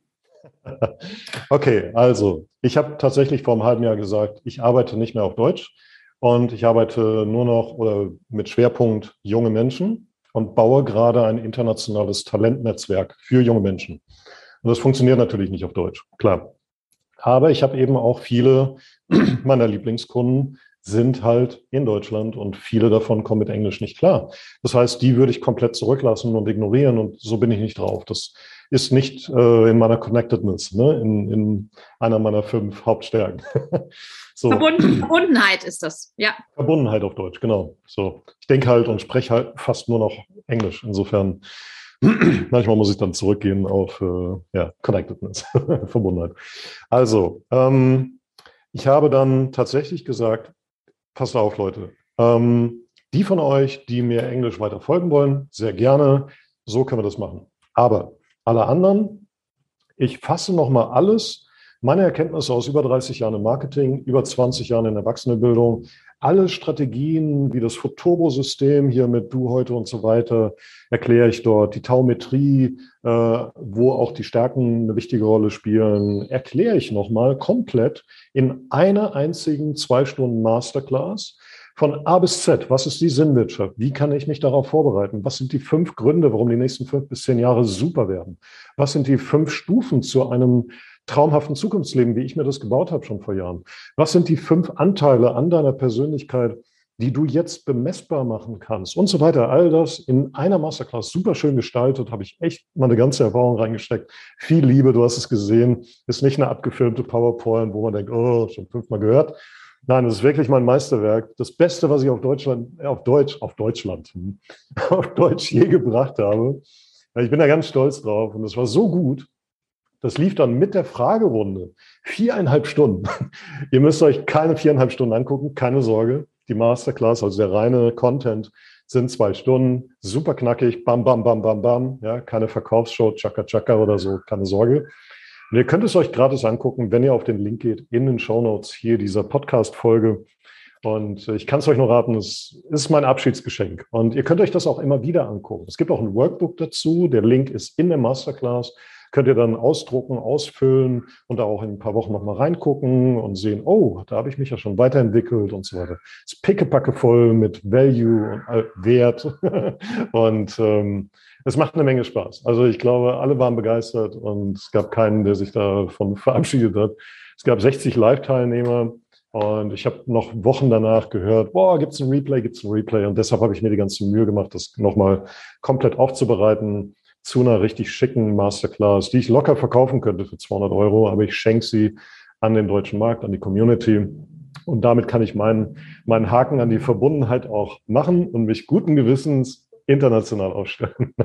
Okay, 1.50 1.92
also 1.94 2.48
ich 2.62 2.78
habe 2.78 2.98
tatsächlich 2.98 3.42
vor 3.44 3.54
einem 3.54 3.64
halben 3.64 3.84
Jahr 3.84 3.96
gesagt, 3.96 4.42
ich 4.44 4.62
arbeite 4.62 4.98
nicht 4.98 5.16
mehr 5.16 5.24
auf 5.24 5.36
Deutsch 5.36 5.76
und 6.20 6.54
ich 6.54 6.66
arbeite 6.66 7.26
nur 7.26 7.46
noch 7.46 7.74
oder 7.74 8.10
mit 8.30 8.50
Schwerpunkt 8.50 9.16
junge 9.24 9.50
Menschen 9.50 10.12
und 10.34 10.56
baue 10.56 10.84
gerade 10.84 11.26
ein 11.26 11.38
internationales 11.38 12.24
Talentnetzwerk 12.24 13.16
für 13.20 13.42
junge 13.42 13.62
Menschen. 13.62 14.02
Und 14.62 14.70
das 14.70 14.80
funktioniert 14.80 15.18
natürlich 15.18 15.50
nicht 15.50 15.66
auf 15.66 15.74
Deutsch, 15.74 16.04
klar. 16.18 16.54
Aber 17.18 17.50
ich 17.50 17.64
habe 17.64 17.78
eben 17.78 17.96
auch 17.96 18.20
viele 18.20 18.76
meiner 19.44 19.68
Lieblingskunden 19.68 20.60
sind 20.88 21.24
halt 21.24 21.64
in 21.72 21.86
Deutschland 21.86 22.36
und 22.36 22.56
viele 22.56 22.92
davon 22.92 23.24
kommen 23.24 23.40
mit 23.40 23.50
Englisch 23.50 23.82
nicht 23.82 23.98
klar. 23.98 24.32
Das 24.62 24.76
heißt, 24.76 25.02
die 25.02 25.16
würde 25.16 25.32
ich 25.32 25.42
komplett 25.42 25.76
zurücklassen 25.76 26.36
und 26.36 26.48
ignorieren 26.48 27.00
und 27.00 27.20
so 27.20 27.38
bin 27.38 27.50
ich 27.50 27.60
nicht 27.60 27.80
drauf. 27.80 28.06
Das 28.06 28.36
ist 28.70 28.92
nicht 28.92 29.28
äh, 29.30 29.70
in 29.70 29.80
meiner 29.80 29.98
Connectedness, 29.98 30.74
ne? 30.74 31.02
in, 31.02 31.32
in 31.32 31.70
einer 32.00 32.20
meiner 32.20 32.44
fünf 32.44 32.86
Hauptstärken. 32.86 33.42
so. 34.36 34.50
Verbundenheit 34.50 35.64
ist 35.64 35.82
das, 35.82 36.14
ja. 36.18 36.36
Verbundenheit 36.54 37.04
auf 37.04 37.16
Deutsch, 37.16 37.40
genau. 37.40 37.76
So, 37.88 38.24
ich 38.40 38.48
denke 38.48 38.68
halt 38.68 38.88
und 38.88 39.02
spreche 39.02 39.34
halt 39.34 39.60
fast 39.60 39.90
nur 39.90 39.98
noch 39.98 40.14
Englisch. 40.46 40.84
Insofern 40.84 41.42
manchmal 42.52 42.76
muss 42.76 42.92
ich 42.92 42.98
dann 42.98 43.16
zurückgehen 43.16 43.66
auf 43.66 44.00
äh, 44.02 44.36
ja, 44.54 44.72
Connectedness, 44.84 45.46
Verbundenheit. 45.88 46.34
Also, 46.92 47.44
ähm, 47.50 48.20
ich 48.72 48.86
habe 48.86 49.10
dann 49.10 49.52
tatsächlich 49.52 50.06
gesagt, 50.06 50.52
passt 51.16 51.36
auf, 51.36 51.58
Leute. 51.58 51.94
Ähm, 52.20 52.82
die 53.14 53.24
von 53.24 53.40
euch, 53.40 53.86
die 53.88 54.02
mir 54.02 54.24
Englisch 54.24 54.60
weiter 54.60 54.80
folgen 54.80 55.10
wollen, 55.10 55.48
sehr 55.50 55.74
gerne. 55.74 56.28
So 56.66 56.86
können 56.86 57.00
wir 57.00 57.04
das 57.04 57.18
machen. 57.18 57.48
Aber 57.74 58.14
alle 58.44 58.66
anderen, 58.68 59.28
ich 59.98 60.20
fasse 60.20 60.54
nochmal 60.54 60.92
alles, 60.92 61.48
meine 61.82 62.04
Erkenntnisse 62.04 62.54
aus 62.54 62.68
über 62.68 62.82
30 62.82 63.20
Jahren 63.20 63.36
im 63.36 63.44
Marketing, 63.44 64.04
über 64.04 64.24
20 64.24 64.70
Jahren 64.70 64.86
in 64.86 64.96
Erwachsenenbildung, 64.96 65.86
alle 66.20 66.50
Strategien 66.50 67.54
wie 67.54 67.60
das 67.60 67.76
Turbo-System 67.76 68.90
hier 68.90 69.08
mit 69.08 69.34
Du 69.34 69.50
heute 69.50 69.76
und 69.76 69.88
so 69.88 70.04
weiter 70.04 70.54
erkläre 70.90 71.30
ich 71.30 71.44
dort. 71.44 71.76
Die 71.76 71.82
Taumetrie, 71.82 72.78
äh, 73.04 73.10
wo 73.10 73.92
auch 73.92 74.12
die 74.12 74.24
Stärken 74.24 74.84
eine 74.84 74.96
wichtige 74.96 75.26
Rolle 75.26 75.50
spielen, 75.50 76.28
erkläre 76.30 76.78
ich 76.78 76.92
nochmal 76.92 77.38
komplett 77.38 78.06
in 78.34 78.66
einer 78.70 79.16
einzigen 79.16 79.76
zwei 79.76 80.06
Stunden 80.06 80.42
Masterclass 80.42 81.38
von 81.78 82.08
A 82.08 82.20
bis 82.20 82.44
Z, 82.44 82.70
was 82.70 82.88
ist 82.88 83.02
die 83.02 83.10
Sinnwirtschaft? 83.10 83.74
Wie 83.76 83.92
kann 83.92 84.14
ich 84.14 84.28
mich 84.28 84.40
darauf 84.40 84.70
vorbereiten? 84.70 85.26
Was 85.26 85.36
sind 85.36 85.52
die 85.52 85.60
fünf 85.60 85.96
Gründe, 85.96 86.32
warum 86.32 86.50
die 86.50 86.56
nächsten 86.56 86.86
fünf 86.86 87.10
bis 87.10 87.24
zehn 87.24 87.38
Jahre 87.38 87.66
super 87.66 88.08
werden? 88.08 88.38
Was 88.78 88.94
sind 88.94 89.08
die 89.08 89.18
fünf 89.18 89.52
Stufen 89.52 90.02
zu 90.02 90.30
einem 90.30 90.70
traumhaften 91.06 91.56
Zukunftsleben, 91.56 92.16
wie 92.16 92.24
ich 92.24 92.36
mir 92.36 92.44
das 92.44 92.60
gebaut 92.60 92.92
habe 92.92 93.06
schon 93.06 93.22
vor 93.22 93.34
Jahren? 93.34 93.64
Was 93.96 94.12
sind 94.12 94.30
die 94.30 94.38
fünf 94.38 94.72
Anteile 94.76 95.36
an 95.36 95.50
deiner 95.50 95.74
Persönlichkeit, 95.74 96.58
die 96.98 97.12
du 97.12 97.26
jetzt 97.26 97.66
bemessbar 97.66 98.24
machen 98.24 98.60
kannst 98.60 98.96
und 98.96 99.08
so 99.08 99.20
weiter. 99.20 99.50
All 99.50 99.70
das 99.70 100.00
in 100.00 100.34
einer 100.34 100.58
Masterclass 100.58 101.10
super 101.10 101.36
schön 101.36 101.58
gestaltet, 101.58 102.10
habe 102.10 102.24
ich 102.24 102.38
echt 102.40 102.66
mal 102.74 102.86
eine 102.86 102.96
ganze 102.96 103.26
Erfahrung 103.26 103.60
reingesteckt. 103.60 104.10
Viel 104.38 104.66
Liebe, 104.66 104.94
du 104.94 105.04
hast 105.04 105.18
es 105.18 105.28
gesehen, 105.28 105.86
ist 106.08 106.22
nicht 106.22 106.40
eine 106.40 106.48
abgefilmte 106.48 107.04
PowerPoint, 107.04 107.74
wo 107.74 107.84
man 107.84 107.94
denkt, 107.94 108.12
oh, 108.12 108.48
schon 108.48 108.68
fünfmal 108.68 109.00
gehört, 109.00 109.34
Nein, 109.88 110.06
das 110.06 110.16
ist 110.16 110.24
wirklich 110.24 110.50
mein 110.50 110.66
Meisterwerk. 110.66 111.36
Das 111.38 111.52
Beste, 111.52 111.90
was 111.90 112.02
ich 112.02 112.10
auf 112.10 112.22
Deutschland, 112.22 112.84
auf 112.84 113.04
Deutsch, 113.04 113.40
auf 113.42 113.56
Deutschland, 113.56 114.08
hm, 114.10 114.40
auf 114.90 115.14
Deutsch 115.14 115.52
je 115.52 115.68
gebracht 115.68 116.18
habe. 116.18 116.62
Ich 117.20 117.30
bin 117.30 117.40
da 117.40 117.48
ganz 117.48 117.68
stolz 117.68 118.02
drauf. 118.02 118.34
Und 118.34 118.44
es 118.44 118.58
war 118.58 118.66
so 118.66 118.90
gut. 118.90 119.28
Das 120.06 120.20
lief 120.20 120.36
dann 120.36 120.60
mit 120.60 120.76
der 120.76 120.86
Fragerunde. 120.86 121.74
Viereinhalb 122.04 122.68
Stunden. 122.68 123.10
Ihr 123.72 123.80
müsst 123.80 124.04
euch 124.04 124.28
keine 124.28 124.56
viereinhalb 124.56 124.92
Stunden 124.92 125.16
angucken, 125.16 125.56
keine 125.56 125.82
Sorge. 125.82 126.28
Die 126.48 126.54
Masterclass, 126.54 127.24
also 127.24 127.36
der 127.40 127.52
reine 127.52 127.92
Content, 127.92 128.52
sind 128.86 129.10
zwei 129.10 129.34
Stunden. 129.34 129.96
Super 130.02 130.36
knackig. 130.36 130.86
Bam, 130.86 131.04
bam, 131.04 131.24
bam, 131.24 131.42
bam, 131.42 131.64
bam. 131.64 132.00
Ja, 132.04 132.22
keine 132.22 132.48
Verkaufsshow, 132.48 133.14
Chaka 133.14 133.46
Chaka 133.46 133.78
oder 133.82 133.98
so, 133.98 134.20
keine 134.28 134.46
Sorge. 134.46 134.90
Und 135.50 135.58
ihr 135.58 135.66
könnt 135.66 135.84
es 135.84 135.96
euch 135.96 136.12
gratis 136.12 136.46
angucken, 136.46 136.92
wenn 136.92 137.02
ihr 137.02 137.16
auf 137.16 137.24
den 137.24 137.40
Link 137.40 137.64
geht 137.64 137.88
in 137.90 138.06
den 138.06 138.20
Show 138.20 138.44
Notes 138.44 138.76
hier 138.76 139.00
dieser 139.00 139.24
Podcast-Folge. 139.24 140.24
Und 140.84 141.28
ich 141.30 141.48
kann 141.48 141.62
es 141.62 141.68
euch 141.68 141.80
nur 141.80 141.90
raten, 141.90 142.14
es 142.14 142.62
ist 142.70 142.92
mein 142.92 143.06
Abschiedsgeschenk. 143.06 143.88
Und 143.90 144.14
ihr 144.14 144.24
könnt 144.24 144.40
euch 144.40 144.52
das 144.52 144.68
auch 144.68 144.78
immer 144.78 145.02
wieder 145.02 145.28
angucken. 145.28 145.66
Es 145.68 145.78
gibt 145.78 145.90
auch 145.90 146.00
ein 146.00 146.14
Workbook 146.14 146.58
dazu. 146.58 147.08
Der 147.08 147.24
Link 147.24 147.50
ist 147.50 147.80
in 147.80 147.90
der 147.90 147.98
Masterclass. 147.98 148.72
Könnt 149.16 149.30
ihr 149.30 149.34
dann 149.34 149.56
ausdrucken, 149.56 150.18
ausfüllen 150.18 151.06
und 151.28 151.38
da 151.38 151.44
auch 151.44 151.64
in 151.64 151.70
ein 151.70 151.80
paar 151.80 151.94
Wochen 151.94 152.12
nochmal 152.12 152.36
reingucken 152.36 153.18
und 153.18 153.36
sehen, 153.36 153.62
oh, 153.64 154.04
da 154.08 154.18
habe 154.18 154.28
ich 154.28 154.38
mich 154.38 154.50
ja 154.50 154.58
schon 154.58 154.78
weiterentwickelt 154.78 155.54
und 155.54 155.66
so 155.66 155.78
weiter. 155.80 156.00
Es 156.26 156.34
ist 156.34 156.42
pickepacke 156.42 156.92
voll 156.92 157.34
mit 157.34 157.62
Value 157.64 158.42
und 158.50 158.66
Wert. 158.76 159.26
und 160.12 160.60
ähm, 160.60 161.12
es 161.46 161.56
macht 161.56 161.76
eine 161.76 161.86
Menge 161.86 162.04
Spaß. 162.04 162.46
Also 162.46 162.66
ich 162.66 162.78
glaube, 162.78 163.16
alle 163.16 163.40
waren 163.40 163.56
begeistert 163.56 164.18
und 164.18 164.58
es 164.58 164.70
gab 164.72 164.92
keinen, 164.92 165.24
der 165.24 165.36
sich 165.36 165.54
davon 165.54 166.16
verabschiedet 166.18 166.76
hat. 166.76 166.92
Es 167.38 167.46
gab 167.46 167.62
60 167.62 167.96
Live-Teilnehmer 167.96 168.96
und 169.32 169.72
ich 169.72 169.86
habe 169.86 170.04
noch 170.08 170.34
Wochen 170.34 170.70
danach 170.70 171.10
gehört, 171.10 171.54
boah, 171.54 171.80
gibt 171.80 171.94
es 171.94 172.02
ein 172.02 172.10
Replay, 172.10 172.42
gibt 172.42 172.58
es 172.58 172.66
ein 172.66 172.72
Replay. 172.72 173.06
Und 173.06 173.18
deshalb 173.18 173.42
habe 173.42 173.54
ich 173.54 173.62
mir 173.62 173.70
die 173.70 173.78
ganze 173.78 174.06
Mühe 174.06 174.26
gemacht, 174.26 174.54
das 174.54 174.74
nochmal 174.76 175.24
komplett 175.62 175.98
aufzubereiten 175.98 176.98
zu 177.26 177.42
einer 177.42 177.60
richtig 177.60 177.92
schicken 177.92 178.36
Masterclass, 178.36 179.10
die 179.10 179.18
ich 179.18 179.30
locker 179.30 179.56
verkaufen 179.56 180.00
könnte 180.00 180.26
für 180.26 180.38
200 180.38 180.72
Euro, 180.72 181.10
aber 181.10 181.24
ich 181.24 181.36
schenke 181.36 181.66
sie 181.66 181.98
an 182.40 182.54
den 182.54 182.68
deutschen 182.68 183.00
Markt, 183.00 183.26
an 183.26 183.32
die 183.32 183.40
Community. 183.40 184.08
Und 184.66 184.82
damit 184.82 185.08
kann 185.08 185.24
ich 185.24 185.34
meinen, 185.34 185.80
meinen 186.06 186.30
Haken 186.30 186.60
an 186.60 186.70
die 186.70 186.78
Verbundenheit 186.78 187.48
auch 187.48 187.80
machen 187.88 188.28
und 188.28 188.46
mich 188.46 188.68
guten 188.68 188.96
Gewissens 188.96 189.68
international 189.88 190.54
aufstellen. 190.54 191.16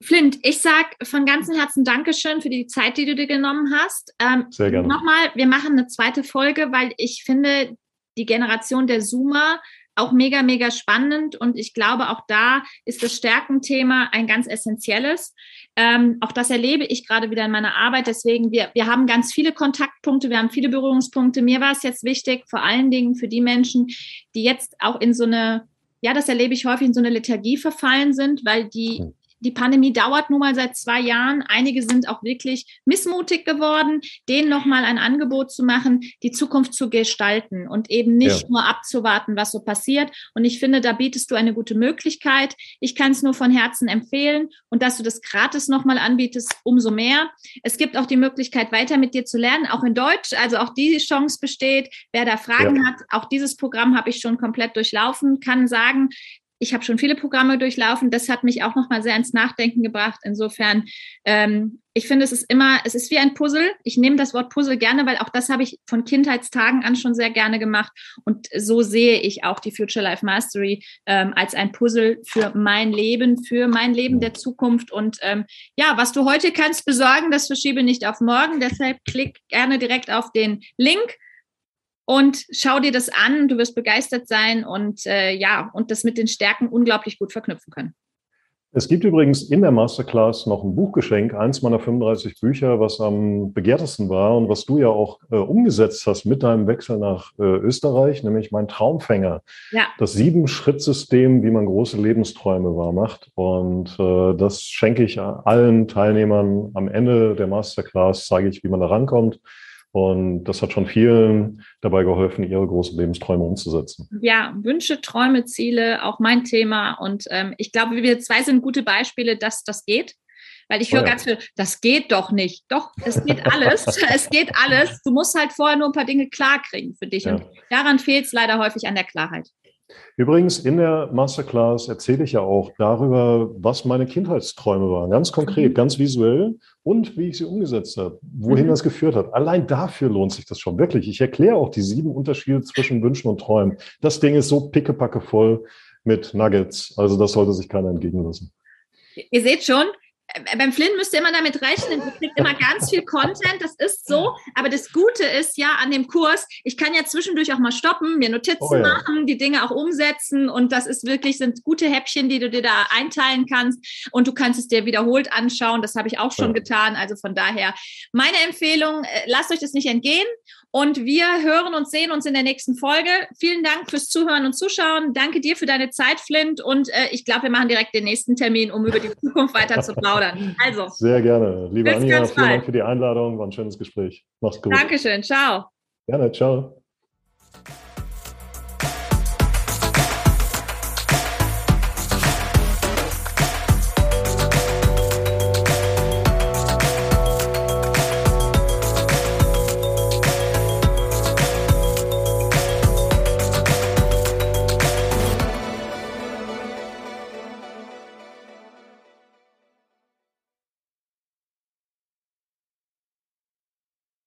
Flint, 0.00 0.38
ich 0.42 0.60
sage 0.60 0.90
von 1.02 1.26
ganzem 1.26 1.56
Herzen 1.56 1.84
Dankeschön 1.84 2.40
für 2.40 2.50
die 2.50 2.68
Zeit, 2.68 2.96
die 2.96 3.06
du 3.06 3.16
dir 3.16 3.26
genommen 3.26 3.74
hast. 3.76 4.14
Ähm, 4.20 4.46
Sehr 4.50 4.70
gerne. 4.70 4.86
Nochmal, 4.86 5.30
wir 5.34 5.48
machen 5.48 5.72
eine 5.72 5.88
zweite 5.88 6.22
Folge, 6.22 6.70
weil 6.70 6.92
ich 6.98 7.24
finde, 7.24 7.76
die 8.16 8.26
Generation 8.26 8.86
der 8.86 9.00
Zoomer 9.00 9.60
auch 9.94 10.12
mega, 10.12 10.42
mega 10.42 10.70
spannend 10.70 11.36
und 11.36 11.58
ich 11.58 11.74
glaube, 11.74 12.10
auch 12.10 12.20
da 12.28 12.62
ist 12.84 13.02
das 13.02 13.14
Stärkenthema 13.14 14.08
ein 14.12 14.26
ganz 14.26 14.46
essentielles. 14.46 15.34
Ähm, 15.76 16.18
auch 16.20 16.32
das 16.32 16.50
erlebe 16.50 16.84
ich 16.84 17.06
gerade 17.06 17.30
wieder 17.30 17.44
in 17.44 17.50
meiner 17.50 17.76
Arbeit. 17.76 18.06
Deswegen, 18.06 18.52
wir, 18.52 18.70
wir 18.74 18.86
haben 18.86 19.06
ganz 19.06 19.32
viele 19.32 19.52
Kontaktpunkte, 19.52 20.30
wir 20.30 20.38
haben 20.38 20.50
viele 20.50 20.68
Berührungspunkte. 20.68 21.42
Mir 21.42 21.60
war 21.60 21.72
es 21.72 21.82
jetzt 21.82 22.04
wichtig, 22.04 22.44
vor 22.48 22.62
allen 22.62 22.90
Dingen 22.90 23.14
für 23.14 23.28
die 23.28 23.40
Menschen, 23.40 23.88
die 24.34 24.44
jetzt 24.44 24.76
auch 24.80 25.00
in 25.00 25.14
so 25.14 25.24
eine 25.24 25.68
ja, 26.04 26.12
das 26.12 26.28
erlebe 26.28 26.52
ich 26.52 26.66
häufig 26.66 26.88
in 26.88 26.94
so 26.94 27.00
eine 27.00 27.10
Lethargie 27.10 27.56
verfallen 27.56 28.12
sind, 28.12 28.44
weil 28.44 28.68
die 28.68 29.04
die 29.42 29.50
Pandemie 29.50 29.92
dauert 29.92 30.30
nun 30.30 30.40
mal 30.40 30.54
seit 30.54 30.76
zwei 30.76 31.00
Jahren. 31.00 31.42
Einige 31.42 31.82
sind 31.82 32.08
auch 32.08 32.22
wirklich 32.22 32.80
missmutig 32.84 33.44
geworden, 33.44 34.00
denen 34.28 34.48
nochmal 34.48 34.84
ein 34.84 34.98
Angebot 34.98 35.50
zu 35.50 35.64
machen, 35.64 36.00
die 36.22 36.30
Zukunft 36.30 36.74
zu 36.74 36.90
gestalten 36.90 37.68
und 37.68 37.90
eben 37.90 38.16
nicht 38.16 38.42
ja. 38.42 38.48
nur 38.48 38.64
abzuwarten, 38.64 39.36
was 39.36 39.52
so 39.52 39.60
passiert. 39.60 40.10
Und 40.34 40.44
ich 40.44 40.60
finde, 40.60 40.80
da 40.80 40.92
bietest 40.92 41.30
du 41.30 41.34
eine 41.34 41.54
gute 41.54 41.74
Möglichkeit. 41.74 42.54
Ich 42.80 42.94
kann 42.94 43.12
es 43.12 43.22
nur 43.22 43.34
von 43.34 43.50
Herzen 43.50 43.88
empfehlen 43.88 44.48
und 44.68 44.82
dass 44.82 44.96
du 44.96 45.02
das 45.02 45.20
gratis 45.20 45.68
nochmal 45.68 45.98
anbietest, 45.98 46.54
umso 46.64 46.90
mehr. 46.90 47.30
Es 47.62 47.76
gibt 47.76 47.96
auch 47.96 48.06
die 48.06 48.16
Möglichkeit, 48.16 48.72
weiter 48.72 48.96
mit 48.96 49.14
dir 49.14 49.24
zu 49.24 49.38
lernen, 49.38 49.66
auch 49.66 49.82
in 49.82 49.94
Deutsch. 49.94 50.32
Also 50.40 50.58
auch 50.58 50.72
die 50.74 50.96
Chance 50.98 51.38
besteht. 51.40 51.92
Wer 52.12 52.24
da 52.24 52.36
Fragen 52.36 52.76
ja. 52.76 52.86
hat, 52.86 53.00
auch 53.10 53.28
dieses 53.28 53.56
Programm 53.56 53.96
habe 53.96 54.10
ich 54.10 54.20
schon 54.20 54.38
komplett 54.38 54.76
durchlaufen, 54.76 55.40
kann 55.40 55.66
sagen, 55.66 56.10
ich 56.62 56.72
habe 56.72 56.84
schon 56.84 56.96
viele 56.96 57.16
Programme 57.16 57.58
durchlaufen. 57.58 58.12
Das 58.12 58.28
hat 58.28 58.44
mich 58.44 58.62
auch 58.62 58.76
nochmal 58.76 59.02
sehr 59.02 59.16
ins 59.16 59.32
Nachdenken 59.32 59.82
gebracht. 59.82 60.20
Insofern, 60.22 60.84
ähm, 61.24 61.80
ich 61.92 62.06
finde, 62.06 62.24
es 62.24 62.30
ist 62.30 62.48
immer, 62.48 62.78
es 62.84 62.94
ist 62.94 63.10
wie 63.10 63.18
ein 63.18 63.34
Puzzle. 63.34 63.72
Ich 63.82 63.96
nehme 63.96 64.14
das 64.14 64.32
Wort 64.32 64.50
Puzzle 64.50 64.76
gerne, 64.76 65.04
weil 65.04 65.16
auch 65.16 65.28
das 65.30 65.48
habe 65.48 65.64
ich 65.64 65.80
von 65.88 66.04
Kindheitstagen 66.04 66.84
an 66.84 66.94
schon 66.94 67.16
sehr 67.16 67.30
gerne 67.30 67.58
gemacht. 67.58 67.90
Und 68.24 68.46
so 68.56 68.80
sehe 68.80 69.20
ich 69.20 69.42
auch 69.42 69.58
die 69.58 69.72
Future 69.72 70.04
Life 70.04 70.24
Mastery 70.24 70.84
ähm, 71.04 71.32
als 71.34 71.56
ein 71.56 71.72
Puzzle 71.72 72.20
für 72.24 72.52
mein 72.54 72.92
Leben, 72.92 73.42
für 73.42 73.66
mein 73.66 73.92
Leben 73.92 74.20
der 74.20 74.34
Zukunft. 74.34 74.92
Und 74.92 75.18
ähm, 75.22 75.46
ja, 75.76 75.94
was 75.96 76.12
du 76.12 76.26
heute 76.26 76.52
kannst 76.52 76.84
besorgen, 76.84 77.32
das 77.32 77.48
verschiebe 77.48 77.82
nicht 77.82 78.06
auf 78.06 78.20
morgen. 78.20 78.60
Deshalb 78.60 78.98
klick 79.04 79.40
gerne 79.48 79.80
direkt 79.80 80.12
auf 80.12 80.30
den 80.30 80.60
Link 80.76 81.18
und 82.12 82.44
schau 82.50 82.78
dir 82.78 82.92
das 82.92 83.08
an, 83.08 83.48
du 83.48 83.56
wirst 83.56 83.74
begeistert 83.74 84.28
sein 84.28 84.64
und 84.64 85.06
äh, 85.06 85.32
ja, 85.32 85.70
und 85.72 85.90
das 85.90 86.04
mit 86.04 86.18
den 86.18 86.26
Stärken 86.26 86.68
unglaublich 86.68 87.18
gut 87.18 87.32
verknüpfen 87.32 87.72
können. 87.72 87.94
Es 88.74 88.86
gibt 88.88 89.04
übrigens 89.04 89.42
in 89.42 89.62
der 89.62 89.70
Masterclass 89.70 90.46
noch 90.46 90.62
ein 90.62 90.74
Buchgeschenk, 90.74 91.34
eins 91.34 91.62
meiner 91.62 91.78
35 91.78 92.38
Bücher, 92.40 92.80
was 92.80 93.00
am 93.00 93.54
begehrtesten 93.54 94.10
war 94.10 94.36
und 94.36 94.50
was 94.50 94.66
du 94.66 94.78
ja 94.78 94.88
auch 94.88 95.20
äh, 95.30 95.36
umgesetzt 95.36 96.06
hast 96.06 96.26
mit 96.26 96.42
deinem 96.42 96.66
Wechsel 96.66 96.98
nach 96.98 97.32
äh, 97.38 97.44
Österreich, 97.44 98.22
nämlich 98.22 98.50
mein 98.50 98.68
Traumfänger. 98.68 99.42
Ja. 99.70 99.86
Das 99.98 100.12
Sieben-Schritt-System, 100.12 101.42
wie 101.42 101.50
man 101.50 101.64
große 101.64 101.98
Lebensträume 101.98 102.76
wahr 102.76 102.92
macht. 102.92 103.30
Und 103.34 103.98
äh, 103.98 104.34
das 104.36 104.62
schenke 104.62 105.04
ich 105.04 105.18
allen 105.18 105.88
Teilnehmern 105.88 106.72
am 106.74 106.88
Ende 106.88 107.34
der 107.36 107.46
Masterclass, 107.46 108.26
zeige 108.26 108.48
ich, 108.48 108.62
wie 108.64 108.68
man 108.68 108.80
da 108.80 108.86
rankommt. 108.86 109.38
Und 109.92 110.44
das 110.44 110.62
hat 110.62 110.72
schon 110.72 110.86
vielen 110.86 111.62
dabei 111.82 112.02
geholfen, 112.02 112.44
ihre 112.44 112.66
großen 112.66 112.98
Lebensträume 112.98 113.44
umzusetzen. 113.44 114.08
Ja, 114.22 114.54
Wünsche, 114.56 115.02
Träume, 115.02 115.44
Ziele, 115.44 116.02
auch 116.02 116.18
mein 116.18 116.44
Thema. 116.44 116.94
Und 116.94 117.24
ähm, 117.30 117.54
ich 117.58 117.72
glaube, 117.72 118.02
wir 118.02 118.18
zwei 118.18 118.42
sind 118.42 118.62
gute 118.62 118.82
Beispiele, 118.82 119.36
dass 119.36 119.64
das 119.64 119.84
geht. 119.84 120.14
Weil 120.68 120.80
ich 120.80 120.92
höre 120.92 121.02
oh 121.02 121.04
ja. 121.04 121.10
ganz 121.10 121.24
viel, 121.24 121.38
das 121.56 121.82
geht 121.82 122.10
doch 122.12 122.32
nicht. 122.32 122.64
Doch, 122.68 122.92
es 123.04 123.22
geht 123.24 123.44
alles. 123.46 123.86
es 124.14 124.30
geht 124.30 124.50
alles. 124.64 125.02
Du 125.04 125.10
musst 125.10 125.38
halt 125.38 125.52
vorher 125.52 125.76
nur 125.76 125.88
ein 125.88 125.92
paar 125.92 126.06
Dinge 126.06 126.30
klarkriegen 126.30 126.94
für 126.94 127.06
dich. 127.06 127.24
Ja. 127.24 127.34
Und 127.34 127.44
daran 127.68 127.98
fehlt 127.98 128.24
es 128.24 128.32
leider 128.32 128.58
häufig 128.58 128.86
an 128.86 128.94
der 128.94 129.04
Klarheit. 129.04 129.48
Übrigens, 130.16 130.58
in 130.58 130.76
der 130.76 131.10
Masterclass 131.12 131.88
erzähle 131.88 132.24
ich 132.24 132.32
ja 132.32 132.40
auch 132.40 132.70
darüber, 132.76 133.50
was 133.56 133.84
meine 133.84 134.06
Kindheitsträume 134.06 134.90
waren. 134.90 135.10
Ganz 135.10 135.32
konkret, 135.32 135.70
mhm. 135.70 135.74
ganz 135.74 135.98
visuell 135.98 136.58
und 136.82 137.16
wie 137.16 137.28
ich 137.28 137.38
sie 137.38 137.44
umgesetzt 137.44 137.96
habe, 137.96 138.18
wohin 138.22 138.66
mhm. 138.66 138.70
das 138.70 138.82
geführt 138.82 139.16
hat. 139.16 139.32
Allein 139.32 139.66
dafür 139.66 140.10
lohnt 140.10 140.32
sich 140.32 140.44
das 140.44 140.58
schon 140.58 140.78
wirklich. 140.78 141.08
Ich 141.08 141.20
erkläre 141.20 141.56
auch 141.56 141.70
die 141.70 141.82
sieben 141.82 142.10
Unterschiede 142.10 142.60
zwischen 142.62 143.02
Wünschen 143.02 143.28
und 143.28 143.40
Träumen. 143.40 143.78
Das 144.00 144.20
Ding 144.20 144.34
ist 144.34 144.48
so 144.48 144.68
pickepacke 144.68 145.20
voll 145.20 145.64
mit 146.04 146.34
Nuggets. 146.34 146.94
Also 146.98 147.16
das 147.16 147.32
sollte 147.32 147.52
sich 147.52 147.68
keiner 147.68 147.90
entgegen 147.90 148.22
lassen. 148.22 148.52
Ihr 149.30 149.42
seht 149.42 149.62
schon, 149.62 149.86
beim 150.56 150.72
Flynn 150.72 150.96
müsst 150.96 151.12
ihr 151.12 151.20
immer 151.20 151.32
damit 151.32 151.60
rechnen, 151.60 152.02
ihr 152.04 152.12
kriegt 152.12 152.38
immer 152.38 152.54
ganz 152.54 152.90
viel 152.90 153.02
Content, 153.02 153.56
das 153.60 153.74
ist 153.76 154.06
so. 154.06 154.36
Aber 154.54 154.68
das 154.68 154.92
Gute 154.92 155.24
ist 155.24 155.56
ja 155.58 155.76
an 155.80 155.90
dem 155.90 156.06
Kurs, 156.06 156.46
ich 156.64 156.76
kann 156.76 156.94
ja 156.94 157.04
zwischendurch 157.04 157.52
auch 157.52 157.58
mal 157.58 157.72
stoppen, 157.72 158.18
mir 158.18 158.28
Notizen 158.28 158.58
oh 158.60 158.74
ja. 158.74 158.82
machen, 158.82 159.26
die 159.26 159.36
Dinge 159.36 159.64
auch 159.64 159.70
umsetzen 159.70 160.48
und 160.48 160.72
das 160.72 160.86
ist 160.86 161.06
wirklich, 161.06 161.38
sind 161.38 161.62
gute 161.64 161.88
Häppchen, 161.88 162.28
die 162.28 162.38
du 162.38 162.50
dir 162.50 162.62
da 162.62 162.86
einteilen 162.90 163.46
kannst 163.46 164.08
und 164.12 164.26
du 164.26 164.32
kannst 164.32 164.58
es 164.58 164.68
dir 164.68 164.86
wiederholt 164.86 165.32
anschauen. 165.32 165.82
Das 165.82 165.94
habe 165.94 166.08
ich 166.08 166.18
auch 166.18 166.32
schon 166.32 166.48
ja. 166.48 166.52
getan. 166.52 166.96
Also 166.96 167.16
von 167.16 167.34
daher 167.34 167.74
meine 168.12 168.38
Empfehlung, 168.46 169.04
äh, 169.04 169.22
lasst 169.26 169.50
euch 169.50 169.60
das 169.60 169.72
nicht 169.72 169.86
entgehen 169.86 170.26
und 170.72 171.04
wir 171.04 171.26
hören 171.42 171.74
und 171.74 171.88
sehen 171.88 172.10
uns 172.10 172.24
in 172.24 172.32
der 172.32 172.42
nächsten 172.42 172.74
Folge. 172.74 173.10
Vielen 173.38 173.62
Dank 173.62 173.90
fürs 173.90 174.08
Zuhören 174.08 174.46
und 174.46 174.54
Zuschauen. 174.54 175.12
Danke 175.12 175.40
dir 175.40 175.54
für 175.54 175.66
deine 175.66 175.90
Zeit, 175.90 176.18
Flint. 176.18 176.62
Und 176.62 176.88
äh, 176.88 177.08
ich 177.10 177.26
glaube, 177.26 177.44
wir 177.44 177.50
machen 177.50 177.68
direkt 177.68 177.94
den 177.94 178.04
nächsten 178.04 178.36
Termin, 178.36 178.70
um 178.70 178.86
über 178.86 178.98
die 178.98 179.10
Zukunft 179.20 179.54
weiter 179.54 179.82
zu 179.82 179.94
plaudern. 179.94 180.56
Also. 180.64 180.88
Sehr 180.88 181.20
gerne. 181.20 181.68
Liebe 181.70 181.94
Anja, 181.94 182.24
vielen 182.24 182.48
Dank 182.48 182.64
für 182.64 182.72
die 182.72 182.82
Einladung. 182.82 183.38
War 183.38 183.46
ein 183.46 183.52
schönes 183.52 183.78
Gespräch. 183.78 184.24
Mach's 184.40 184.60
gut. 184.62 184.74
Dankeschön. 184.74 185.22
Ciao. 185.22 185.66
Gerne. 186.06 186.32
Ciao. 186.32 186.82